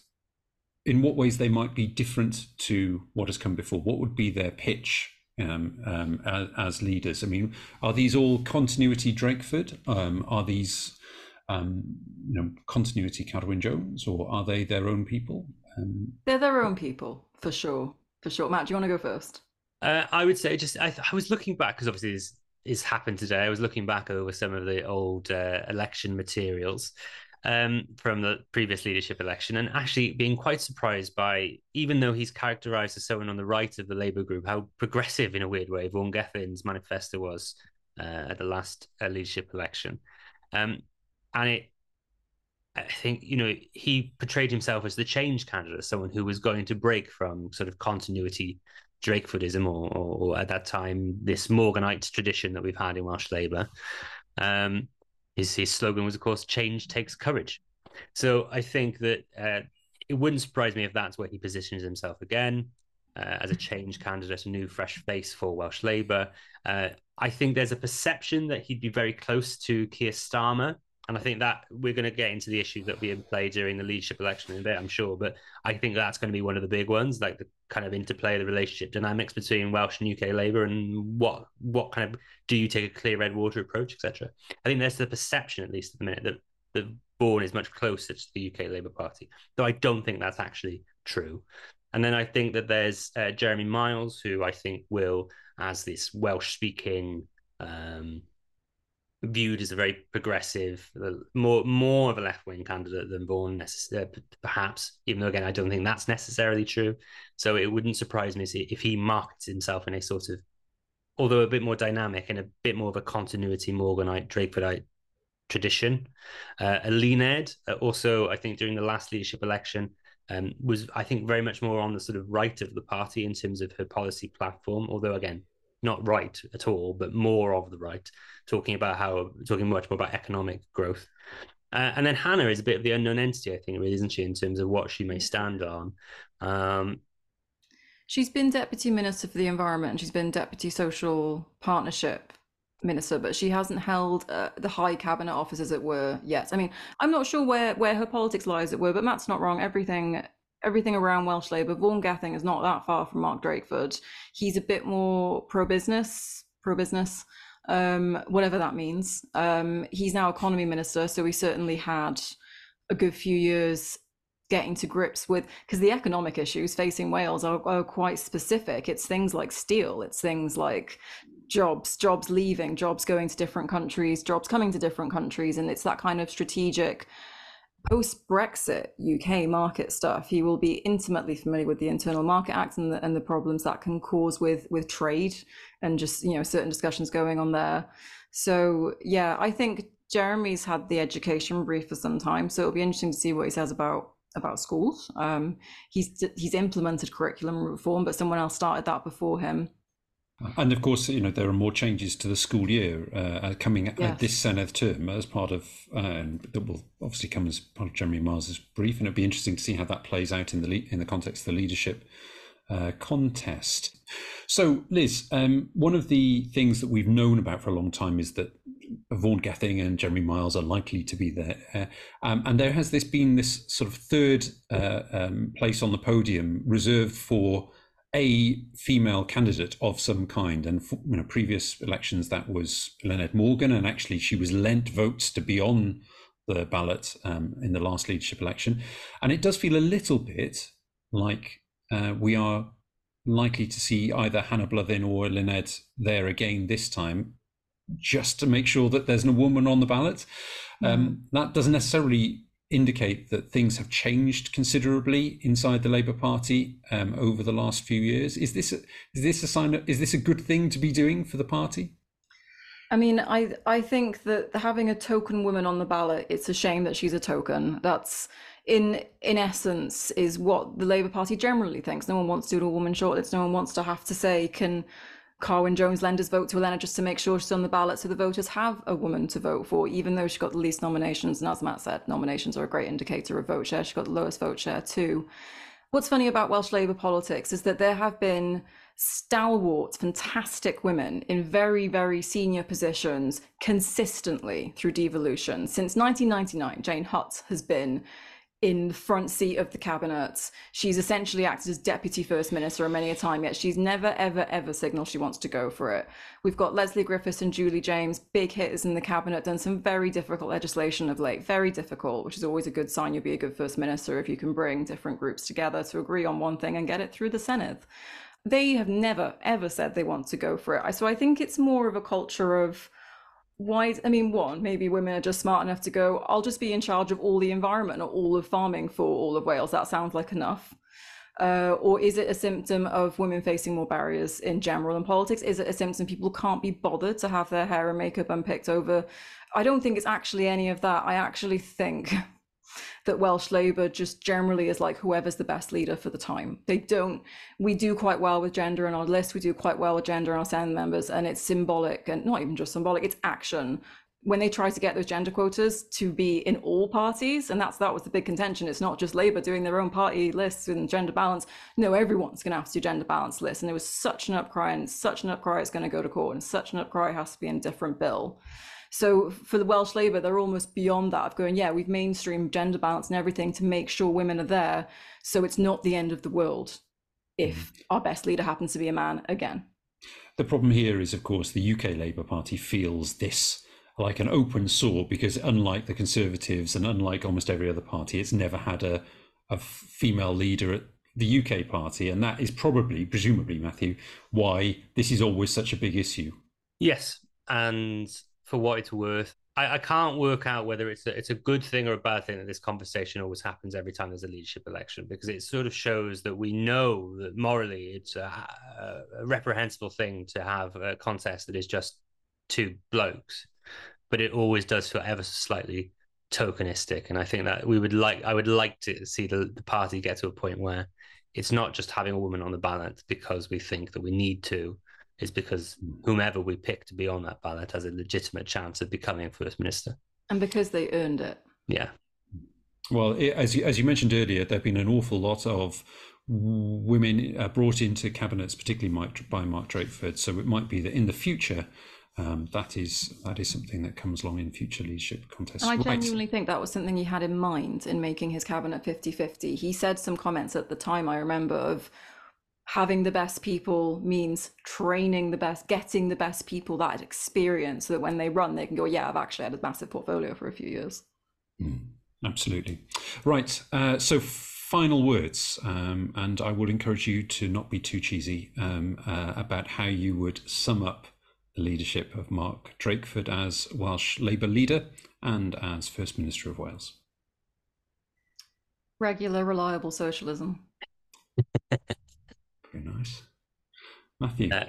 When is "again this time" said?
246.28-247.34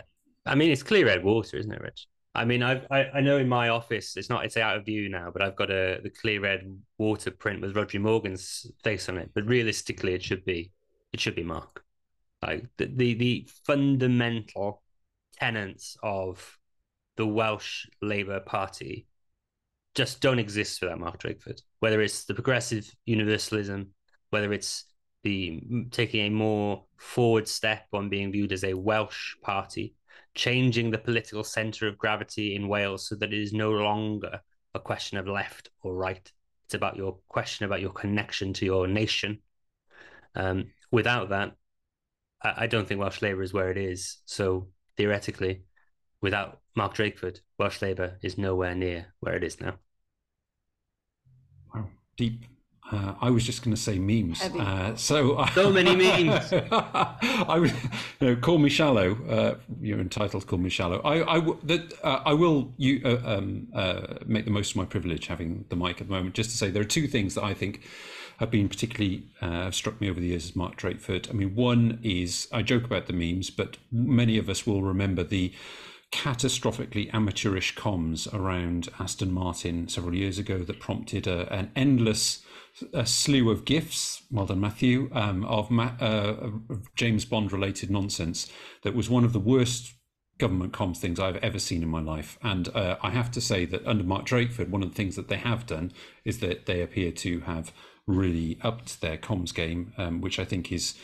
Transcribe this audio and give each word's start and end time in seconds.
I 0.46 0.55
mean, 0.55 0.70
it's 0.70 0.82
clear 0.82 1.07
red 1.07 1.24
water, 1.24 1.57
isn't 1.57 1.72
it, 1.72 1.80
Rich? 1.80 2.07
I 2.34 2.44
mean, 2.44 2.62
I've, 2.62 2.86
I, 2.90 3.07
I 3.14 3.20
know 3.20 3.38
in 3.38 3.49
my 3.49 3.70
office 3.70 4.16
it's 4.16 4.30
not 4.30 4.44
it's 4.44 4.57
out 4.57 4.76
of 4.76 4.84
view 4.84 5.09
now, 5.09 5.30
but 5.32 5.42
I've 5.42 5.57
got 5.57 5.70
a 5.70 6.01
the 6.03 6.11
clear 6.11 6.40
red 6.40 6.78
water 6.96 7.30
print 7.30 7.61
with 7.61 7.74
Rhodri 7.74 8.01
Morgan's 8.01 8.70
face 8.84 9.09
on 9.09 9.18
it. 9.18 9.30
But 9.34 9.46
realistically, 9.46 10.14
it 10.14 10.22
should 10.22 10.44
be 10.44 10.70
it 11.12 11.20
should 11.20 11.34
be 11.34 11.42
Mark. 11.42 11.82
Like 12.42 12.66
the 12.76 12.86
the, 12.86 13.14
the 13.14 13.49
fundamental 13.66 14.82
tenets 15.36 15.96
of 16.03 16.59
the 17.16 17.26
Welsh 17.26 17.86
Labour 18.01 18.40
Party 18.40 19.07
just 19.94 20.20
don't 20.20 20.38
exist 20.38 20.80
without 20.80 21.01
Mark 21.01 21.20
Drakeford. 21.20 21.61
Whether 21.80 22.01
it's 22.01 22.24
the 22.24 22.34
progressive 22.34 22.88
universalism, 23.05 23.88
whether 24.30 24.53
it's 24.53 24.84
the 25.25 25.61
taking 25.91 26.27
a 26.27 26.31
more 26.31 26.85
forward 26.97 27.49
step 27.49 27.87
on 27.93 28.09
being 28.09 28.33
viewed 28.33 28.53
as 28.53 28.64
a 28.64 28.75
Welsh 28.75 29.35
party, 29.43 29.95
changing 30.35 30.91
the 30.91 30.99
political 30.99 31.45
centre 31.45 31.89
of 31.89 31.99
gravity 31.99 32.55
in 32.55 32.69
Wales 32.69 33.09
so 33.09 33.14
that 33.16 33.33
it 33.33 33.41
is 33.41 33.53
no 33.53 33.71
longer 33.71 34.41
a 34.75 34.81
question 34.81 35.19
of 35.19 35.27
left 35.27 35.71
or 35.83 35.95
right. 35.95 36.33
It's 36.66 36.75
about 36.75 36.97
your 36.97 37.19
question 37.29 37.66
about 37.66 37.81
your 37.81 37.93
connection 37.93 38.53
to 38.55 38.64
your 38.64 38.87
nation. 38.87 39.39
Um, 40.35 40.71
without 40.91 41.31
that, 41.31 41.53
I, 42.43 42.55
I 42.59 42.66
don't 42.66 42.87
think 42.87 43.01
Welsh 43.01 43.23
Labour 43.23 43.43
is 43.43 43.53
where 43.53 43.71
it 43.71 43.79
is. 43.79 44.19
So 44.27 44.69
theoretically, 44.97 45.62
without 46.21 46.61
Mark 46.77 46.95
Drakeford, 46.95 47.41
Welsh 47.59 47.83
Labour 47.83 48.19
is 48.23 48.39
nowhere 48.39 48.75
near 48.75 49.14
where 49.21 49.35
it 49.35 49.45
is 49.45 49.61
now. 49.61 49.75
Wow, 51.75 51.89
deep. 52.16 52.45
Uh, 52.91 53.14
I 53.20 53.30
was 53.30 53.45
just 53.45 53.62
going 53.62 53.74
to 53.74 53.80
say 53.80 53.99
memes. 53.99 54.41
Uh, 54.41 54.97
so 54.97 55.45
so 55.55 55.70
many 55.70 55.95
memes. 55.95 56.53
I 56.72 57.59
would, 57.59 57.74
you 58.20 58.28
know, 58.28 58.36
call 58.36 58.59
me 58.59 58.70
shallow. 58.70 59.16
Uh, 59.28 59.55
you're 59.80 60.01
entitled 60.01 60.43
to 60.43 60.49
call 60.49 60.59
me 60.59 60.70
shallow. 60.70 61.01
I 61.03 61.36
I, 61.36 61.41
that, 61.64 61.93
uh, 62.03 62.22
I 62.24 62.32
will 62.32 62.72
you 62.78 63.03
uh, 63.05 63.20
um, 63.24 63.68
uh, 63.74 64.14
make 64.26 64.47
the 64.47 64.51
most 64.51 64.70
of 64.70 64.76
my 64.76 64.86
privilege 64.86 65.26
having 65.26 65.66
the 65.68 65.76
mic 65.76 66.01
at 66.01 66.09
the 66.09 66.12
moment. 66.14 66.34
Just 66.34 66.51
to 66.51 66.57
say 66.57 66.70
there 66.70 66.82
are 66.82 66.86
two 66.86 67.07
things 67.07 67.34
that 67.34 67.45
I 67.45 67.53
think 67.53 67.82
have 68.39 68.51
been 68.51 68.68
particularly 68.68 69.24
have 69.41 69.74
struck 69.74 70.01
me 70.01 70.09
over 70.09 70.20
the 70.20 70.28
years 70.28 70.45
as 70.45 70.57
Mark 70.57 70.76
Drakeford. 70.76 71.28
I 71.28 71.32
mean, 71.32 71.55
one 71.55 71.99
is 72.03 72.49
I 72.53 72.62
joke 72.62 72.84
about 72.84 73.07
the 73.07 73.12
memes, 73.12 73.51
but 73.51 73.76
many 73.93 74.39
of 74.39 74.49
us 74.49 74.66
will 74.66 74.82
remember 74.82 75.24
the 75.24 75.53
catastrophically 76.12 77.12
amateurish 77.12 77.74
comms 77.74 78.32
around 78.32 78.89
Aston 78.99 79.32
Martin 79.32 79.89
several 79.89 80.14
years 80.14 80.39
ago 80.39 80.59
that 80.59 80.80
prompted 80.80 81.26
a, 81.26 81.53
an 81.53 81.70
endless 81.76 82.45
a 82.93 83.07
slew 83.07 83.51
of 83.51 83.64
gifts. 83.64 84.22
Well 84.31 84.47
done, 84.47 84.61
Matthew. 84.61 85.11
Um, 85.12 85.45
of, 85.45 85.70
Ma- 85.70 85.97
uh, 86.01 86.51
James 86.97 87.24
Bond 87.24 87.53
related 87.53 87.91
nonsense 87.91 88.51
that 88.83 88.95
was 88.95 89.11
one 89.11 89.24
of 89.24 89.33
the 89.33 89.41
worst 89.41 89.95
government 90.39 90.72
comms 90.72 90.99
things 90.99 91.18
I've 91.18 91.37
ever 91.37 91.59
seen 91.59 91.83
in 91.83 91.89
my 91.89 92.01
life. 92.01 92.39
And 92.43 92.68
uh, 92.68 92.97
I 93.03 93.11
have 93.11 93.31
to 93.33 93.41
say 93.41 93.64
that 93.66 93.87
under 93.87 94.05
Mark 94.05 94.26
Drakeford, 94.26 94.70
one 94.70 94.83
of 94.83 94.91
the 94.91 94.95
things 94.95 95.16
that 95.16 95.29
they 95.29 95.37
have 95.37 95.66
done 95.66 95.93
is 96.24 96.39
that 96.41 96.66
they 96.66 96.81
appear 96.81 97.11
to 97.12 97.41
have 97.41 97.72
really 98.07 98.59
upped 98.62 99.01
their 99.01 99.18
comms 99.18 99.53
game, 99.53 99.93
um, 99.99 100.20
which 100.20 100.39
I 100.39 100.45
think 100.45 100.72
is 100.72 100.95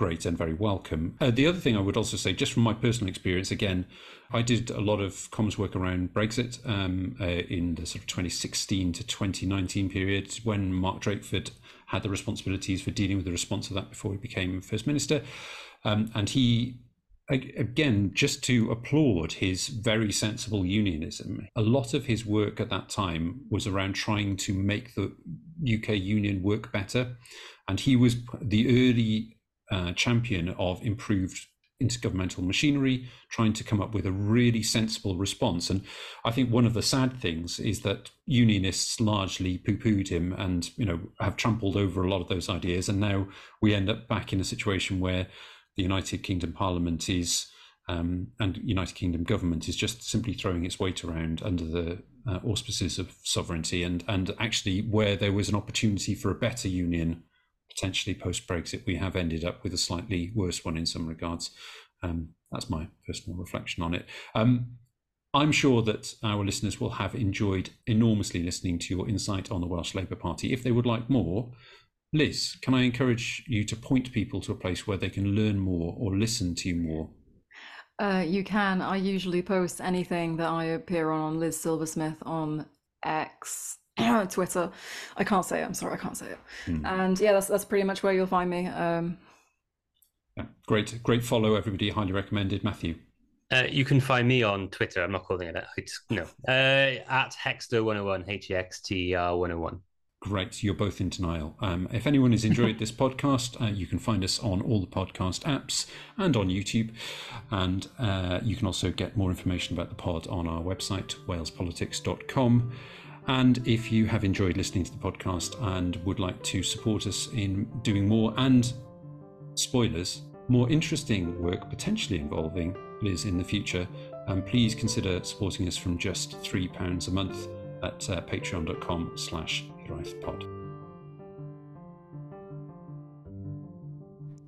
great 0.00 0.24
and 0.24 0.38
very 0.38 0.54
welcome. 0.54 1.14
Uh, 1.20 1.30
the 1.30 1.46
other 1.46 1.58
thing 1.58 1.76
I 1.76 1.80
would 1.80 1.94
also 1.94 2.16
say, 2.16 2.32
just 2.32 2.54
from 2.54 2.62
my 2.62 2.72
personal 2.72 3.10
experience, 3.10 3.50
again, 3.50 3.84
I 4.32 4.40
did 4.40 4.70
a 4.70 4.80
lot 4.80 4.98
of 4.98 5.30
comms 5.30 5.58
work 5.58 5.76
around 5.76 6.14
Brexit 6.14 6.66
um, 6.66 7.16
uh, 7.20 7.26
in 7.26 7.74
the 7.74 7.84
sort 7.84 8.00
of 8.00 8.06
2016 8.06 8.94
to 8.94 9.06
2019 9.06 9.90
period 9.90 10.40
when 10.42 10.72
Mark 10.72 11.02
Drakeford 11.02 11.50
had 11.88 12.02
the 12.02 12.08
responsibilities 12.08 12.80
for 12.80 12.90
dealing 12.90 13.16
with 13.16 13.26
the 13.26 13.30
response 13.30 13.68
of 13.68 13.74
that 13.74 13.90
before 13.90 14.12
he 14.12 14.16
became 14.16 14.62
First 14.62 14.86
Minister. 14.86 15.20
Um, 15.84 16.10
and 16.14 16.30
he 16.30 16.78
again, 17.28 18.10
just 18.12 18.42
to 18.42 18.72
applaud 18.72 19.34
his 19.34 19.68
very 19.68 20.10
sensible 20.10 20.66
unionism. 20.66 21.46
A 21.54 21.60
lot 21.60 21.94
of 21.94 22.06
his 22.06 22.26
work 22.26 22.58
at 22.58 22.70
that 22.70 22.88
time 22.88 23.42
was 23.50 23.68
around 23.68 23.92
trying 23.92 24.36
to 24.38 24.52
make 24.52 24.94
the 24.96 25.12
UK 25.62 25.90
union 25.90 26.42
work 26.42 26.72
better. 26.72 27.16
And 27.68 27.78
he 27.78 27.94
was 27.94 28.16
the 28.40 28.66
early 28.66 29.36
uh, 29.70 29.92
champion 29.92 30.50
of 30.50 30.82
improved 30.82 31.46
intergovernmental 31.82 32.44
machinery, 32.44 33.08
trying 33.30 33.52
to 33.54 33.64
come 33.64 33.80
up 33.80 33.94
with 33.94 34.04
a 34.06 34.12
really 34.12 34.62
sensible 34.62 35.16
response. 35.16 35.70
And 35.70 35.82
I 36.24 36.30
think 36.30 36.50
one 36.50 36.66
of 36.66 36.74
the 36.74 36.82
sad 36.82 37.18
things 37.18 37.58
is 37.58 37.80
that 37.80 38.10
unionists 38.26 39.00
largely 39.00 39.58
poo-pooed 39.58 40.08
him 40.08 40.34
and 40.34 40.70
you 40.76 40.84
know 40.84 41.00
have 41.20 41.36
trampled 41.36 41.76
over 41.76 42.02
a 42.02 42.08
lot 42.08 42.20
of 42.20 42.28
those 42.28 42.48
ideas. 42.48 42.88
And 42.88 43.00
now 43.00 43.28
we 43.62 43.74
end 43.74 43.88
up 43.88 44.08
back 44.08 44.32
in 44.32 44.40
a 44.40 44.44
situation 44.44 45.00
where 45.00 45.26
the 45.76 45.82
United 45.82 46.22
Kingdom 46.22 46.52
Parliament 46.52 47.08
is 47.08 47.46
um, 47.88 48.28
and 48.38 48.58
United 48.58 48.94
Kingdom 48.94 49.24
government 49.24 49.68
is 49.68 49.74
just 49.74 50.02
simply 50.02 50.34
throwing 50.34 50.64
its 50.64 50.78
weight 50.78 51.02
around 51.02 51.42
under 51.42 51.64
the 51.64 52.02
uh, 52.28 52.38
auspices 52.44 52.98
of 52.98 53.14
sovereignty 53.22 53.82
and 53.82 54.04
and 54.06 54.34
actually 54.38 54.82
where 54.82 55.16
there 55.16 55.32
was 55.32 55.48
an 55.48 55.54
opportunity 55.54 56.14
for 56.14 56.30
a 56.30 56.34
better 56.34 56.68
union 56.68 57.22
potentially 57.80 58.14
post 58.14 58.46
Brexit, 58.46 58.84
we 58.86 58.96
have 58.96 59.16
ended 59.16 59.44
up 59.44 59.62
with 59.64 59.72
a 59.72 59.78
slightly 59.78 60.32
worse 60.34 60.64
one 60.64 60.76
in 60.76 60.84
some 60.84 61.06
regards. 61.06 61.50
Um, 62.02 62.30
that's 62.52 62.68
my 62.68 62.88
personal 63.06 63.38
reflection 63.38 63.82
on 63.82 63.94
it. 63.94 64.06
Um, 64.34 64.76
I'm 65.32 65.52
sure 65.52 65.80
that 65.82 66.14
our 66.22 66.44
listeners 66.44 66.80
will 66.80 66.90
have 66.90 67.14
enjoyed 67.14 67.70
enormously 67.86 68.42
listening 68.42 68.78
to 68.80 68.94
your 68.94 69.08
insight 69.08 69.50
on 69.50 69.60
the 69.60 69.66
Welsh 69.66 69.94
Labour 69.94 70.16
Party. 70.16 70.52
If 70.52 70.62
they 70.62 70.72
would 70.72 70.86
like 70.86 71.08
more, 71.08 71.52
Liz, 72.12 72.56
can 72.60 72.74
I 72.74 72.82
encourage 72.82 73.44
you 73.46 73.64
to 73.64 73.76
point 73.76 74.12
people 74.12 74.40
to 74.42 74.52
a 74.52 74.56
place 74.56 74.86
where 74.86 74.98
they 74.98 75.10
can 75.10 75.36
learn 75.36 75.58
more 75.58 75.94
or 75.98 76.16
listen 76.16 76.54
to 76.56 76.68
you 76.68 76.76
more? 76.76 77.10
Uh, 77.98 78.24
you 78.26 78.42
can. 78.42 78.82
I 78.82 78.96
usually 78.96 79.42
post 79.42 79.80
anything 79.80 80.36
that 80.38 80.48
I 80.48 80.64
appear 80.64 81.10
on 81.10 81.20
on 81.20 81.40
Liz 81.40 81.58
Silversmith 81.60 82.16
on 82.22 82.66
X, 83.04 83.78
Twitter. 84.30 84.70
I 85.16 85.24
can't 85.24 85.44
say 85.44 85.62
it. 85.62 85.64
I'm 85.64 85.74
sorry, 85.74 85.94
I 85.94 85.96
can't 85.96 86.16
say 86.16 86.26
it. 86.26 86.38
Mm. 86.66 86.86
And 86.86 87.20
yeah, 87.20 87.32
that's 87.32 87.46
that's 87.46 87.64
pretty 87.64 87.84
much 87.84 88.02
where 88.02 88.12
you'll 88.12 88.26
find 88.26 88.50
me. 88.50 88.66
Um, 88.66 89.18
yeah, 90.36 90.44
great, 90.66 91.02
great 91.02 91.24
follow, 91.24 91.54
everybody. 91.54 91.90
Highly 91.90 92.12
recommended, 92.12 92.64
Matthew. 92.64 92.96
Uh, 93.52 93.64
you 93.68 93.84
can 93.84 94.00
find 94.00 94.28
me 94.28 94.42
on 94.42 94.68
Twitter. 94.68 95.02
I'm 95.02 95.12
not 95.12 95.24
calling 95.24 95.48
it 95.48 95.54
that. 95.54 95.66
It's, 95.76 96.02
no, 96.08 96.22
uh, 96.46 97.02
at 97.10 97.34
Hexter101, 97.44 98.28
H 98.28 98.50
E 98.50 98.54
X 98.54 98.80
T 98.80 99.10
E 99.10 99.14
R 99.14 99.36
101. 99.36 99.80
Great, 100.20 100.62
you're 100.62 100.74
both 100.74 101.00
in 101.00 101.08
denial. 101.08 101.56
Um, 101.60 101.88
if 101.92 102.06
anyone 102.06 102.32
has 102.32 102.44
enjoyed 102.44 102.78
this 102.78 102.92
podcast, 103.04 103.60
uh, 103.60 103.72
you 103.72 103.86
can 103.86 103.98
find 103.98 104.22
us 104.22 104.38
on 104.38 104.60
all 104.60 104.78
the 104.80 104.86
podcast 104.86 105.40
apps 105.44 105.86
and 106.18 106.36
on 106.36 106.48
YouTube. 106.48 106.90
And 107.50 107.88
uh, 107.98 108.40
you 108.42 108.54
can 108.54 108.66
also 108.66 108.90
get 108.90 109.16
more 109.16 109.30
information 109.30 109.76
about 109.76 109.88
the 109.88 109.94
pod 109.94 110.26
on 110.28 110.46
our 110.46 110.60
website, 110.60 111.16
walespolitics.com. 111.26 112.72
And 113.26 113.66
if 113.66 113.92
you 113.92 114.06
have 114.06 114.24
enjoyed 114.24 114.56
listening 114.56 114.84
to 114.84 114.90
the 114.90 114.98
podcast 114.98 115.60
and 115.76 115.96
would 116.04 116.18
like 116.18 116.42
to 116.44 116.62
support 116.62 117.06
us 117.06 117.28
in 117.32 117.64
doing 117.82 118.08
more 118.08 118.34
and 118.36 118.72
spoilers, 119.54 120.22
more 120.48 120.68
interesting 120.68 121.40
work 121.40 121.68
potentially 121.70 122.18
involving 122.18 122.76
Liz 123.02 123.24
in 123.24 123.38
the 123.38 123.44
future, 123.44 123.86
um, 124.26 124.42
please 124.42 124.74
consider 124.74 125.22
supporting 125.22 125.68
us 125.68 125.76
from 125.76 125.96
just 125.98 126.40
£3 126.42 127.08
a 127.08 127.10
month 127.10 127.48
at 127.82 128.10
uh, 128.10 128.20
patreon.com 128.22 129.12
slash 129.16 129.64
pod. 130.20 130.44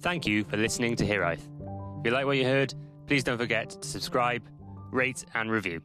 Thank 0.01 0.27
you 0.27 0.45
for 0.45 0.57
listening 0.57 0.97
to 0.97 1.05
Hiraeth. 1.05 1.49
If 2.01 2.07
you 2.07 2.11
like 2.11 2.27
what 2.27 2.37
you 2.37 2.45
heard, 2.45 2.75
please 3.07 3.25
don't 3.25 3.39
forget 3.39 3.71
to 3.71 3.89
subscribe, 3.89 4.43
rate 4.91 5.25
and 5.35 5.51
review. 5.51 5.83